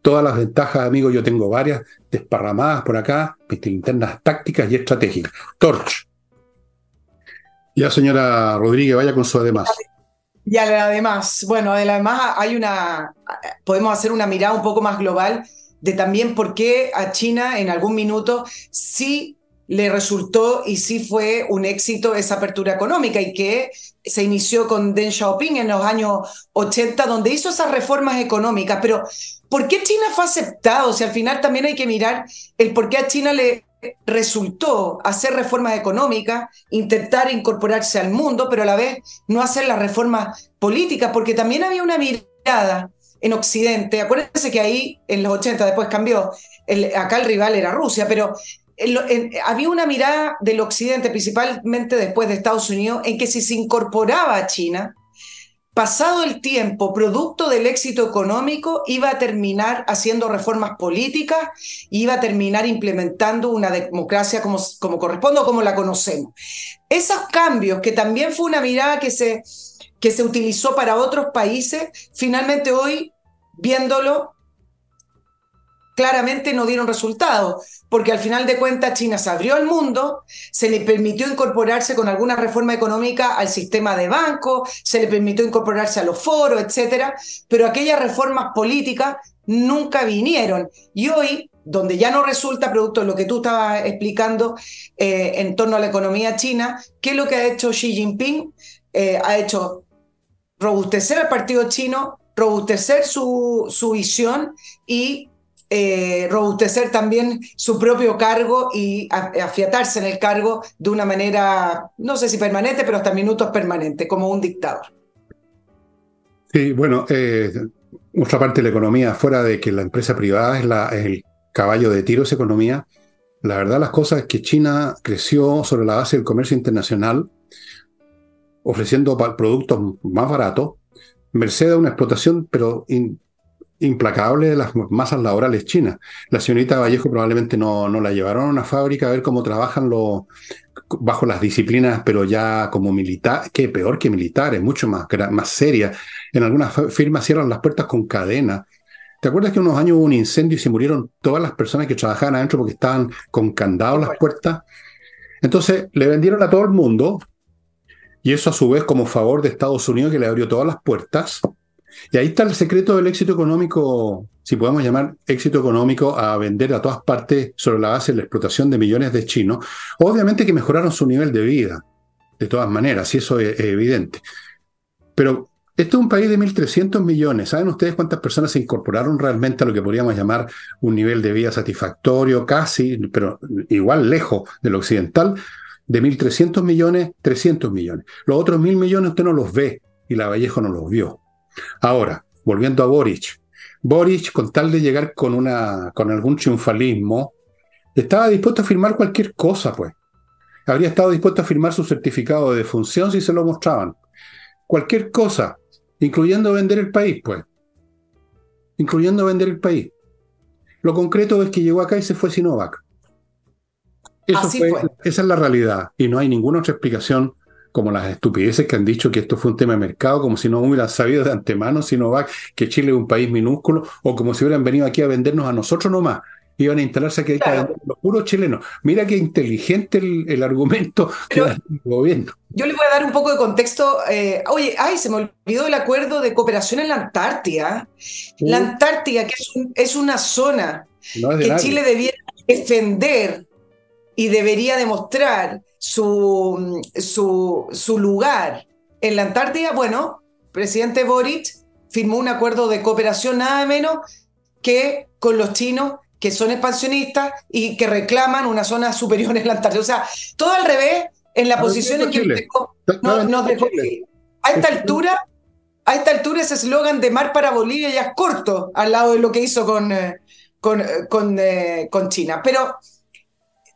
todas 0.02 0.22
las 0.22 0.36
ventajas, 0.36 0.86
amigos, 0.86 1.14
yo 1.14 1.22
tengo 1.22 1.48
varias 1.48 1.82
desparramadas 2.10 2.82
por 2.82 2.96
acá, 2.96 3.38
linternas 3.62 4.20
tácticas 4.22 4.70
y 4.70 4.74
estratégicas. 4.74 5.32
Torch. 5.58 6.08
Ya, 7.74 7.90
señora 7.90 8.58
Rodríguez, 8.58 8.96
vaya 8.96 9.14
con 9.14 9.24
su 9.24 9.38
además. 9.38 9.70
Y 10.44 10.56
además, 10.58 11.44
bueno, 11.48 11.72
además 11.72 12.34
hay 12.36 12.56
una, 12.56 13.14
podemos 13.64 13.92
hacer 13.92 14.10
una 14.10 14.26
mirada 14.26 14.54
un 14.54 14.62
poco 14.62 14.82
más 14.82 14.98
global 14.98 15.44
de 15.82 15.92
también 15.92 16.34
por 16.34 16.54
qué 16.54 16.90
a 16.94 17.12
China 17.12 17.58
en 17.58 17.68
algún 17.68 17.94
minuto 17.94 18.46
sí 18.70 19.36
le 19.66 19.90
resultó 19.90 20.62
y 20.66 20.76
sí 20.76 21.06
fue 21.06 21.46
un 21.48 21.64
éxito 21.64 22.14
esa 22.14 22.36
apertura 22.36 22.74
económica 22.74 23.20
y 23.20 23.34
que 23.34 23.70
se 24.04 24.22
inició 24.22 24.66
con 24.66 24.94
Deng 24.94 25.12
Xiaoping 25.12 25.56
en 25.56 25.68
los 25.68 25.82
años 25.82 26.48
80, 26.52 27.06
donde 27.06 27.30
hizo 27.30 27.50
esas 27.50 27.70
reformas 27.70 28.20
económicas. 28.20 28.78
Pero, 28.82 29.02
¿por 29.48 29.68
qué 29.68 29.82
China 29.82 30.06
fue 30.14 30.24
aceptado? 30.24 30.92
Sea, 30.92 31.08
al 31.08 31.12
final 31.12 31.40
también 31.40 31.66
hay 31.66 31.74
que 31.74 31.86
mirar 31.86 32.26
el 32.58 32.72
por 32.72 32.88
qué 32.88 32.98
a 32.98 33.06
China 33.06 33.32
le 33.32 33.64
resultó 34.06 34.98
hacer 35.04 35.34
reformas 35.34 35.76
económicas, 35.76 36.48
intentar 36.70 37.32
incorporarse 37.32 37.98
al 37.98 38.10
mundo, 38.10 38.48
pero 38.48 38.62
a 38.62 38.66
la 38.66 38.76
vez 38.76 38.98
no 39.26 39.42
hacer 39.42 39.66
las 39.66 39.78
reformas 39.78 40.50
políticas, 40.58 41.10
porque 41.12 41.34
también 41.34 41.64
había 41.64 41.82
una 41.82 41.98
mirada 41.98 42.90
en 43.22 43.32
Occidente. 43.32 44.00
Acuérdense 44.00 44.50
que 44.50 44.60
ahí 44.60 45.00
en 45.08 45.22
los 45.22 45.32
80 45.38 45.64
después 45.64 45.88
cambió, 45.88 46.32
acá 46.96 47.16
el 47.16 47.24
rival 47.24 47.54
era 47.54 47.72
Rusia, 47.72 48.06
pero 48.06 48.34
había 49.44 49.68
una 49.68 49.86
mirada 49.86 50.36
del 50.40 50.60
Occidente, 50.60 51.10
principalmente 51.10 51.96
después 51.96 52.28
de 52.28 52.34
Estados 52.34 52.68
Unidos, 52.68 53.02
en 53.04 53.16
que 53.16 53.26
si 53.26 53.40
se 53.40 53.54
incorporaba 53.54 54.36
a 54.36 54.46
China, 54.46 54.94
pasado 55.74 56.24
el 56.24 56.40
tiempo, 56.40 56.92
producto 56.92 57.48
del 57.48 57.66
éxito 57.66 58.06
económico, 58.06 58.82
iba 58.86 59.10
a 59.10 59.18
terminar 59.18 59.84
haciendo 59.88 60.28
reformas 60.28 60.72
políticas, 60.78 61.48
iba 61.90 62.14
a 62.14 62.20
terminar 62.20 62.66
implementando 62.66 63.50
una 63.50 63.70
democracia 63.70 64.42
como, 64.42 64.58
como 64.80 64.98
corresponde 64.98 65.40
o 65.40 65.44
como 65.44 65.62
la 65.62 65.74
conocemos. 65.74 66.34
Esos 66.88 67.20
cambios, 67.30 67.80
que 67.80 67.92
también 67.92 68.32
fue 68.32 68.46
una 68.46 68.60
mirada 68.60 69.00
que 69.00 69.10
se, 69.10 69.42
que 69.98 70.10
se 70.10 70.22
utilizó 70.22 70.74
para 70.74 70.96
otros 70.96 71.26
países, 71.32 71.88
finalmente 72.14 72.72
hoy, 72.72 73.11
viéndolo, 73.54 74.34
claramente 75.94 76.52
no 76.52 76.66
dieron 76.66 76.86
resultado, 76.86 77.62
porque 77.88 78.12
al 78.12 78.18
final 78.18 78.46
de 78.46 78.56
cuentas 78.56 78.98
China 78.98 79.18
se 79.18 79.30
abrió 79.30 79.54
al 79.54 79.66
mundo, 79.66 80.24
se 80.26 80.70
le 80.70 80.80
permitió 80.80 81.28
incorporarse 81.28 81.94
con 81.94 82.08
alguna 82.08 82.36
reforma 82.36 82.74
económica 82.74 83.36
al 83.36 83.48
sistema 83.48 83.96
de 83.96 84.08
banco, 84.08 84.66
se 84.82 85.00
le 85.00 85.06
permitió 85.08 85.44
incorporarse 85.44 86.00
a 86.00 86.04
los 86.04 86.18
foros, 86.18 86.60
etcétera, 86.60 87.14
pero 87.48 87.66
aquellas 87.66 88.00
reformas 88.00 88.52
políticas 88.54 89.16
nunca 89.46 90.04
vinieron. 90.04 90.70
Y 90.94 91.08
hoy 91.08 91.50
donde 91.64 91.96
ya 91.96 92.10
no 92.10 92.24
resulta 92.24 92.72
producto 92.72 93.02
de 93.02 93.06
lo 93.06 93.14
que 93.14 93.24
tú 93.24 93.36
estabas 93.36 93.84
explicando 93.86 94.56
eh, 94.96 95.34
en 95.36 95.54
torno 95.54 95.76
a 95.76 95.78
la 95.78 95.86
economía 95.86 96.36
china, 96.36 96.82
¿qué 97.00 97.10
es 97.10 97.16
lo 97.16 97.28
que 97.28 97.36
ha 97.36 97.46
hecho 97.46 97.70
Xi 97.70 97.92
Jinping? 97.92 98.52
Eh, 98.92 99.20
ha 99.22 99.38
hecho 99.38 99.84
robustecer 100.58 101.18
al 101.18 101.28
partido 101.28 101.68
chino, 101.68 102.18
robustecer 102.36 103.04
su, 103.04 103.66
su 103.68 103.92
visión 103.92 104.54
y 104.86 105.30
eh, 105.74 106.28
robustecer 106.30 106.90
también 106.90 107.40
su 107.56 107.78
propio 107.78 108.18
cargo 108.18 108.68
y 108.74 109.08
afiatarse 109.10 110.00
en 110.00 110.04
el 110.04 110.18
cargo 110.18 110.62
de 110.78 110.90
una 110.90 111.06
manera, 111.06 111.90
no 111.96 112.16
sé 112.18 112.28
si 112.28 112.36
permanente, 112.36 112.84
pero 112.84 112.98
hasta 112.98 113.14
minutos 113.14 113.48
permanente, 113.50 114.06
como 114.06 114.28
un 114.28 114.42
dictador. 114.42 114.82
Sí, 116.52 116.72
bueno, 116.72 117.06
eh, 117.08 117.50
otra 118.14 118.38
parte 118.38 118.60
de 118.60 118.64
la 118.64 118.68
economía, 118.68 119.14
fuera 119.14 119.42
de 119.42 119.58
que 119.60 119.72
la 119.72 119.80
empresa 119.80 120.14
privada 120.14 120.58
es, 120.58 120.66
la, 120.66 120.90
el 120.90 121.22
caballo 121.54 121.88
de 121.88 122.02
tiro, 122.02 122.24
esa 122.24 122.34
economía, 122.34 122.86
la 123.40 123.56
verdad 123.56 123.80
las 123.80 123.90
cosas 123.90 124.20
es 124.20 124.26
que 124.26 124.42
China 124.42 124.94
creció 125.02 125.64
sobre 125.64 125.86
la 125.86 125.96
base 125.96 126.16
del 126.16 126.24
comercio 126.24 126.54
internacional, 126.54 127.30
ofreciendo 128.62 129.16
productos 129.38 129.80
más 130.02 130.28
baratos, 130.28 130.74
merced 131.32 131.70
a 131.70 131.76
una 131.76 131.90
explotación, 131.90 132.46
pero 132.50 132.86
implacable 133.80 134.48
de 134.50 134.56
las 134.56 134.72
masas 134.90 135.20
laborales 135.20 135.64
chinas. 135.64 135.96
La 136.30 136.40
señorita 136.40 136.78
Vallejo 136.78 137.10
probablemente 137.10 137.56
no, 137.56 137.88
no 137.88 138.00
la 138.00 138.12
llevaron 138.12 138.44
a 138.44 138.50
una 138.50 138.64
fábrica 138.64 139.08
a 139.08 139.10
ver 139.10 139.22
cómo 139.22 139.42
trabajan 139.42 139.90
los 139.90 140.22
bajo 141.00 141.26
las 141.26 141.40
disciplinas, 141.40 142.02
pero 142.04 142.24
ya 142.24 142.70
como 142.70 142.92
militar, 142.92 143.50
que 143.52 143.68
peor 143.68 143.98
que 143.98 144.10
militares, 144.10 144.62
mucho 144.62 144.86
más, 144.88 145.06
más 145.30 145.48
seria. 145.48 145.92
En 146.32 146.42
algunas 146.42 146.72
firmas 146.90 147.24
cierran 147.24 147.48
las 147.48 147.60
puertas 147.60 147.86
con 147.86 148.06
cadena. 148.06 148.66
¿Te 149.20 149.28
acuerdas 149.28 149.52
que 149.52 149.60
unos 149.60 149.78
años 149.78 149.96
hubo 149.96 150.04
un 150.04 150.12
incendio 150.12 150.56
y 150.56 150.60
se 150.60 150.70
murieron 150.70 151.10
todas 151.20 151.42
las 151.42 151.52
personas 151.52 151.86
que 151.86 151.94
trabajaban 151.94 152.36
adentro 152.36 152.58
porque 152.58 152.74
estaban 152.74 153.10
con 153.30 153.52
candados 153.52 154.00
las 154.00 154.10
puertas? 154.18 154.62
Entonces 155.40 155.88
le 155.92 156.06
vendieron 156.06 156.42
a 156.42 156.50
todo 156.50 156.62
el 156.62 156.70
mundo, 156.70 157.20
y 158.22 158.32
eso 158.32 158.50
a 158.50 158.52
su 158.52 158.68
vez 158.70 158.84
como 158.84 159.06
favor 159.06 159.42
de 159.42 159.48
Estados 159.48 159.88
Unidos 159.88 160.12
que 160.12 160.18
le 160.18 160.26
abrió 160.26 160.48
todas 160.48 160.66
las 160.66 160.76
puertas, 160.82 161.40
y 162.10 162.18
ahí 162.18 162.28
está 162.28 162.42
el 162.42 162.54
secreto 162.54 162.96
del 162.96 163.06
éxito 163.06 163.32
económico, 163.32 164.26
si 164.42 164.56
podemos 164.56 164.82
llamar 164.82 165.14
éxito 165.26 165.60
económico 165.60 166.18
a 166.18 166.36
vender 166.36 166.74
a 166.74 166.82
todas 166.82 167.02
partes 167.02 167.52
sobre 167.56 167.80
la 167.80 167.90
base 167.90 168.12
de 168.12 168.16
la 168.16 168.22
explotación 168.24 168.70
de 168.70 168.78
millones 168.78 169.12
de 169.12 169.24
chinos. 169.24 169.64
Obviamente 169.98 170.46
que 170.46 170.52
mejoraron 170.52 170.92
su 170.92 171.06
nivel 171.06 171.32
de 171.32 171.42
vida, 171.42 171.84
de 172.38 172.46
todas 172.46 172.68
maneras, 172.68 173.14
y 173.14 173.18
eso 173.18 173.38
es, 173.38 173.58
evidente. 173.60 174.20
Pero 175.14 175.48
este 175.76 175.96
es 175.96 176.00
un 176.00 176.08
país 176.08 176.28
de 176.28 176.38
1.300 176.38 177.02
millones. 177.02 177.50
¿Saben 177.50 177.68
ustedes 177.68 177.94
cuántas 177.94 178.20
personas 178.20 178.50
se 178.50 178.58
incorporaron 178.58 179.18
realmente 179.18 179.64
a 179.64 179.66
lo 179.66 179.72
que 179.72 179.82
podríamos 179.82 180.16
llamar 180.16 180.46
un 180.80 180.94
nivel 180.94 181.22
de 181.22 181.32
vida 181.32 181.52
satisfactorio, 181.52 182.44
casi, 182.44 182.98
pero 183.08 183.38
igual 183.68 184.08
lejos 184.10 184.48
del 184.60 184.74
occidental? 184.74 185.34
De 185.86 186.02
1.300 186.02 186.62
millones, 186.62 187.10
300 187.22 187.70
millones. 187.70 188.06
Los 188.26 188.38
otros 188.38 188.60
1.000 188.60 188.76
millones 188.76 189.10
usted 189.10 189.24
no 189.24 189.32
los 189.32 189.52
ve 189.52 189.82
y 190.08 190.14
la 190.14 190.28
Vallejo 190.28 190.60
no 190.60 190.68
los 190.68 190.88
vio. 190.88 191.20
Ahora, 191.80 192.24
volviendo 192.44 192.82
a 192.82 192.86
Boric. 192.86 193.40
Boric, 193.82 194.32
con 194.32 194.52
tal 194.52 194.70
de 194.70 194.80
llegar 194.80 195.12
con, 195.14 195.34
una, 195.34 195.90
con 195.94 196.10
algún 196.10 196.36
triunfalismo, 196.36 197.32
estaba 197.94 198.28
dispuesto 198.28 198.62
a 198.62 198.64
firmar 198.64 198.96
cualquier 198.96 199.34
cosa, 199.34 199.72
pues. 199.74 199.92
Habría 200.66 200.88
estado 200.88 201.10
dispuesto 201.10 201.42
a 201.42 201.44
firmar 201.44 201.72
su 201.72 201.82
certificado 201.82 202.52
de 202.52 202.58
defunción 202.58 203.10
si 203.10 203.20
se 203.20 203.32
lo 203.32 203.44
mostraban. 203.44 203.94
Cualquier 204.66 205.10
cosa, 205.10 205.56
incluyendo 205.98 206.52
vender 206.52 206.78
el 206.78 206.90
país, 206.90 207.20
pues. 207.24 207.44
Incluyendo 208.76 209.26
vender 209.26 209.48
el 209.48 209.60
país. 209.60 209.90
Lo 210.82 210.94
concreto 210.94 211.42
es 211.42 211.50
que 211.50 211.62
llegó 211.62 211.80
acá 211.80 211.96
y 211.96 212.02
se 212.02 212.14
fue 212.14 212.30
Sinovac. 212.30 212.82
Eso 214.26 214.48
fue, 214.48 214.72
Esa 215.04 215.22
es 215.22 215.28
la 215.28 215.36
realidad 215.36 215.90
y 215.96 216.08
no 216.08 216.18
hay 216.18 216.28
ninguna 216.28 216.60
otra 216.60 216.72
explicación 216.72 217.34
como 217.72 217.90
las 217.90 218.08
estupideces 218.10 218.66
que 218.66 218.76
han 218.76 218.84
dicho 218.84 219.10
que 219.10 219.20
esto 219.20 219.36
fue 219.36 219.50
un 219.50 219.56
tema 219.56 219.72
de 219.72 219.78
mercado, 219.78 220.20
como 220.20 220.36
si 220.36 220.48
no 220.48 220.60
hubieran 220.60 220.90
sabido 220.90 221.24
de 221.24 221.32
antemano 221.32 221.82
Sinovac 221.82 222.30
que 222.54 222.68
Chile 222.68 222.92
es 222.92 222.96
un 222.96 223.08
país 223.08 223.30
minúsculo, 223.30 223.82
o 224.02 224.14
como 224.14 224.34
si 224.34 224.44
hubieran 224.44 224.62
venido 224.62 224.86
aquí 224.86 225.00
a 225.00 225.06
vendernos 225.06 225.46
a 225.46 225.52
nosotros 225.52 225.90
nomás. 225.90 226.20
Iban 226.58 226.78
a 226.78 226.82
instalarse 226.82 227.22
aquí 227.22 227.38
a 227.40 227.50
vender 227.50 227.76
los 227.86 227.98
puros 227.98 228.24
chilenos. 228.24 228.64
Mira 228.82 229.06
qué 229.06 229.16
inteligente 229.16 229.98
el, 229.98 230.42
argumento 230.42 231.10
que 231.28 231.40
da 231.40 231.52
el 231.52 231.80
gobierno. 231.82 232.34
Yo 232.50 232.66
le 232.66 232.74
voy 232.74 232.84
a 232.88 232.94
dar 232.94 233.04
un 233.06 233.10
poco 233.10 233.32
de 233.32 233.38
contexto. 233.38 234.00
Eh, 234.08 234.44
oye, 234.48 234.76
ay, 234.78 234.98
se 234.98 235.08
me 235.08 235.30
olvidó 235.46 235.66
el 235.66 235.74
acuerdo 235.74 236.20
de 236.20 236.34
cooperación 236.34 236.80
en 236.80 236.88
la 236.88 236.96
Antártida. 236.96 237.88
La 238.40 238.58
Antártida, 238.58 239.26
que 239.26 239.34
es, 239.74 239.96
una 239.96 240.18
zona 240.18 240.86
que 241.14 241.56
Chile 241.56 241.82
debiera 241.82 242.18
defender 242.46 243.46
y 244.14 244.28
debería 244.28 244.76
demostrar 244.76 245.62
su, 245.78 246.82
su, 246.94 247.66
su 247.72 247.98
lugar 247.98 248.66
en 249.02 249.16
la 249.16 249.22
Antártida, 249.22 249.72
bueno, 249.72 250.22
presidente 250.52 251.04
Boric 251.04 251.48
firmó 251.90 252.16
un 252.16 252.28
acuerdo 252.28 252.68
de 252.68 252.82
cooperación 252.82 253.38
nada 253.38 253.66
menos 253.66 253.98
que 254.62 255.08
con 255.18 255.36
los 255.36 255.52
chinos 255.52 255.94
que 256.20 256.30
son 256.30 256.52
expansionistas 256.52 257.32
y 257.50 257.76
que 257.76 257.88
reclaman 257.88 258.46
una 258.46 258.62
zona 258.62 258.92
superior 258.92 259.36
en 259.36 259.46
la 259.46 259.54
Antártida. 259.54 259.80
O 259.80 259.84
sea, 259.84 260.04
todo 260.36 260.52
al 260.52 260.64
revés 260.64 261.06
en 261.34 261.48
la 261.48 261.60
posición 261.60 262.00
en 262.00 262.10
que 262.10 262.46
no, 263.02 263.24
nos 263.24 263.46
dejó 263.46 263.66
A 264.42 264.52
esta 264.52 264.68
altura, 264.68 265.26
a 265.84 265.94
esta 265.96 266.12
altura 266.12 266.42
ese 266.42 266.54
eslogan 266.54 267.00
de 267.00 267.10
mar 267.10 267.32
para 267.32 267.50
Bolivia 267.50 267.90
ya 267.90 268.02
es 268.02 268.12
corto 268.14 268.70
al 268.74 268.92
lado 268.92 269.14
de 269.14 269.18
lo 269.18 269.32
que 269.32 269.40
hizo 269.40 269.66
con, 269.66 269.90
eh, 269.90 270.20
con, 270.60 270.80
eh, 270.80 271.08
con, 271.10 271.36
eh, 271.40 271.88
con 271.90 272.08
China. 272.08 272.40
Pero 272.44 272.76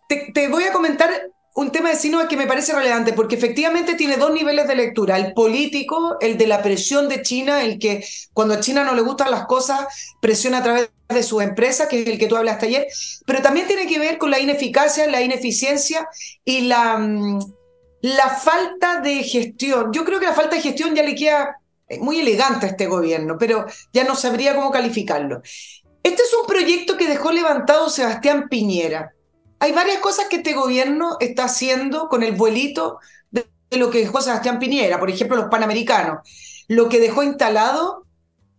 te, 0.09 0.49
voy 0.49 0.65
a 0.65 0.73
comentar 0.73 1.11
un 1.55 1.73
tema 1.73 1.91
de 1.91 1.97
Sinovac 1.97 2.29
que 2.29 2.37
me 2.37 2.47
parece 2.47 2.75
relevante 2.75 3.13
porque 3.15 3.35
efectivamente 3.35 3.95
tiene 3.95 4.17
dos 4.17 4.31
niveles 4.33 4.69
de 4.69 4.75
lectura, 4.75 5.17
el 5.17 5.33
político, 5.33 6.17
el 6.21 6.37
de 6.37 6.47
la 6.47 6.63
presión 6.63 7.09
de 7.09 7.23
China, 7.23 7.63
el 7.63 7.79
que 7.79 8.05
cuando 8.35 8.55
a 8.55 8.61
China 8.61 8.85
no 8.85 8.95
le 8.95 9.01
gustan 9.01 9.31
las 9.31 9.47
cosas, 9.47 9.87
presiona 10.21 10.59
a 10.59 10.63
través 10.63 10.91
de 11.09 11.23
su 11.23 11.41
empresa, 11.41 11.89
que 11.89 12.03
es 12.03 12.09
el 12.09 12.19
que 12.19 12.27
tú 12.27 12.37
hablaste 12.37 12.67
ayer, 12.67 12.87
pero 13.25 13.41
también 13.41 13.67
tiene 13.67 13.87
que 13.87 13.99
ver 13.99 14.19
con 14.19 14.31
la 14.31 14.39
ineficacia, 14.39 15.07
la 15.07 15.23
ineficiencia 15.23 16.09
y 16.45 16.63
la, 16.63 16.99
mm, 16.99 17.39
la 18.03 18.29
falta 18.29 19.01
de 19.01 19.23
gestión. 19.23 19.93
Yo 19.93 20.05
creo 20.05 20.21
que 20.21 20.27
la 20.27 20.35
falta 20.35 20.57
de 20.57 20.63
gestión 20.63 20.95
ya 20.95 21.03
le 21.03 21.15
queda 21.15 21.57
muy 22.01 22.21
elegante 22.21 22.67
a 22.67 22.71
este 22.71 22.87
gobierno, 22.87 23.37
pero 23.39 23.65
ya 23.95 24.05
no 24.05 24.15
sabría 24.15 24.55
cómo 24.55 24.71
calificarlo. 24.71 25.41
Este 26.03 26.23
es 26.23 26.35
un 26.39 26.47
proyecto 26.47 26.97
que 26.99 27.09
dejó 27.09 27.33
levantado 27.33 27.89
Sebastián 27.89 28.49
Piñera 28.51 29.16
hay 29.59 29.73
varias 29.73 29.99
cosas 29.99 30.27
que 30.29 30.37
este 30.37 30.55
gobierno 30.55 31.17
está 31.21 31.45
haciendo 31.45 32.09
con 32.09 32.23
el 32.23 32.33
vuelito 32.33 32.99
de, 33.31 33.47
lo 33.73 33.91
que 33.91 34.01
dejó 34.01 34.21
Sebastián 34.21 34.59
Piñera, 34.59 34.99
por 34.99 35.11
ejemplo, 35.11 35.37
los 35.37 35.49
panamericanos. 35.49 36.19
Lo 36.69 36.89
que 36.89 37.01
dejó 37.01 37.23
instalado 37.23 38.07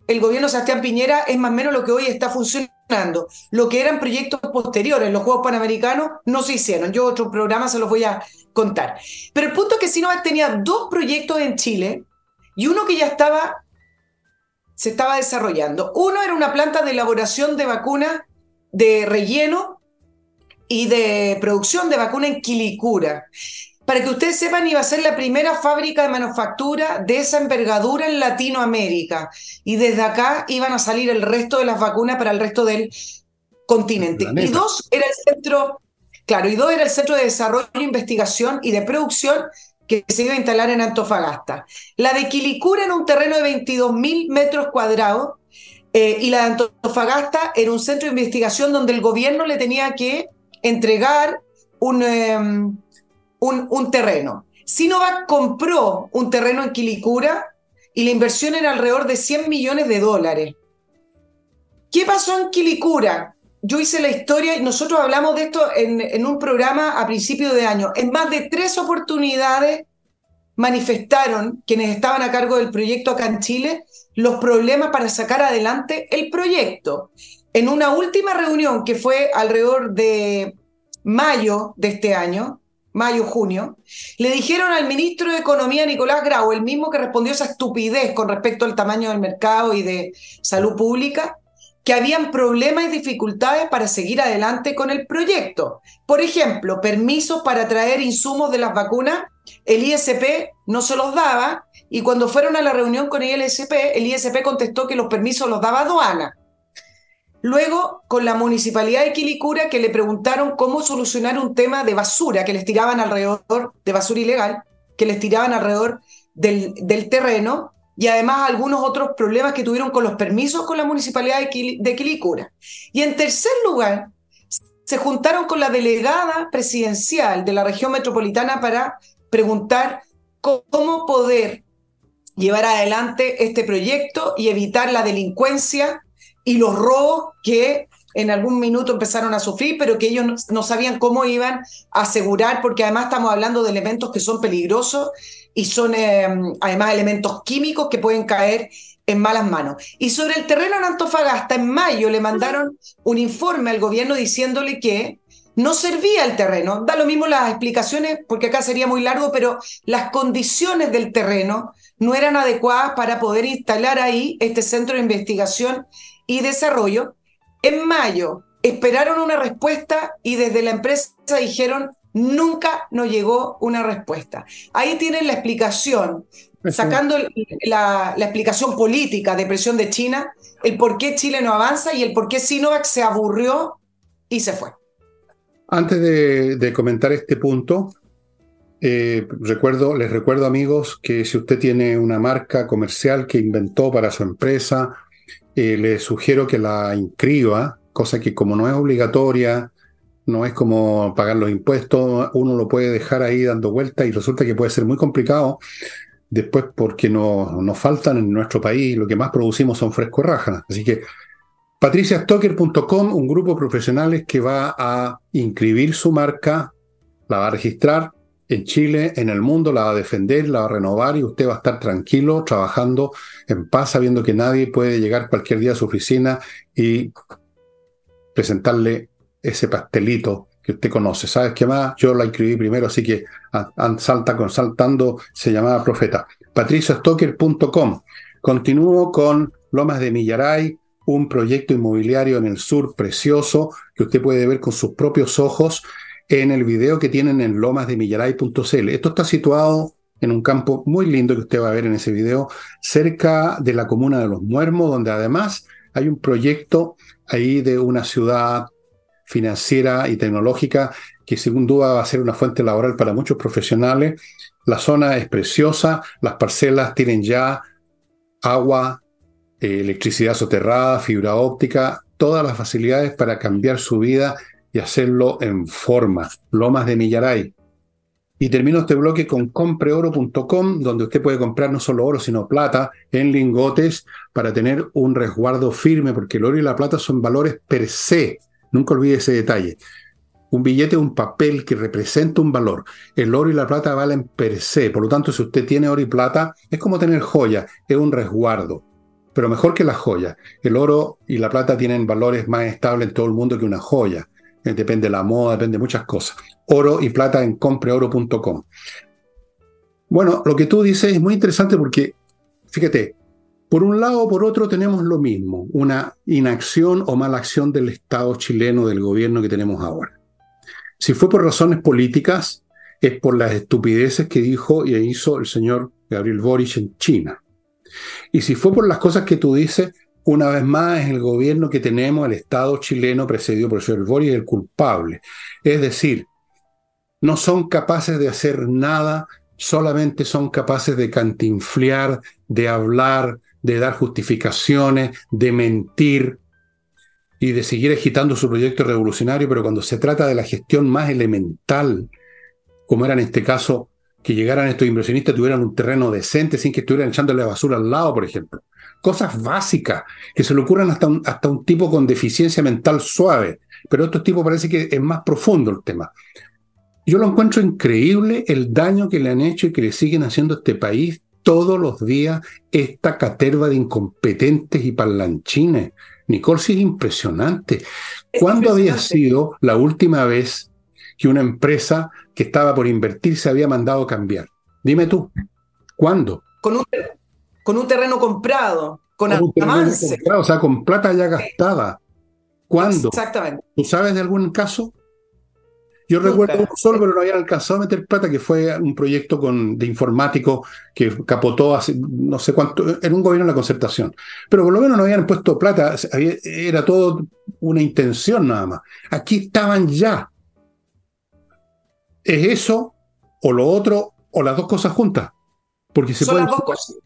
el 0.07 0.21
gobierno 0.21 0.47
Sebastián 0.47 0.81
Piñera 0.81 1.19
es 1.21 1.37
más 1.37 1.51
o 1.51 1.53
menos 1.53 1.73
lo 1.73 1.83
que 1.83 1.91
hoy 1.91 2.05
está 2.07 2.29
funcionando. 2.29 3.27
Lo 3.51 3.67
que 3.67 3.81
eran 3.81 3.99
proyectos 3.99 4.39
posteriores, 4.39 5.11
los 5.11 5.23
Juegos 5.23 5.43
Panamericanos, 5.43 6.11
no 6.25 6.41
se 6.41 6.53
hicieron. 6.53 6.93
Yo 6.93 7.05
otro 7.05 7.29
programa 7.29 7.67
se 7.67 7.79
los 7.79 7.89
voy 7.89 8.05
a 8.05 8.23
contar. 8.53 8.97
Pero 9.33 9.47
el 9.47 9.53
punto 9.53 9.75
es 9.75 9.81
que 9.81 9.89
Sinovac 9.89 10.23
tenía 10.23 10.61
dos 10.63 10.87
proyectos 10.89 11.39
en 11.39 11.55
Chile 11.57 12.03
y 12.55 12.67
uno 12.67 12.85
que 12.85 12.95
ya 12.95 13.07
estaba, 13.07 13.65
se 14.75 14.89
estaba 14.91 15.17
desarrollando. 15.17 15.91
Uno 15.93 16.21
era 16.21 16.33
una 16.33 16.53
planta 16.53 16.81
de 16.81 16.91
elaboración 16.91 17.57
de 17.57 17.65
vacunas 17.65 18.21
de 18.71 19.05
relleno 19.05 19.76
y 20.67 20.87
de 20.87 21.37
producción 21.39 21.89
de 21.89 21.97
vacuna 21.97 22.27
en 22.27 22.41
Quilicura. 22.41 23.25
Para 23.87 24.03
que 24.03 24.09
ustedes 24.09 24.37
sepan, 24.37 24.67
iba 24.67 24.81
a 24.81 24.83
ser 24.83 25.01
la 25.01 25.15
primera 25.15 25.55
fábrica 25.55 26.03
de 26.03 26.09
manufactura 26.09 26.99
de 26.99 27.19
esa 27.19 27.37
envergadura 27.37 28.07
en 28.07 28.19
Latinoamérica. 28.19 29.29
Y 29.63 29.77
desde 29.77 30.01
acá 30.01 30.43
iban 30.49 30.73
a 30.73 30.79
salir 30.79 31.09
el 31.09 31.21
resto 31.21 31.59
de 31.59 31.65
las 31.65 31.79
vacunas 31.79 32.17
para 32.17 32.31
el 32.31 32.39
resto 32.39 32.65
del 32.65 32.89
continente. 33.65 34.25
Y 34.35 34.47
dos 34.47 34.87
era 34.91 35.05
el 35.05 35.13
centro, 35.33 35.81
claro, 36.25 36.49
y 36.49 36.57
dos 36.57 36.69
era 36.69 36.83
el 36.83 36.89
centro 36.89 37.15
de 37.15 37.23
desarrollo, 37.23 37.69
investigación 37.75 38.59
y 38.61 38.71
de 38.71 38.81
producción 38.81 39.45
que 39.87 40.03
se 40.07 40.23
iba 40.23 40.33
a 40.33 40.37
instalar 40.37 40.69
en 40.69 40.81
Antofagasta. 40.81 41.65
La 41.95 42.11
de 42.11 42.27
Quilicura 42.27 42.83
en 42.83 42.91
un 42.91 43.05
terreno 43.05 43.37
de 43.37 43.43
22 43.43 43.93
mil 43.93 44.27
metros 44.29 44.67
cuadrados 44.73 45.35
eh, 45.93 46.17
y 46.19 46.29
la 46.29 46.39
de 46.39 46.43
Antofagasta 46.43 47.53
era 47.55 47.71
un 47.71 47.79
centro 47.79 48.09
de 48.09 48.19
investigación 48.19 48.73
donde 48.73 48.91
el 48.91 48.99
gobierno 48.99 49.45
le 49.45 49.55
tenía 49.55 49.93
que 49.95 50.27
entregar 50.61 51.41
un, 51.79 52.03
em, 52.03 52.77
un, 53.39 53.67
un 53.69 53.91
terreno. 53.91 54.45
Sinovac 54.65 55.27
compró 55.27 56.09
un 56.11 56.29
terreno 56.29 56.63
en 56.63 56.71
Quilicura 56.71 57.45
y 57.93 58.03
la 58.03 58.11
inversión 58.11 58.55
era 58.55 58.73
alrededor 58.73 59.07
de 59.07 59.15
100 59.15 59.49
millones 59.49 59.87
de 59.87 59.99
dólares. 59.99 60.55
¿Qué 61.91 62.05
pasó 62.05 62.37
en 62.39 62.49
Quilicura? 62.49 63.35
Yo 63.61 63.79
hice 63.79 64.01
la 64.01 64.09
historia 64.09 64.55
y 64.55 64.61
nosotros 64.61 64.99
hablamos 64.99 65.35
de 65.35 65.43
esto 65.43 65.61
en, 65.75 66.01
en 66.01 66.25
un 66.25 66.37
programa 66.37 66.99
a 66.99 67.07
principio 67.07 67.53
de 67.53 67.65
año. 67.65 67.91
En 67.95 68.11
más 68.11 68.29
de 68.29 68.41
tres 68.49 68.77
oportunidades 68.77 69.85
manifestaron 70.57 71.63
quienes 71.65 71.95
estaban 71.95 72.21
a 72.21 72.31
cargo 72.31 72.57
del 72.57 72.71
proyecto 72.71 73.11
acá 73.11 73.27
en 73.27 73.39
Chile 73.39 73.85
los 74.15 74.37
problemas 74.37 74.89
para 74.89 75.09
sacar 75.09 75.41
adelante 75.41 76.07
el 76.11 76.29
proyecto. 76.29 77.11
En 77.53 77.69
una 77.69 77.95
última 77.95 78.33
reunión 78.33 78.83
que 78.83 78.95
fue 78.95 79.31
alrededor 79.33 79.93
de 79.93 80.55
mayo 81.03 81.73
de 81.77 81.87
este 81.89 82.13
año, 82.15 82.61
mayo-junio, 82.93 83.77
le 84.17 84.31
dijeron 84.31 84.71
al 84.71 84.87
ministro 84.87 85.31
de 85.31 85.37
Economía, 85.37 85.85
Nicolás 85.85 86.23
Grau, 86.23 86.51
el 86.51 86.63
mismo 86.63 86.89
que 86.89 86.97
respondió 86.97 87.33
esa 87.33 87.45
estupidez 87.45 88.13
con 88.13 88.27
respecto 88.27 88.65
al 88.65 88.75
tamaño 88.75 89.09
del 89.09 89.19
mercado 89.19 89.73
y 89.73 89.83
de 89.83 90.13
salud 90.41 90.75
pública, 90.75 91.37
que 91.83 91.93
habían 91.93 92.31
problemas 92.31 92.85
y 92.85 92.89
dificultades 92.89 93.69
para 93.69 93.87
seguir 93.87 94.19
adelante 94.19 94.75
con 94.75 94.89
el 94.89 95.07
proyecto. 95.07 95.81
Por 96.05 96.19
ejemplo, 96.19 96.81
permisos 96.81 97.43
para 97.43 97.67
traer 97.69 98.01
insumos 98.01 98.51
de 98.51 98.57
las 98.57 98.73
vacunas, 98.73 99.23
el 99.63 99.83
ISP 99.83 100.49
no 100.65 100.81
se 100.81 100.97
los 100.97 101.15
daba 101.15 101.65
y 101.89 102.01
cuando 102.01 102.27
fueron 102.27 102.57
a 102.57 102.61
la 102.61 102.73
reunión 102.73 103.07
con 103.07 103.23
el 103.23 103.41
ISP, 103.41 103.71
el 103.95 104.05
ISP 104.05 104.41
contestó 104.41 104.85
que 104.85 104.95
los 104.95 105.07
permisos 105.07 105.49
los 105.49 105.61
daba 105.61 105.81
aduana. 105.81 106.36
Luego, 107.41 108.03
con 108.07 108.25
la 108.25 108.33
municipalidad 108.33 109.05
de 109.05 109.13
Quilicura, 109.13 109.69
que 109.69 109.79
le 109.79 109.89
preguntaron 109.89 110.55
cómo 110.57 110.81
solucionar 110.81 111.37
un 111.37 111.55
tema 111.55 111.83
de 111.83 111.93
basura 111.93 112.43
que 112.43 112.53
les 112.53 112.65
tiraban 112.65 112.99
alrededor, 112.99 113.73
de 113.85 113.93
basura 113.93 114.19
ilegal, 114.19 114.63
que 114.97 115.05
les 115.05 115.19
tiraban 115.19 115.53
alrededor 115.53 116.01
del, 116.33 116.73
del 116.75 117.09
terreno, 117.09 117.73
y 117.97 118.07
además 118.07 118.47
algunos 118.47 118.83
otros 118.83 119.09
problemas 119.17 119.53
que 119.53 119.63
tuvieron 119.63 119.89
con 119.89 120.03
los 120.03 120.15
permisos 120.15 120.65
con 120.65 120.77
la 120.77 120.85
municipalidad 120.85 121.39
de, 121.39 121.95
Quilicura. 121.95 122.53
Y 122.93 123.01
en 123.01 123.15
tercer 123.15 123.51
lugar, 123.65 124.09
se 124.85 124.97
juntaron 124.97 125.45
con 125.45 125.59
la 125.59 125.69
delegada 125.69 126.49
presidencial 126.51 127.43
de 127.43 127.53
la 127.53 127.63
región 127.63 127.91
metropolitana 127.91 128.61
para 128.61 128.99
preguntar 129.31 130.03
cómo 130.41 131.05
poder 131.07 131.63
llevar 132.35 132.65
adelante 132.65 133.43
este 133.43 133.63
proyecto 133.63 134.35
y 134.37 134.49
evitar 134.49 134.91
la 134.91 135.01
delincuencia 135.01 136.03
y 136.47 136.53
los 136.53 136.75
robos 136.75 137.33
que 137.43 137.89
en 138.13 138.31
algún 138.31 138.57
minuto 138.57 138.93
empezaron 138.93 139.33
a 139.33 139.39
sufrir, 139.41 139.75
pero 139.77 139.97
que 139.97 140.07
ellos 140.07 140.45
no, 140.49 140.63
sabían 140.63 140.97
cómo 140.97 141.25
iban 141.25 141.59
a 141.91 142.01
asegurar, 142.03 142.61
porque 142.61 142.85
además 142.85 143.05
estamos 143.05 143.33
hablando 143.33 143.63
de 143.63 143.71
elementos 143.71 144.13
que 144.13 144.21
son 144.21 144.39
peligrosos 144.39 145.09
y 145.53 145.65
son 145.65 145.93
em, 145.93 146.53
además 146.61 146.93
elementos 146.93 147.43
químicos 147.43 147.89
que 147.91 147.97
pueden 147.97 148.23
caer 148.23 148.69
en 149.05 149.19
malas 149.19 149.45
manos. 149.45 149.83
Y 149.99 150.09
sobre 150.11 150.39
el 150.39 150.47
terreno 150.47 150.77
en 150.77 150.85
Antofagasta, 150.85 151.55
en 151.55 151.69
mayo 151.69 152.09
le 152.09 152.21
mandaron 152.21 152.79
un 153.03 153.17
informe 153.17 153.71
al 153.71 153.81
gobierno 153.81 154.15
diciéndole 154.15 154.79
que 154.79 155.19
no 155.57 155.73
servía 155.73 156.23
el 156.23 156.37
terreno. 156.37 156.85
Da 156.85 156.95
lo 156.95 157.05
mismo 157.05 157.27
las 157.27 157.49
explicaciones, 157.49 158.19
porque 158.25 158.47
acá 158.47 158.61
sería 158.61 158.87
muy 158.87 159.01
largo, 159.01 159.33
pero 159.33 159.59
las 159.83 160.11
condiciones 160.11 160.93
del 160.93 161.11
terreno 161.11 161.73
no 161.99 162.15
eran 162.15 162.37
adecuadas 162.37 162.93
para 162.95 163.19
poder 163.19 163.43
instalar 163.43 163.99
ahí 163.99 164.37
este 164.39 164.61
centro 164.61 164.95
de 164.95 165.01
investigación 165.01 165.85
y 166.27 166.41
desarrollo. 166.41 167.15
En 167.63 167.87
mayo 167.87 168.43
esperaron 168.61 169.19
una 169.19 169.37
respuesta 169.37 170.15
y 170.21 170.35
desde 170.35 170.61
la 170.61 170.71
empresa 170.71 171.15
dijeron 171.39 171.91
nunca 172.13 172.87
nos 172.91 173.09
llegó 173.09 173.57
una 173.61 173.83
respuesta. 173.83 174.45
Ahí 174.73 174.97
tienen 174.97 175.27
la 175.27 175.33
explicación, 175.33 176.25
sacando 176.69 177.15
la, 177.63 178.15
explicación 178.17 178.75
política 178.75 179.35
de 179.35 179.45
presión 179.45 179.77
de 179.77 179.89
China, 179.89 180.33
el 180.63 180.77
por 180.77 180.97
qué 180.97 181.15
Chile 181.15 181.41
no 181.41 181.53
avanza 181.53 181.93
y 181.93 182.03
el 182.03 182.13
por 182.13 182.27
qué 182.27 182.39
Sinovac 182.39 182.85
se 182.85 183.03
aburrió 183.03 183.75
y 184.29 184.39
se 184.39 184.53
fue. 184.53 184.71
Antes 185.69 186.01
de, 186.59 186.73
comentar 186.73 187.11
este 187.11 187.35
punto, 187.35 187.93
eh, 188.79 189.27
recuerdo, 189.41 189.95
les 189.95 190.11
recuerdo 190.11 190.45
amigos 190.45 190.99
que 191.01 191.25
si 191.25 191.37
usted 191.37 191.59
tiene 191.59 191.97
una 191.97 192.19
marca 192.19 192.67
comercial 192.67 193.27
que 193.27 193.37
inventó 193.37 193.91
para 193.91 194.11
su 194.11 194.23
empresa, 194.23 194.95
eh, 195.57 195.75
le 195.75 195.97
sugiero 195.97 196.45
que 196.45 196.59
la 196.59 196.95
inscriba, 196.95 197.79
cosa 197.91 198.19
que 198.19 198.35
como 198.35 198.55
no 198.55 198.67
es 198.67 198.75
obligatoria, 198.75 199.71
no 200.27 200.45
es 200.45 200.53
como 200.53 201.15
pagar 201.15 201.35
los 201.37 201.49
impuestos, 201.49 202.29
uno 202.35 202.55
lo 202.55 202.67
puede 202.67 202.91
dejar 202.91 203.23
ahí 203.23 203.43
dando 203.43 203.71
vueltas 203.71 204.05
y 204.05 204.11
resulta 204.11 204.45
que 204.45 204.53
puede 204.53 204.69
ser 204.69 204.85
muy 204.85 204.97
complicado 204.97 205.57
después 206.29 206.65
porque 206.75 207.09
nos 207.09 207.75
faltan 207.75 208.19
en 208.19 208.31
nuestro 208.31 208.61
país, 208.61 208.95
lo 208.95 209.07
que 209.07 209.15
más 209.15 209.31
producimos 209.31 209.79
son 209.79 209.91
frescos 209.91 210.23
rájanas. 210.23 210.61
Así 210.69 210.83
que 210.83 211.01
patriciastocker.com, 211.79 213.15
un 213.15 213.27
grupo 213.27 213.53
de 213.53 213.57
profesionales 213.57 214.25
que 214.27 214.39
va 214.39 214.75
a 214.77 215.17
inscribir 215.31 215.95
su 215.95 216.11
marca, 216.11 216.71
la 217.29 217.39
va 217.39 217.47
a 217.47 217.51
registrar 217.51 218.11
en 218.49 218.63
Chile, 218.63 219.13
en 219.15 219.29
el 219.29 219.41
mundo, 219.41 219.73
la 219.73 219.83
va 219.85 219.89
a 219.91 219.95
defender, 219.95 220.47
la 220.47 220.61
va 220.61 220.65
a 220.65 220.69
renovar 220.69 221.17
y 221.17 221.23
usted 221.23 221.47
va 221.47 221.53
a 221.53 221.57
estar 221.57 221.79
tranquilo, 221.79 222.43
trabajando 222.43 223.11
en 223.47 223.69
paz, 223.69 223.91
sabiendo 223.91 224.23
que 224.23 224.33
nadie 224.33 224.67
puede 224.67 224.99
llegar 224.99 225.29
cualquier 225.29 225.59
día 225.59 225.73
a 225.73 225.75
su 225.75 225.85
oficina 225.85 226.39
y 226.73 227.11
presentarle 228.33 229.09
ese 229.41 229.67
pastelito 229.67 230.47
que 230.63 230.73
usted 230.73 230.89
conoce. 230.89 231.27
¿Sabes 231.27 231.53
qué 231.53 231.65
más? 231.65 231.93
Yo 231.97 232.13
la 232.13 232.25
escribí 232.25 232.55
primero, 232.55 232.87
así 232.87 233.03
que 233.03 233.25
salta 233.97 234.37
con 234.37 234.49
saltando, 234.49 235.19
se 235.33 235.51
llamaba 235.51 235.83
Profeta. 235.83 236.27
patriciostocker.com. 236.53 238.01
Continúo 238.41 239.11
con 239.11 239.51
Lomas 239.71 239.99
de 239.99 240.11
Millaray, 240.11 240.77
un 241.05 241.29
proyecto 241.29 241.73
inmobiliario 241.73 242.37
en 242.37 242.47
el 242.47 242.57
sur 242.57 242.95
precioso 242.95 243.71
que 243.95 244.03
usted 244.03 244.21
puede 244.21 244.45
ver 244.45 244.59
con 244.59 244.73
sus 244.73 244.91
propios 244.93 245.39
ojos 245.39 245.83
en 246.29 246.51
el 246.51 246.63
video 246.63 246.99
que 246.99 247.09
tienen 247.09 247.41
en 247.41 247.59
lomasdemillaray.cl. 247.59 248.89
Esto 248.89 249.09
está 249.09 249.23
situado 249.23 249.95
en 250.19 250.31
un 250.31 250.41
campo 250.41 250.83
muy 250.85 251.05
lindo 251.05 251.35
que 251.35 251.41
usted 251.41 251.61
va 251.61 251.69
a 251.69 251.73
ver 251.73 251.85
en 251.85 251.93
ese 251.93 252.11
video, 252.11 252.49
cerca 252.81 253.57
de 253.61 253.73
la 253.73 253.87
comuna 253.87 254.19
de 254.19 254.27
Los 254.27 254.41
Muermos, 254.41 254.89
donde 254.89 255.11
además 255.11 255.67
hay 255.93 256.07
un 256.07 256.19
proyecto 256.19 256.95
ahí 257.27 257.61
de 257.61 257.77
una 257.79 258.03
ciudad 258.03 258.67
financiera 259.25 260.07
y 260.07 260.17
tecnológica 260.17 260.93
que 261.25 261.37
sin 261.37 261.67
duda 261.67 261.93
va 261.93 262.01
a 262.01 262.05
ser 262.05 262.21
una 262.21 262.33
fuente 262.33 262.63
laboral 262.63 262.95
para 262.95 263.13
muchos 263.13 263.37
profesionales. 263.37 264.21
La 264.65 264.79
zona 264.79 265.17
es 265.17 265.27
preciosa, 265.27 266.01
las 266.21 266.35
parcelas 266.35 266.95
tienen 266.95 267.21
ya 267.21 267.61
agua, 268.41 269.03
eh, 269.59 269.81
electricidad 269.81 270.33
soterrada, 270.33 270.99
fibra 270.99 271.35
óptica, 271.35 272.01
todas 272.15 272.45
las 272.45 272.57
facilidades 272.57 273.13
para 273.13 273.37
cambiar 273.37 273.79
su 273.79 273.99
vida 273.99 274.35
y 274.77 274.79
hacerlo 274.79 275.39
en 275.41 275.65
forma. 275.65 276.29
Lomas 276.51 276.85
de 276.85 276.95
Millaray. 276.95 277.55
Y 278.37 278.49
termino 278.49 278.77
este 278.77 278.93
bloque 278.93 279.25
con 279.25 279.49
compreoro.com, 279.49 280.81
donde 280.81 281.05
usted 281.05 281.19
puede 281.19 281.39
comprar 281.39 281.71
no 281.71 281.79
solo 281.79 282.05
oro, 282.05 282.19
sino 282.19 282.47
plata 282.47 282.91
en 283.11 283.31
lingotes 283.31 284.05
para 284.33 284.53
tener 284.53 284.87
un 284.93 285.15
resguardo 285.15 285.71
firme, 285.71 286.13
porque 286.13 286.37
el 286.37 286.45
oro 286.45 286.59
y 286.59 286.61
la 286.61 286.75
plata 286.75 286.99
son 286.99 287.23
valores 287.23 287.59
per 287.67 287.89
se. 287.89 288.37
Nunca 288.71 288.93
olvide 288.93 289.15
ese 289.15 289.31
detalle. 289.31 289.77
Un 290.51 290.61
billete 290.61 290.95
es 290.95 291.01
un 291.01 291.15
papel 291.15 291.65
que 291.65 291.73
representa 291.73 292.41
un 292.41 292.51
valor. 292.51 292.83
El 293.15 293.33
oro 293.33 293.49
y 293.49 293.53
la 293.53 293.65
plata 293.65 293.95
valen 293.95 294.25
per 294.25 294.61
se. 294.61 294.91
Por 294.91 295.01
lo 295.01 295.09
tanto, 295.09 295.31
si 295.31 295.41
usted 295.41 295.65
tiene 295.65 295.89
oro 295.89 296.01
y 296.01 296.05
plata, 296.05 296.53
es 296.69 296.77
como 296.77 296.99
tener 296.99 297.21
joya, 297.21 297.65
es 297.87 297.97
un 297.97 298.11
resguardo. 298.11 298.83
Pero 299.33 299.49
mejor 299.49 299.73
que 299.73 299.83
las 299.83 299.97
joyas. 299.97 300.37
El 300.61 300.77
oro 300.77 301.17
y 301.27 301.39
la 301.39 301.49
plata 301.49 301.75
tienen 301.75 302.05
valores 302.05 302.47
más 302.47 302.65
estables 302.65 303.07
en 303.07 303.13
todo 303.15 303.25
el 303.25 303.33
mundo 303.33 303.57
que 303.57 303.65
una 303.65 303.79
joya. 303.79 304.29
Eh, 304.67 304.73
depende 304.73 305.07
de 305.07 305.11
la 305.11 305.23
moda, 305.23 305.53
depende 305.53 305.77
de 305.77 305.79
muchas 305.79 306.03
cosas. 306.03 306.35
Oro 306.67 307.01
y 307.01 307.09
plata 307.09 307.41
en 307.41 307.55
compreoro.com. 307.55 308.63
Bueno, 310.09 310.43
lo 310.45 310.55
que 310.55 310.65
tú 310.65 310.83
dices 310.83 311.13
es 311.13 311.21
muy 311.21 311.33
interesante 311.33 311.77
porque, 311.77 312.15
fíjate, 312.69 313.15
por 313.69 313.83
un 313.83 314.01
lado 314.01 314.23
o 314.23 314.27
por 314.27 314.43
otro 314.43 314.67
tenemos 314.67 315.03
lo 315.03 315.19
mismo, 315.19 315.67
una 315.71 316.13
inacción 316.25 317.03
o 317.07 317.15
mala 317.15 317.37
acción 317.37 317.71
del 317.71 317.89
Estado 317.89 318.35
chileno, 318.35 318.87
del 318.87 318.99
gobierno 318.99 319.41
que 319.41 319.49
tenemos 319.49 319.81
ahora. 319.83 320.19
Si 320.99 321.13
fue 321.13 321.29
por 321.29 321.43
razones 321.43 321.81
políticas, 321.81 322.65
es 322.99 323.19
por 323.19 323.37
las 323.37 323.53
estupideces 323.53 324.27
que 324.27 324.41
dijo 324.41 324.85
y 324.85 324.95
hizo 324.95 325.37
el 325.37 325.45
señor 325.45 325.91
Gabriel 326.09 326.41
Boric 326.41 326.77
en 326.77 326.97
China. 326.97 327.41
Y 328.33 328.41
si 328.41 328.55
fue 328.55 328.73
por 328.73 328.87
las 328.87 328.97
cosas 328.97 329.23
que 329.23 329.37
tú 329.37 329.55
dices, 329.55 329.93
una 330.27 330.49
vez 330.49 330.63
más 330.65 331.07
el 331.07 331.21
gobierno 331.21 331.69
que 331.69 331.79
tenemos, 331.79 332.25
el 332.25 332.33
Estado 332.33 332.77
chileno 332.77 333.25
precedido 333.25 333.69
por 333.69 333.77
el 333.77 333.83
señor 333.83 334.05
Boric, 334.05 334.33
el 334.33 334.43
culpable. 334.43 335.21
Es 335.63 335.79
decir, 335.79 336.25
no 337.21 337.37
son 337.37 337.69
capaces 337.69 338.19
de 338.19 338.27
hacer 338.27 338.67
nada, 338.67 339.25
solamente 339.55 340.25
son 340.25 340.49
capaces 340.49 340.97
de 340.97 341.09
cantinflear, 341.09 342.19
de 342.49 342.67
hablar, 342.67 343.39
de 343.61 343.79
dar 343.79 343.93
justificaciones, 343.93 345.17
de 345.31 345.53
mentir 345.53 346.39
y 347.39 347.53
de 347.53 347.63
seguir 347.63 347.93
agitando 347.93 348.35
su 348.35 348.49
proyecto 348.49 348.83
revolucionario, 348.83 349.47
pero 349.47 349.61
cuando 349.61 349.81
se 349.81 349.97
trata 349.97 350.27
de 350.27 350.35
la 350.35 350.43
gestión 350.43 350.89
más 350.89 351.09
elemental, 351.09 352.09
como 352.85 353.05
era 353.05 353.13
en 353.13 353.21
este 353.21 353.43
caso, 353.43 353.91
que 354.21 354.35
llegaran 354.35 354.67
estos 354.67 354.89
inversionistas, 354.89 355.35
tuvieran 355.35 355.61
un 355.61 355.73
terreno 355.73 356.11
decente 356.11 356.57
sin 356.57 356.73
que 356.73 356.81
estuvieran 356.81 357.11
echándole 357.11 357.45
basura 357.45 357.77
al 357.77 357.89
lado, 357.89 358.13
por 358.13 358.25
ejemplo. 358.25 358.61
Cosas 359.07 359.41
básicas 359.41 360.03
que 360.35 360.43
se 360.43 360.53
le 360.53 360.59
ocurran 360.59 360.91
hasta 360.91 361.07
un, 361.07 361.21
hasta 361.23 361.47
un 361.47 361.63
tipo 361.63 361.89
con 361.89 362.05
deficiencia 362.05 362.61
mental 362.61 362.99
suave, 362.99 363.61
pero 363.89 364.03
estos 364.03 364.21
tipos 364.21 364.43
parece 364.43 364.67
que 364.67 364.89
es 364.91 364.99
más 364.99 365.21
profundo 365.25 365.71
el 365.71 365.81
tema. 365.81 366.11
Yo 367.05 367.17
lo 367.17 367.27
encuentro 367.27 367.61
increíble 367.61 368.43
el 368.49 368.73
daño 368.73 369.07
que 369.07 369.21
le 369.21 369.29
han 369.29 369.39
hecho 369.39 369.67
y 369.67 369.71
que 369.71 369.81
le 369.81 369.93
siguen 369.93 370.23
haciendo 370.23 370.55
a 370.55 370.57
este 370.57 370.75
país 370.75 371.21
todos 371.41 371.79
los 371.79 372.05
días 372.05 372.41
esta 372.69 373.17
caterva 373.17 373.69
de 373.69 373.75
incompetentes 373.75 374.83
y 374.83 374.91
parlanchines. 374.91 375.93
Nicole, 376.27 376.59
sí 376.59 376.73
es 376.73 376.79
impresionante. 376.79 377.85
¿Cuándo 378.37 378.71
había 378.71 378.97
sido 378.97 379.55
la 379.61 379.77
última 379.77 380.25
vez 380.25 380.69
que 381.17 381.29
una 381.29 381.39
empresa 381.39 382.11
que 382.35 382.43
estaba 382.43 382.75
por 382.75 382.87
invertir 382.87 383.37
se 383.37 383.47
había 383.47 383.69
mandado 383.69 384.03
a 384.03 384.07
cambiar? 384.07 384.49
Dime 384.83 385.07
tú, 385.07 385.31
¿cuándo? 385.95 386.43
Con 386.61 386.75
un, 386.75 386.83
con 387.67 387.77
un 387.77 387.85
terreno 387.85 388.17
comprado, 388.17 389.01
con, 389.17 389.33
avance. 389.33 390.17
o 390.33 390.43
sea, 390.45 390.57
con 390.57 390.85
plata 390.85 391.11
ya 391.11 391.27
gastada. 391.27 391.99
¿Cuándo? 392.65 393.09
Exactamente. 393.09 393.61
¿Tú 393.75 393.83
sabes 393.83 394.13
de 394.13 394.21
algún 394.21 394.51
caso? 394.51 394.93
Yo 396.07 396.21
recuerdo 396.21 396.59
uno 396.59 396.69
solo, 396.77 396.97
pero 396.97 397.13
no 397.13 397.19
habían 397.19 397.39
alcanzado 397.39 397.81
a 397.81 397.83
meter 397.83 398.05
plata, 398.05 398.29
que 398.29 398.39
fue 398.39 398.73
un 398.79 398.95
proyecto 398.95 399.37
con, 399.37 399.77
de 399.77 399.85
informático 399.85 400.65
que 400.95 401.13
capotó 401.25 401.75
hace 401.75 401.93
no 401.97 402.39
sé 402.39 402.53
cuánto, 402.53 403.03
en 403.03 403.13
un 403.13 403.21
gobierno 403.21 403.43
de 403.43 403.51
la 403.51 403.55
concertación. 403.55 404.15
Pero 404.49 404.63
por 404.63 404.71
lo 404.71 404.79
menos 404.79 404.97
no 404.97 405.03
habían 405.03 405.27
puesto 405.27 405.59
plata, 405.59 405.93
era 406.43 406.85
todo 406.85 407.27
una 407.59 407.81
intención 407.81 408.47
nada 408.47 408.65
más. 408.65 408.79
Aquí 409.11 409.47
estaban 409.47 409.89
ya. 409.89 410.31
¿Es 412.23 412.47
eso 412.47 412.93
o 413.41 413.51
lo 413.51 413.67
otro 413.67 414.13
o 414.31 414.41
las 414.41 414.55
dos 414.55 414.69
cosas 414.69 414.93
juntas? 414.93 415.31
Porque 415.97 416.13
se 416.13 416.27
pueden. 416.27 416.47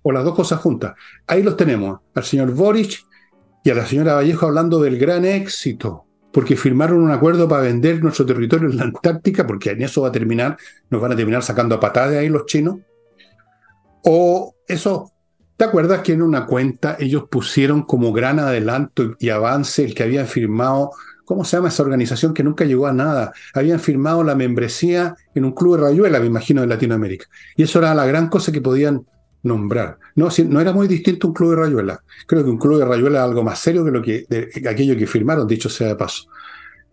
O 0.02 0.12
las 0.12 0.26
dos 0.26 0.36
cosas 0.36 0.60
juntas. 0.60 0.96
Ahí 1.26 1.42
los 1.44 1.56
tenemos, 1.56 2.02
al 2.14 2.26
señor 2.26 2.52
Boric 2.52 3.06
y 3.64 3.70
a 3.70 3.74
la 3.74 3.86
señora 3.86 4.16
Vallejo 4.16 4.48
hablando 4.48 4.82
del 4.82 5.00
gran 5.00 5.24
éxito 5.24 6.08
porque 6.34 6.58
firmaron 6.58 7.02
un 7.02 7.12
acuerdo 7.12 7.48
para 7.48 7.64
vender 7.64 8.04
nuestro 8.04 8.26
territorio 8.26 8.70
en 8.70 8.76
la 8.76 8.84
Antártica, 8.84 9.48
porque 9.48 9.72
en 9.72 9.82
eso 9.82 10.02
va 10.02 10.10
a 10.10 10.12
terminar, 10.12 10.58
nos 10.90 11.02
van 11.02 11.14
a 11.14 11.16
terminar 11.16 11.42
sacando 11.42 11.76
a 11.76 11.80
patadas 11.80 12.16
ahí 12.16 12.28
los 12.28 12.46
chinos. 12.48 12.80
O 14.04 14.54
eso, 14.68 15.14
¿te 15.56 15.64
acuerdas 15.64 16.02
que 16.02 16.12
en 16.12 16.22
una 16.22 16.46
cuenta 16.46 16.98
ellos 17.00 17.30
pusieron 17.30 17.84
como 17.84 18.12
gran 18.12 18.40
adelanto 18.40 19.16
y 19.20 19.30
avance 19.30 19.86
el 19.86 19.96
que 19.96 20.04
habían 20.04 20.28
firmado, 20.28 20.92
¿cómo 21.32 21.46
se 21.46 21.56
llama 21.56 21.70
esa 21.70 21.84
organización 21.84 22.34
que 22.34 22.44
nunca 22.44 22.66
llegó 22.66 22.88
a 22.88 22.92
nada? 22.92 23.32
Habían 23.54 23.80
firmado 23.80 24.22
la 24.22 24.36
membresía 24.36 25.16
en 25.34 25.46
un 25.46 25.54
club 25.54 25.78
de 25.78 25.84
rayuela, 25.84 26.20
me 26.20 26.26
imagino, 26.26 26.60
de 26.60 26.68
Latinoamérica. 26.68 27.28
Y 27.56 27.64
eso 27.64 27.80
era 27.80 27.96
la 27.96 28.06
gran 28.06 28.28
cosa 28.28 28.52
que 28.52 28.60
podían 28.60 29.06
nombrar. 29.42 29.98
No, 30.14 30.28
no 30.50 30.60
era 30.60 30.74
muy 30.74 30.90
distinto 30.90 31.30
un 31.30 31.34
club 31.34 31.52
de 31.52 31.56
rayuela. 31.56 32.04
Creo 32.28 32.44
que 32.44 32.50
un 32.50 32.58
club 32.58 32.80
de 32.80 32.86
rayuela 32.86 33.20
es 33.20 33.24
algo 33.24 33.44
más 33.44 33.60
serio 33.60 33.86
que, 33.86 33.92
lo 33.92 34.02
que 34.02 34.26
aquello 34.70 34.98
que 34.98 35.08
firmaron, 35.08 35.48
dicho 35.48 35.70
sea 35.70 35.88
de 35.88 35.96
paso. 35.96 36.26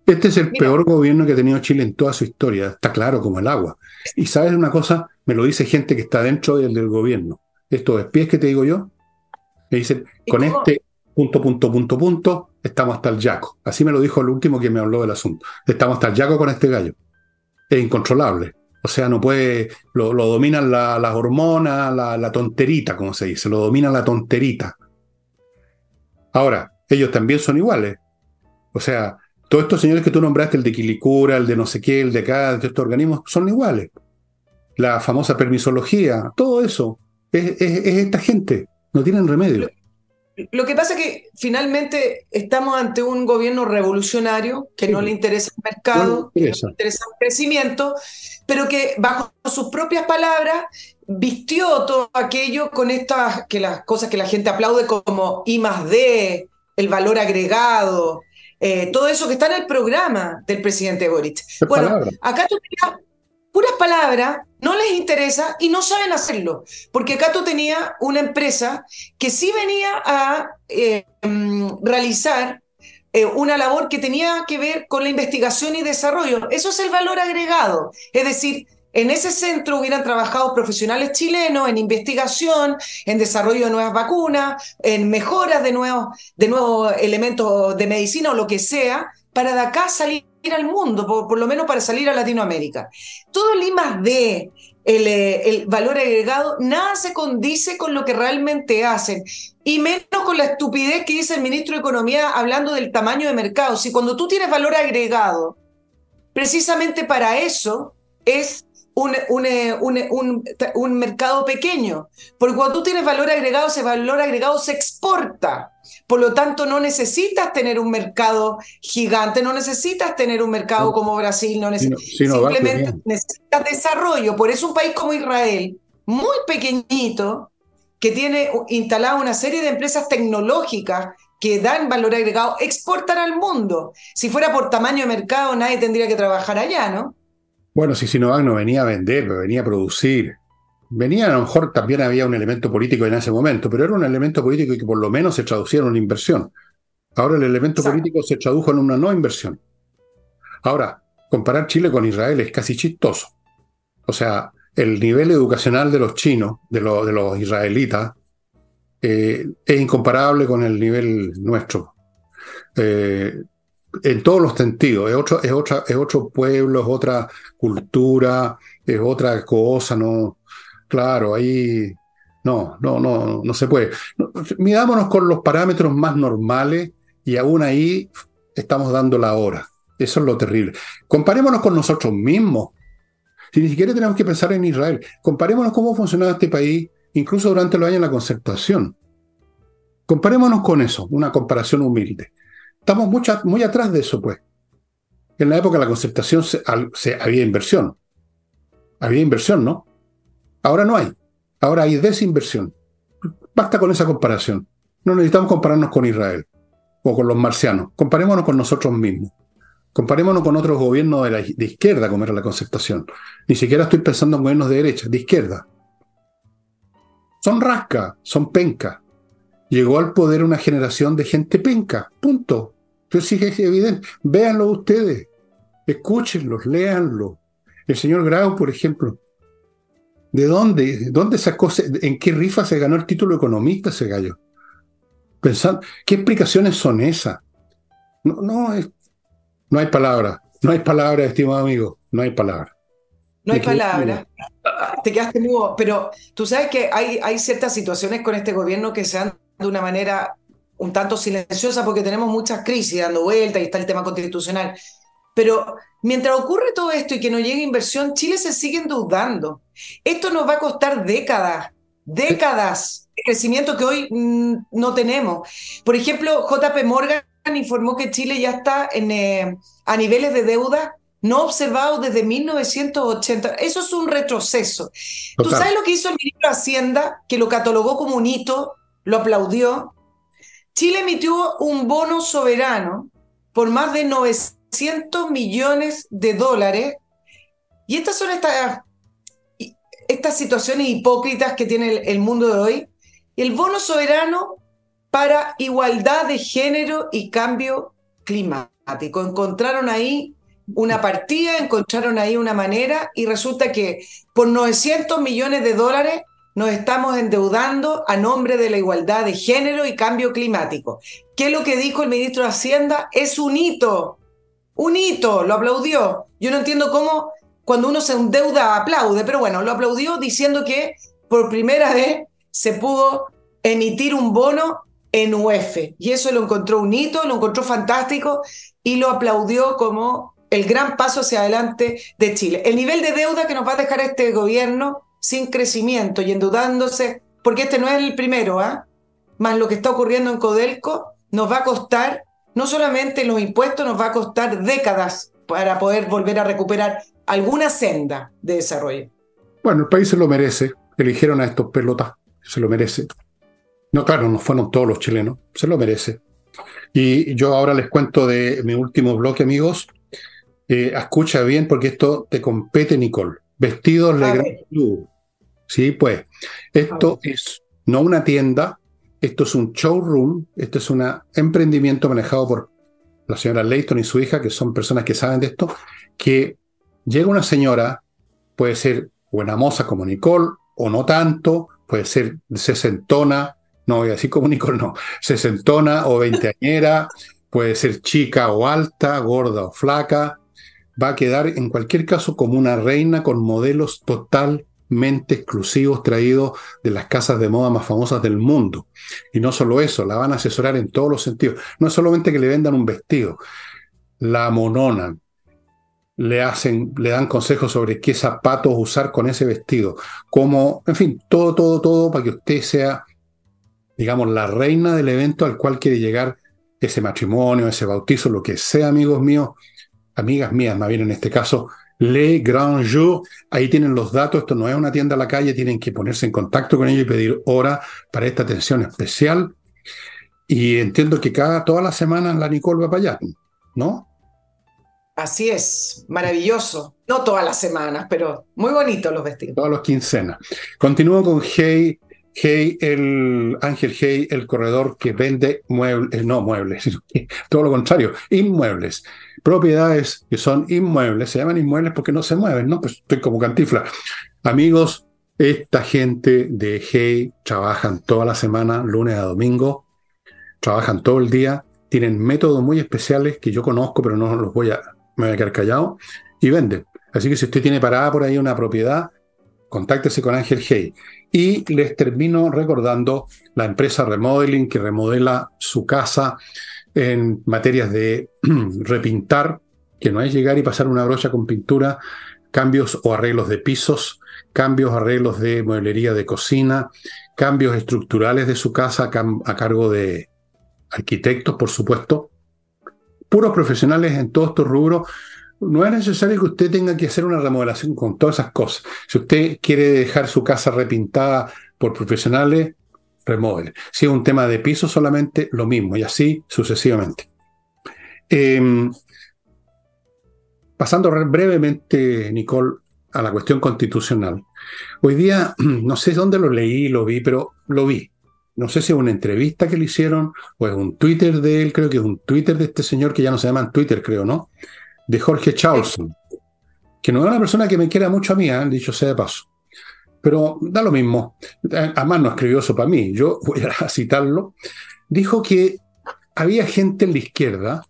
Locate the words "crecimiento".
47.18-47.95, 263.24-263.76, 335.47-336.23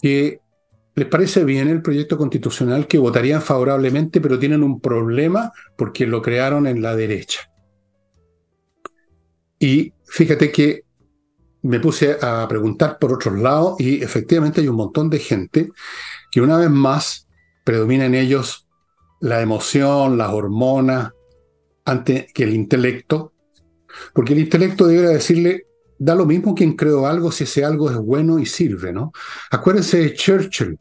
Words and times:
que 0.00 0.40
les 0.96 1.08
parece 1.08 1.44
bien 1.44 1.68
el 1.68 1.82
proyecto 1.82 2.16
constitucional, 2.16 2.86
que 2.86 2.98
votarían 2.98 3.42
favorablemente, 3.42 4.20
pero 4.20 4.38
tienen 4.38 4.62
un 4.62 4.80
problema 4.80 5.52
porque 5.76 6.06
lo 6.06 6.22
crearon 6.22 6.66
en 6.66 6.82
la 6.82 6.94
derecha. 6.94 7.50
Y 9.58 9.92
fíjate 10.06 10.52
que 10.52 10.83
me 11.64 11.80
puse 11.80 12.18
a 12.20 12.46
preguntar 12.46 12.98
por 12.98 13.12
otros 13.12 13.38
lados 13.38 13.80
y 13.80 14.02
efectivamente 14.02 14.60
hay 14.60 14.68
un 14.68 14.76
montón 14.76 15.08
de 15.08 15.18
gente 15.18 15.70
que 16.30 16.42
una 16.42 16.58
vez 16.58 16.68
más 16.68 17.26
predomina 17.64 18.04
en 18.04 18.14
ellos 18.14 18.68
la 19.20 19.40
emoción, 19.40 20.18
las 20.18 20.30
hormonas, 20.30 21.12
ante 21.86 22.26
que 22.34 22.44
el 22.44 22.54
intelecto, 22.54 23.32
porque 24.12 24.34
el 24.34 24.40
intelecto 24.40 24.86
debería 24.86 25.10
decirle, 25.10 25.66
da 25.98 26.14
lo 26.14 26.26
mismo 26.26 26.54
quien 26.54 26.76
creó 26.76 27.06
algo 27.06 27.32
si 27.32 27.44
ese 27.44 27.64
algo 27.64 27.90
es 27.90 27.96
bueno 27.96 28.38
y 28.38 28.44
sirve, 28.44 28.92
¿no? 28.92 29.12
Acuérdense 29.50 29.98
de 29.98 30.14
Churchill, 30.14 30.78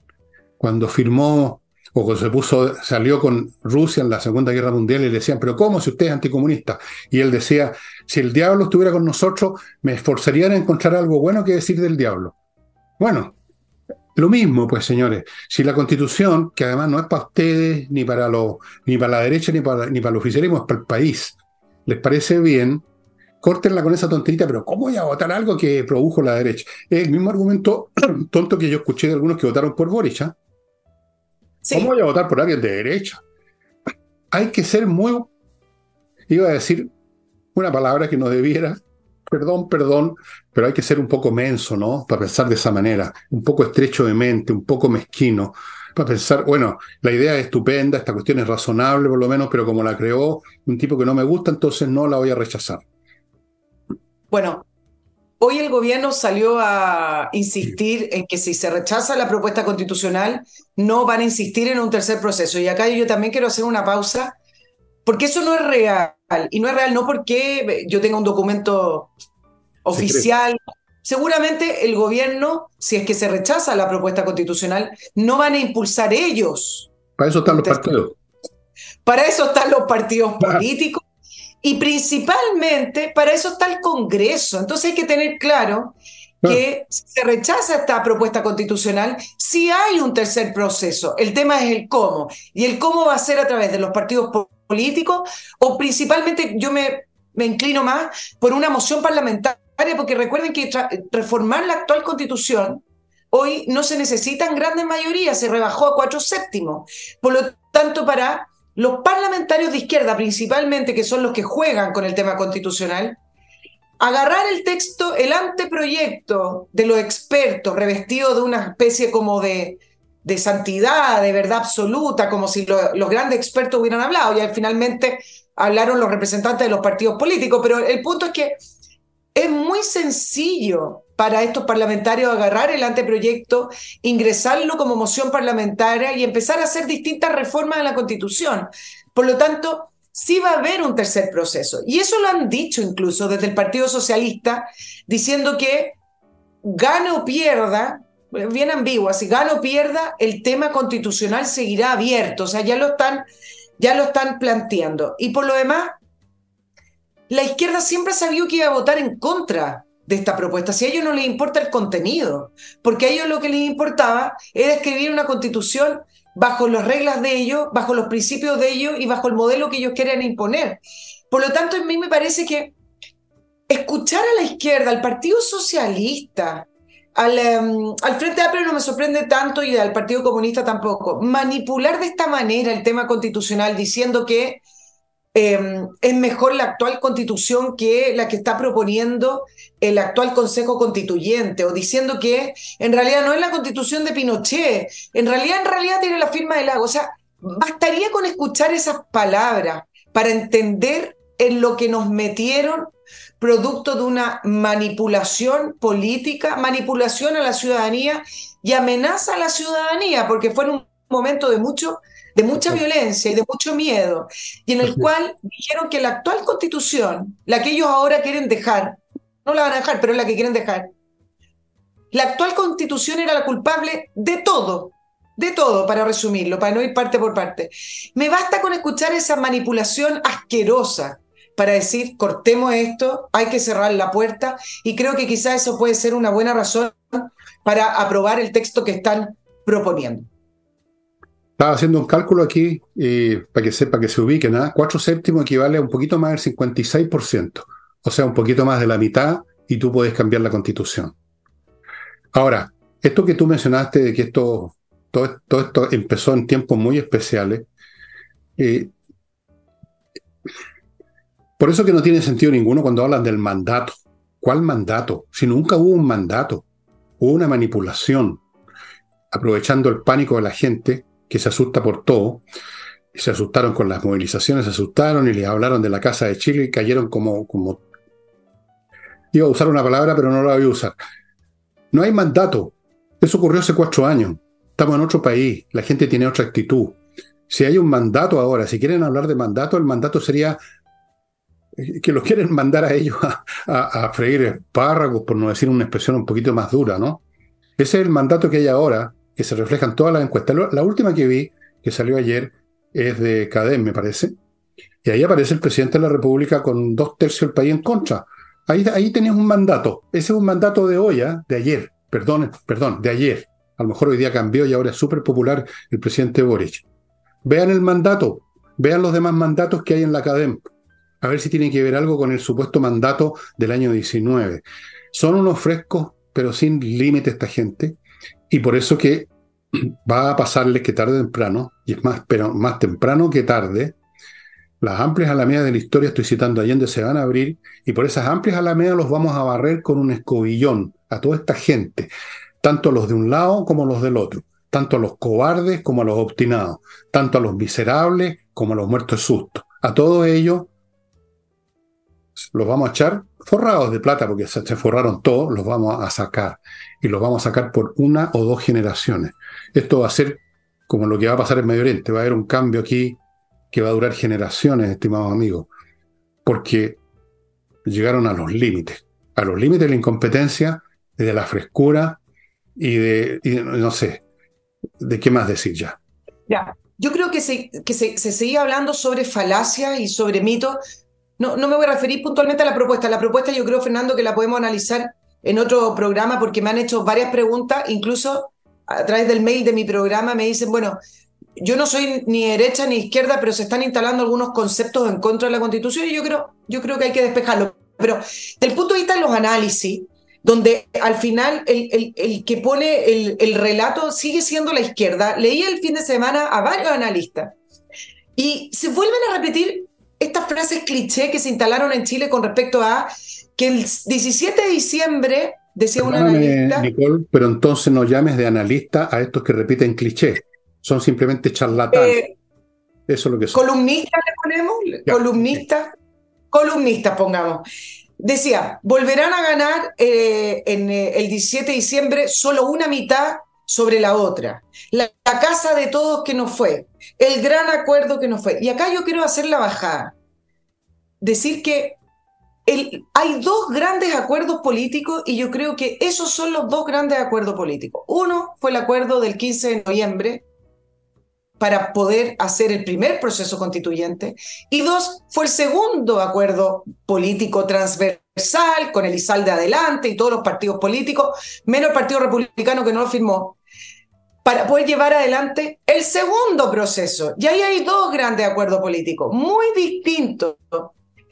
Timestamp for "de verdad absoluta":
121.22-122.30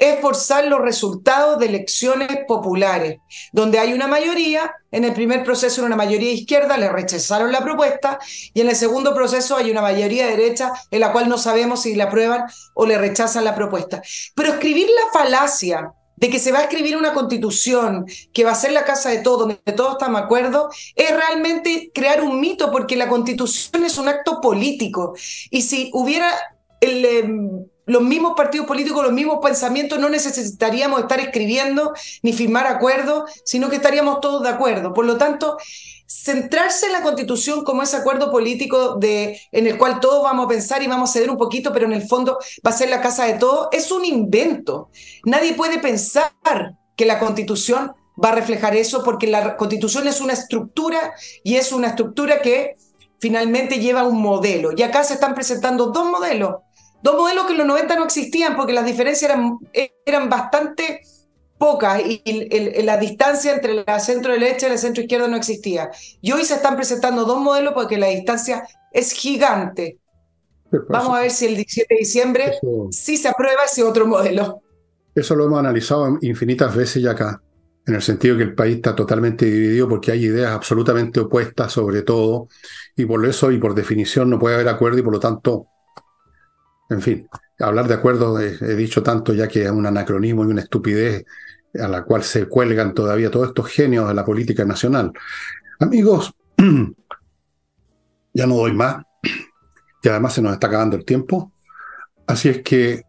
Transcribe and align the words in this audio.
Es 0.02 0.20
forzar 0.20 0.66
los 0.66 0.82
resultados 0.82 1.60
de 1.60 1.68
elecciones 1.68 2.28
populares, 2.48 3.20
donde 3.52 3.78
hay 3.78 3.94
una 3.94 4.08
mayoría, 4.08 4.74
en 4.92 5.04
el 5.04 5.14
primer 5.14 5.44
proceso 5.44 5.86
una 5.86 5.96
mayoría 5.96 6.32
izquierda, 6.32 6.76
le 6.78 6.90
rechazaron 6.90 7.52
la 7.52 7.64
propuesta, 7.64 8.18
y 8.54 8.62
en 8.62 8.70
el 8.70 8.76
segundo 8.76 9.14
proceso 9.14 9.56
hay 9.56 9.70
una 9.70 9.82
mayoría 9.82 10.26
derecha, 10.26 10.74
en 10.90 11.02
la 11.02 11.12
cual 11.12 11.30
no 11.30 11.38
sabemos 11.38 11.84
si 11.84 11.94
la 11.94 12.06
aprueban 12.06 12.46
o 12.74 12.88
le 12.88 12.98
rechazan 12.98 13.46
la 13.46 13.54
propuesta. 13.54 14.02
Pero 14.34 14.54
escribir 14.54 14.88
la 14.90 15.12
falacia 15.20 15.94
de 16.16 16.30
que 16.30 16.40
se 16.40 16.52
va 16.52 16.60
a 16.60 16.64
escribir 16.64 16.96
una 16.98 17.14
constitución 17.14 18.06
que 18.32 18.44
va 18.44 18.52
a 18.52 18.56
ser 18.56 18.72
la 18.72 18.86
casa 18.86 19.10
de 19.10 19.20
todos, 19.20 19.40
donde 19.40 19.56
todos 19.76 19.94
estamos 19.94 20.22
de 20.22 20.26
acuerdo, 20.26 20.70
es 20.96 21.10
realmente 21.16 21.92
crear 21.94 22.22
un 22.22 22.40
mito, 22.40 22.72
porque 22.72 22.96
la 22.96 23.10
constitución 23.10 23.84
es 23.84 23.98
un 23.98 24.08
acto 24.08 24.40
político. 24.40 25.16
Y 25.50 25.64
si 25.64 25.90
hubiera 25.94 26.32
em, 26.80 27.66
los 27.86 28.02
mismos 28.02 28.34
partidos 28.36 28.68
políticos, 28.68 29.04
los 29.04 29.14
mismos 29.14 29.40
pensamientos, 29.44 30.00
no 30.00 30.10
necesitaríamos 30.10 31.02
estar 31.02 31.20
escribiendo 31.20 31.94
ni 32.22 32.34
firmar 32.34 32.68
acuerdos, 32.68 33.30
sino 33.46 33.70
que 33.70 33.78
estaríamos 33.78 34.22
todos 34.22 34.44
de 34.44 34.50
acuerdo. 34.50 34.94
Por 34.94 35.06
lo 35.06 35.18
tanto, 35.18 35.58
centrarse 36.08 36.88
en 36.88 36.92
la 36.92 37.02
constitución 37.02 37.64
como 37.64 37.84
ese 37.84 37.98
acuerdo 37.98 38.32
político 38.32 38.96
de, 38.96 39.40
en 39.52 39.66
el 39.66 39.78
cual 39.78 40.00
todos 40.00 40.24
vamos 40.24 40.46
a 40.46 40.50
pensar 40.50 40.84
y 40.84 40.88
vamos 40.88 41.10
a 41.10 41.14
ceder 41.14 41.32
un 41.32 41.38
poquito, 41.38 41.72
pero 41.72 41.86
en 41.86 41.94
el 41.94 42.08
fondo 42.08 42.38
va 42.66 42.72
a 42.72 42.78
ser 42.78 42.90
la 42.90 43.02
casa 43.02 43.26
de 43.26 43.36
todos, 43.36 43.70
es 43.72 43.92
un 43.92 44.06
invento. 44.06 44.90
Nadie 45.26 45.54
puede 45.54 45.80
pensar 45.80 46.32
que 46.96 47.06
la 47.06 47.18
constitución 47.18 47.94
va 48.24 48.30
a 48.30 48.36
reflejar 48.36 48.76
eso 48.76 49.04
porque 49.04 49.28
la 49.28 49.58
constitución 49.58 50.08
es 50.08 50.22
una 50.22 50.34
estructura 50.34 51.14
y 51.44 51.56
es 51.56 51.72
una 51.72 51.88
estructura 51.88 52.42
que 52.42 52.76
finalmente 53.20 53.80
lleva 53.80 54.04
un 54.04 54.22
modelo. 54.22 54.72
Y 54.76 54.84
acá 54.84 55.04
se 55.04 55.14
están 55.14 55.34
presentando 55.34 55.88
dos 55.88 56.06
modelos, 56.10 56.56
dos 57.02 57.16
modelos 57.16 57.46
que 57.46 57.54
en 57.54 57.60
los 57.60 57.68
90 57.68 57.96
no 57.96 58.06
existían 58.06 58.56
porque 58.56 58.74
las 58.74 58.86
diferencias 58.86 59.32
eran, 59.32 59.58
eran 60.06 60.30
bastante 60.30 61.02
pocas 61.58 62.02
y, 62.04 62.82
la 62.84 62.98
distancia 62.98 63.54
entre 63.54 63.84
la 63.86 64.00
centro 64.00 64.34
derecha 64.34 64.66
y 64.66 64.72
la 64.72 64.78
centro 64.78 65.04
izquierda 65.04 65.28
no 65.28 65.38
existía. 65.38 65.92
Y 66.20 66.32
hoy 66.32 66.44
se 66.44 66.56
están 66.56 66.76
presentando 66.76 67.24
dos 67.24 67.40
modelos 67.40 67.74
porque 67.74 67.98
la 67.98 68.08
distancia 68.08 68.64
es 68.92 69.12
gigante. 69.12 70.00
Vamos 70.90 71.16
a 71.16 71.22
ver 71.22 71.32
si 71.32 71.46
el 71.46 71.56
17 71.56 71.94
de 71.94 72.00
diciembre 72.00 72.54
sí 72.90 73.18
se 73.18 73.28
aprueba 73.28 73.62
ese 73.66 73.84
otro 73.84 74.08
modelo. 74.08 74.62
Eso 75.14 75.36
lo 75.36 75.46
hemos 75.46 75.60
analizado 75.60 76.18
infinitas 76.22 76.76
veces 76.76 77.04
ya 77.04 77.12
acá, 77.12 77.42
en 77.86 77.96
el 77.96 78.02
sentido 78.02 78.38
que 78.38 78.44
el 78.44 78.56
país 78.56 78.78
está 78.78 78.96
totalmente 78.96 79.46
dividido 79.46 79.88
porque 79.90 80.12
hay 80.12 80.26
ideas 80.26 80.52
absolutamente 80.52 81.20
opuestas 81.20 81.74
sobre 81.74 82.02
todo, 82.02 82.48
y 82.96 83.06
por 83.06 83.24
eso 83.26 83.52
y 83.52 83.60
por 83.60 83.76
definición 83.76 84.30
no 84.30 84.40
puede 84.40 84.56
haber 84.56 84.70
acuerdo 84.70 85.00
y 85.00 85.02
por 85.02 85.14
lo 85.14 85.20
tanto, 85.20 85.68
en 86.92 87.02
fin, 87.02 87.28
hablar 87.60 87.88
de 87.88 87.94
acuerdo 87.94 88.40
he, 88.40 88.58
he 88.60 88.76
dicho 88.76 89.02
tanto 89.02 89.34
ya 89.34 89.48
que 89.48 89.64
es 89.64 89.72
un 89.72 89.86
anacronismo 89.86 90.44
y 90.44 90.48
una 90.48 90.62
estupidez 90.62 91.26
a 91.80 91.88
la 91.88 92.04
cual 92.04 92.24
se 92.24 92.48
cuelgan 92.48 92.94
todavía 92.94 93.32
todos 93.32 93.48
estos 93.48 93.68
genios 93.68 94.08
de 94.08 94.14
la 94.14 94.26
política 94.26 94.66
nacional. 94.66 95.12
Amigos, 95.80 96.34
ya 98.34 98.46
no 98.46 98.56
doy 98.56 98.74
más, 98.74 99.04
y 100.04 100.10
además 100.10 100.34
se 100.34 100.42
nos 100.42 100.54
está 100.54 100.68
acabando 100.68 100.98
el 100.98 101.06
tiempo, 101.06 101.54
así 102.28 102.50
es 102.50 102.62
que 102.62 103.04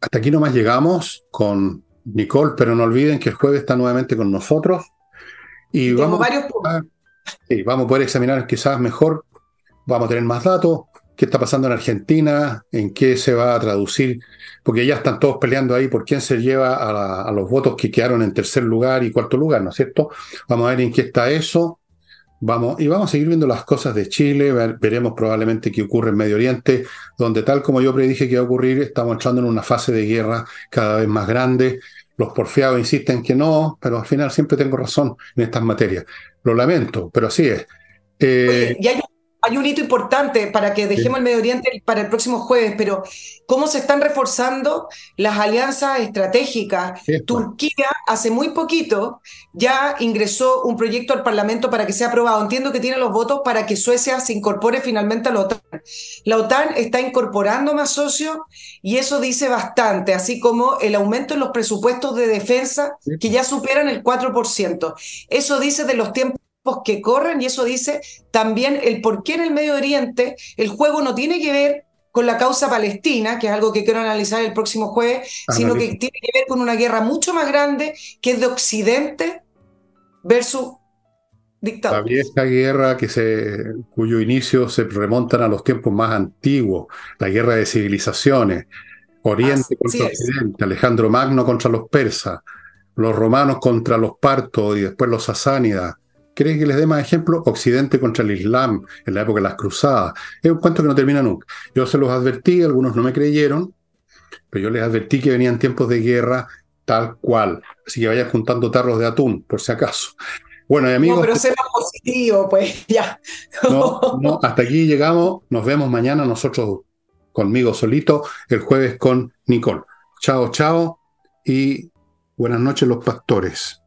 hasta 0.00 0.18
aquí 0.18 0.30
nomás 0.30 0.54
llegamos 0.54 1.24
con 1.30 1.84
Nicole, 2.04 2.52
pero 2.56 2.74
no 2.74 2.84
olviden 2.84 3.18
que 3.18 3.30
el 3.30 3.34
jueves 3.34 3.60
está 3.60 3.76
nuevamente 3.76 4.16
con 4.16 4.30
nosotros. 4.30 4.86
Y 5.72 5.92
vamos, 5.92 6.18
varios 6.18 6.44
a, 6.64 6.82
sí, 7.48 7.62
vamos 7.62 7.84
a 7.84 7.88
poder 7.88 8.02
examinar 8.02 8.46
quizás 8.46 8.80
mejor, 8.80 9.24
vamos 9.86 10.06
a 10.06 10.08
tener 10.08 10.24
más 10.24 10.42
datos, 10.42 10.80
qué 11.20 11.26
está 11.26 11.38
pasando 11.38 11.66
en 11.66 11.74
Argentina, 11.74 12.64
en 12.72 12.94
qué 12.94 13.14
se 13.14 13.34
va 13.34 13.54
a 13.54 13.60
traducir, 13.60 14.20
porque 14.62 14.86
ya 14.86 14.94
están 14.94 15.20
todos 15.20 15.36
peleando 15.38 15.74
ahí 15.74 15.86
por 15.86 16.06
quién 16.06 16.22
se 16.22 16.38
lleva 16.38 16.76
a, 16.76 17.30
los 17.30 17.50
votos 17.50 17.76
que 17.76 17.90
quedaron 17.90 18.22
en 18.22 18.32
tercer 18.32 18.62
lugar 18.62 19.04
y 19.04 19.12
cuarto 19.12 19.36
lugar, 19.36 19.60
¿no 19.60 19.68
es 19.68 19.76
cierto? 19.76 20.08
Vamos 20.48 20.66
a 20.66 20.70
ver 20.70 20.80
en 20.80 20.90
qué 20.90 21.02
está 21.02 21.30
eso. 21.30 21.78
Vamos, 22.40 22.80
y 22.80 22.86
vamos 22.86 23.10
a 23.10 23.12
seguir 23.12 23.28
viendo 23.28 23.46
las 23.46 23.64
cosas 23.64 23.94
de 23.94 24.08
Chile, 24.08 24.50
veremos 24.80 25.12
probablemente 25.14 25.70
qué 25.70 25.82
ocurre 25.82 26.08
en 26.08 26.16
Medio 26.16 26.36
Oriente, 26.36 26.86
donde 27.18 27.42
tal 27.42 27.60
como 27.60 27.82
yo 27.82 27.94
predije 27.94 28.26
que 28.26 28.32
iba 28.32 28.40
a 28.40 28.46
ocurrir, 28.46 28.80
estamos 28.80 29.12
entrando 29.12 29.42
en 29.42 29.46
una 29.46 29.62
fase 29.62 29.92
de 29.92 30.06
guerra 30.06 30.46
cada 30.70 31.00
vez 31.00 31.08
más 31.08 31.28
grande. 31.28 31.80
Los 32.16 32.32
porfiados 32.32 32.78
insisten 32.78 33.22
que 33.22 33.34
no, 33.34 33.78
pero 33.78 33.98
al 33.98 34.06
final 34.06 34.30
siempre 34.30 34.56
tengo 34.56 34.78
razón 34.78 35.16
en 35.36 35.42
estas 35.42 35.62
materias. 35.62 36.06
Lo 36.44 36.54
lamento, 36.54 37.10
pero 37.12 37.26
así 37.26 37.46
es. 37.46 37.66
Eh, 38.18 38.74
un 39.58 39.66
hito 39.66 39.80
importante 39.80 40.46
para 40.48 40.74
que 40.74 40.86
dejemos 40.86 41.18
el 41.18 41.24
Medio 41.24 41.38
Oriente 41.38 41.82
para 41.84 42.02
el 42.02 42.08
próximo 42.08 42.40
jueves, 42.40 42.74
pero 42.76 43.02
¿cómo 43.46 43.66
se 43.66 43.78
están 43.78 44.00
reforzando 44.00 44.88
las 45.16 45.38
alianzas 45.38 46.00
estratégicas? 46.00 47.00
Turquía 47.26 47.88
hace 48.06 48.30
muy 48.30 48.50
poquito 48.50 49.20
ya 49.52 49.96
ingresó 49.98 50.62
un 50.62 50.76
proyecto 50.76 51.12
al 51.12 51.22
Parlamento 51.22 51.70
para 51.70 51.86
que 51.86 51.92
sea 51.92 52.08
aprobado. 52.08 52.42
Entiendo 52.42 52.72
que 52.72 52.80
tiene 52.80 52.98
los 52.98 53.12
votos 53.12 53.40
para 53.44 53.66
que 53.66 53.76
Suecia 53.76 54.20
se 54.20 54.32
incorpore 54.32 54.80
finalmente 54.80 55.28
a 55.28 55.32
la 55.32 55.40
OTAN. 55.40 55.60
La 56.24 56.36
OTAN 56.36 56.74
está 56.76 57.00
incorporando 57.00 57.74
más 57.74 57.90
socios 57.90 58.38
y 58.82 58.96
eso 58.98 59.20
dice 59.20 59.48
bastante, 59.48 60.14
así 60.14 60.38
como 60.38 60.78
el 60.80 60.94
aumento 60.94 61.34
en 61.34 61.40
los 61.40 61.50
presupuestos 61.50 62.14
de 62.14 62.26
defensa 62.26 62.96
que 63.18 63.30
ya 63.30 63.42
superan 63.42 63.88
el 63.88 64.04
4%. 64.04 64.94
Eso 65.28 65.60
dice 65.60 65.84
de 65.84 65.94
los 65.94 66.12
tiempos 66.12 66.39
que 66.84 67.00
corren 67.00 67.40
y 67.40 67.46
eso 67.46 67.64
dice 67.64 68.00
también 68.30 68.78
el 68.82 69.00
por 69.00 69.22
qué 69.22 69.34
en 69.34 69.42
el 69.42 69.50
Medio 69.50 69.74
Oriente 69.74 70.36
el 70.56 70.68
juego 70.68 71.00
no 71.02 71.14
tiene 71.14 71.40
que 71.40 71.52
ver 71.52 71.84
con 72.12 72.26
la 72.26 72.38
causa 72.38 72.68
palestina, 72.68 73.38
que 73.38 73.46
es 73.46 73.52
algo 73.52 73.72
que 73.72 73.84
quiero 73.84 74.00
analizar 74.00 74.42
el 74.42 74.52
próximo 74.52 74.88
jueves, 74.88 75.44
sino 75.48 75.74
que 75.74 75.94
tiene 75.94 76.18
que 76.20 76.38
ver 76.38 76.44
con 76.48 76.60
una 76.60 76.74
guerra 76.74 77.00
mucho 77.00 77.32
más 77.32 77.46
grande 77.48 77.94
que 78.20 78.32
es 78.32 78.40
de 78.40 78.46
Occidente 78.46 79.42
versus 80.24 80.72
dictadura. 81.60 82.00
La 82.00 82.06
vieja 82.06 82.44
guerra 82.44 82.96
que 82.96 83.08
se, 83.08 83.74
cuyo 83.90 84.18
inicio 84.18 84.68
se 84.68 84.84
remontan 84.84 85.42
a 85.42 85.48
los 85.48 85.62
tiempos 85.62 85.92
más 85.92 86.10
antiguos, 86.10 86.88
la 87.18 87.28
guerra 87.28 87.54
de 87.54 87.66
civilizaciones, 87.66 88.66
Oriente 89.22 89.76
contra 89.76 90.06
Occidente, 90.06 90.64
Alejandro 90.64 91.10
Magno 91.10 91.44
contra 91.44 91.70
los 91.70 91.88
persas, 91.88 92.40
los 92.96 93.14
romanos 93.14 93.58
contra 93.60 93.96
los 93.98 94.12
partos 94.20 94.78
y 94.78 94.80
después 94.80 95.08
los 95.08 95.22
sasánidas, 95.22 95.94
¿Querés 96.40 96.58
que 96.58 96.64
les 96.64 96.78
dé 96.78 96.86
más 96.86 97.02
ejemplos? 97.02 97.42
Occidente 97.44 98.00
contra 98.00 98.24
el 98.24 98.30
Islam, 98.30 98.86
en 99.04 99.12
la 99.12 99.20
época 99.20 99.40
de 99.40 99.42
las 99.42 99.56
cruzadas. 99.56 100.14
Es 100.42 100.50
un 100.50 100.56
cuento 100.56 100.80
que 100.80 100.88
no 100.88 100.94
termina 100.94 101.22
nunca. 101.22 101.46
Yo 101.74 101.84
se 101.84 101.98
los 101.98 102.08
advertí, 102.08 102.62
algunos 102.62 102.96
no 102.96 103.02
me 103.02 103.12
creyeron, 103.12 103.74
pero 104.48 104.62
yo 104.62 104.70
les 104.70 104.82
advertí 104.82 105.20
que 105.20 105.32
venían 105.32 105.58
tiempos 105.58 105.86
de 105.90 106.00
guerra 106.00 106.48
tal 106.86 107.16
cual. 107.16 107.62
Así 107.86 108.00
que 108.00 108.08
vayan 108.08 108.30
juntando 108.30 108.70
tarros 108.70 108.98
de 108.98 109.04
atún, 109.04 109.42
por 109.42 109.60
si 109.60 109.70
acaso. 109.70 110.12
Bueno, 110.66 110.90
y 110.90 110.94
amigos. 110.94 111.18
No, 111.18 111.22
pero 111.24 111.36
sea 111.36 111.54
positivo, 111.74 112.48
pues 112.48 112.86
ya. 112.88 113.20
No, 113.64 114.18
no, 114.22 114.40
hasta 114.42 114.62
aquí 114.62 114.86
llegamos. 114.86 115.42
Nos 115.50 115.62
vemos 115.66 115.90
mañana 115.90 116.24
nosotros 116.24 116.80
conmigo 117.32 117.74
solito, 117.74 118.24
el 118.48 118.60
jueves 118.60 118.96
con 118.96 119.30
Nicole. 119.44 119.82
Chao, 120.22 120.50
chao 120.50 121.00
y 121.44 121.92
buenas 122.34 122.60
noches 122.60 122.88
los 122.88 123.04
pastores. 123.04 123.79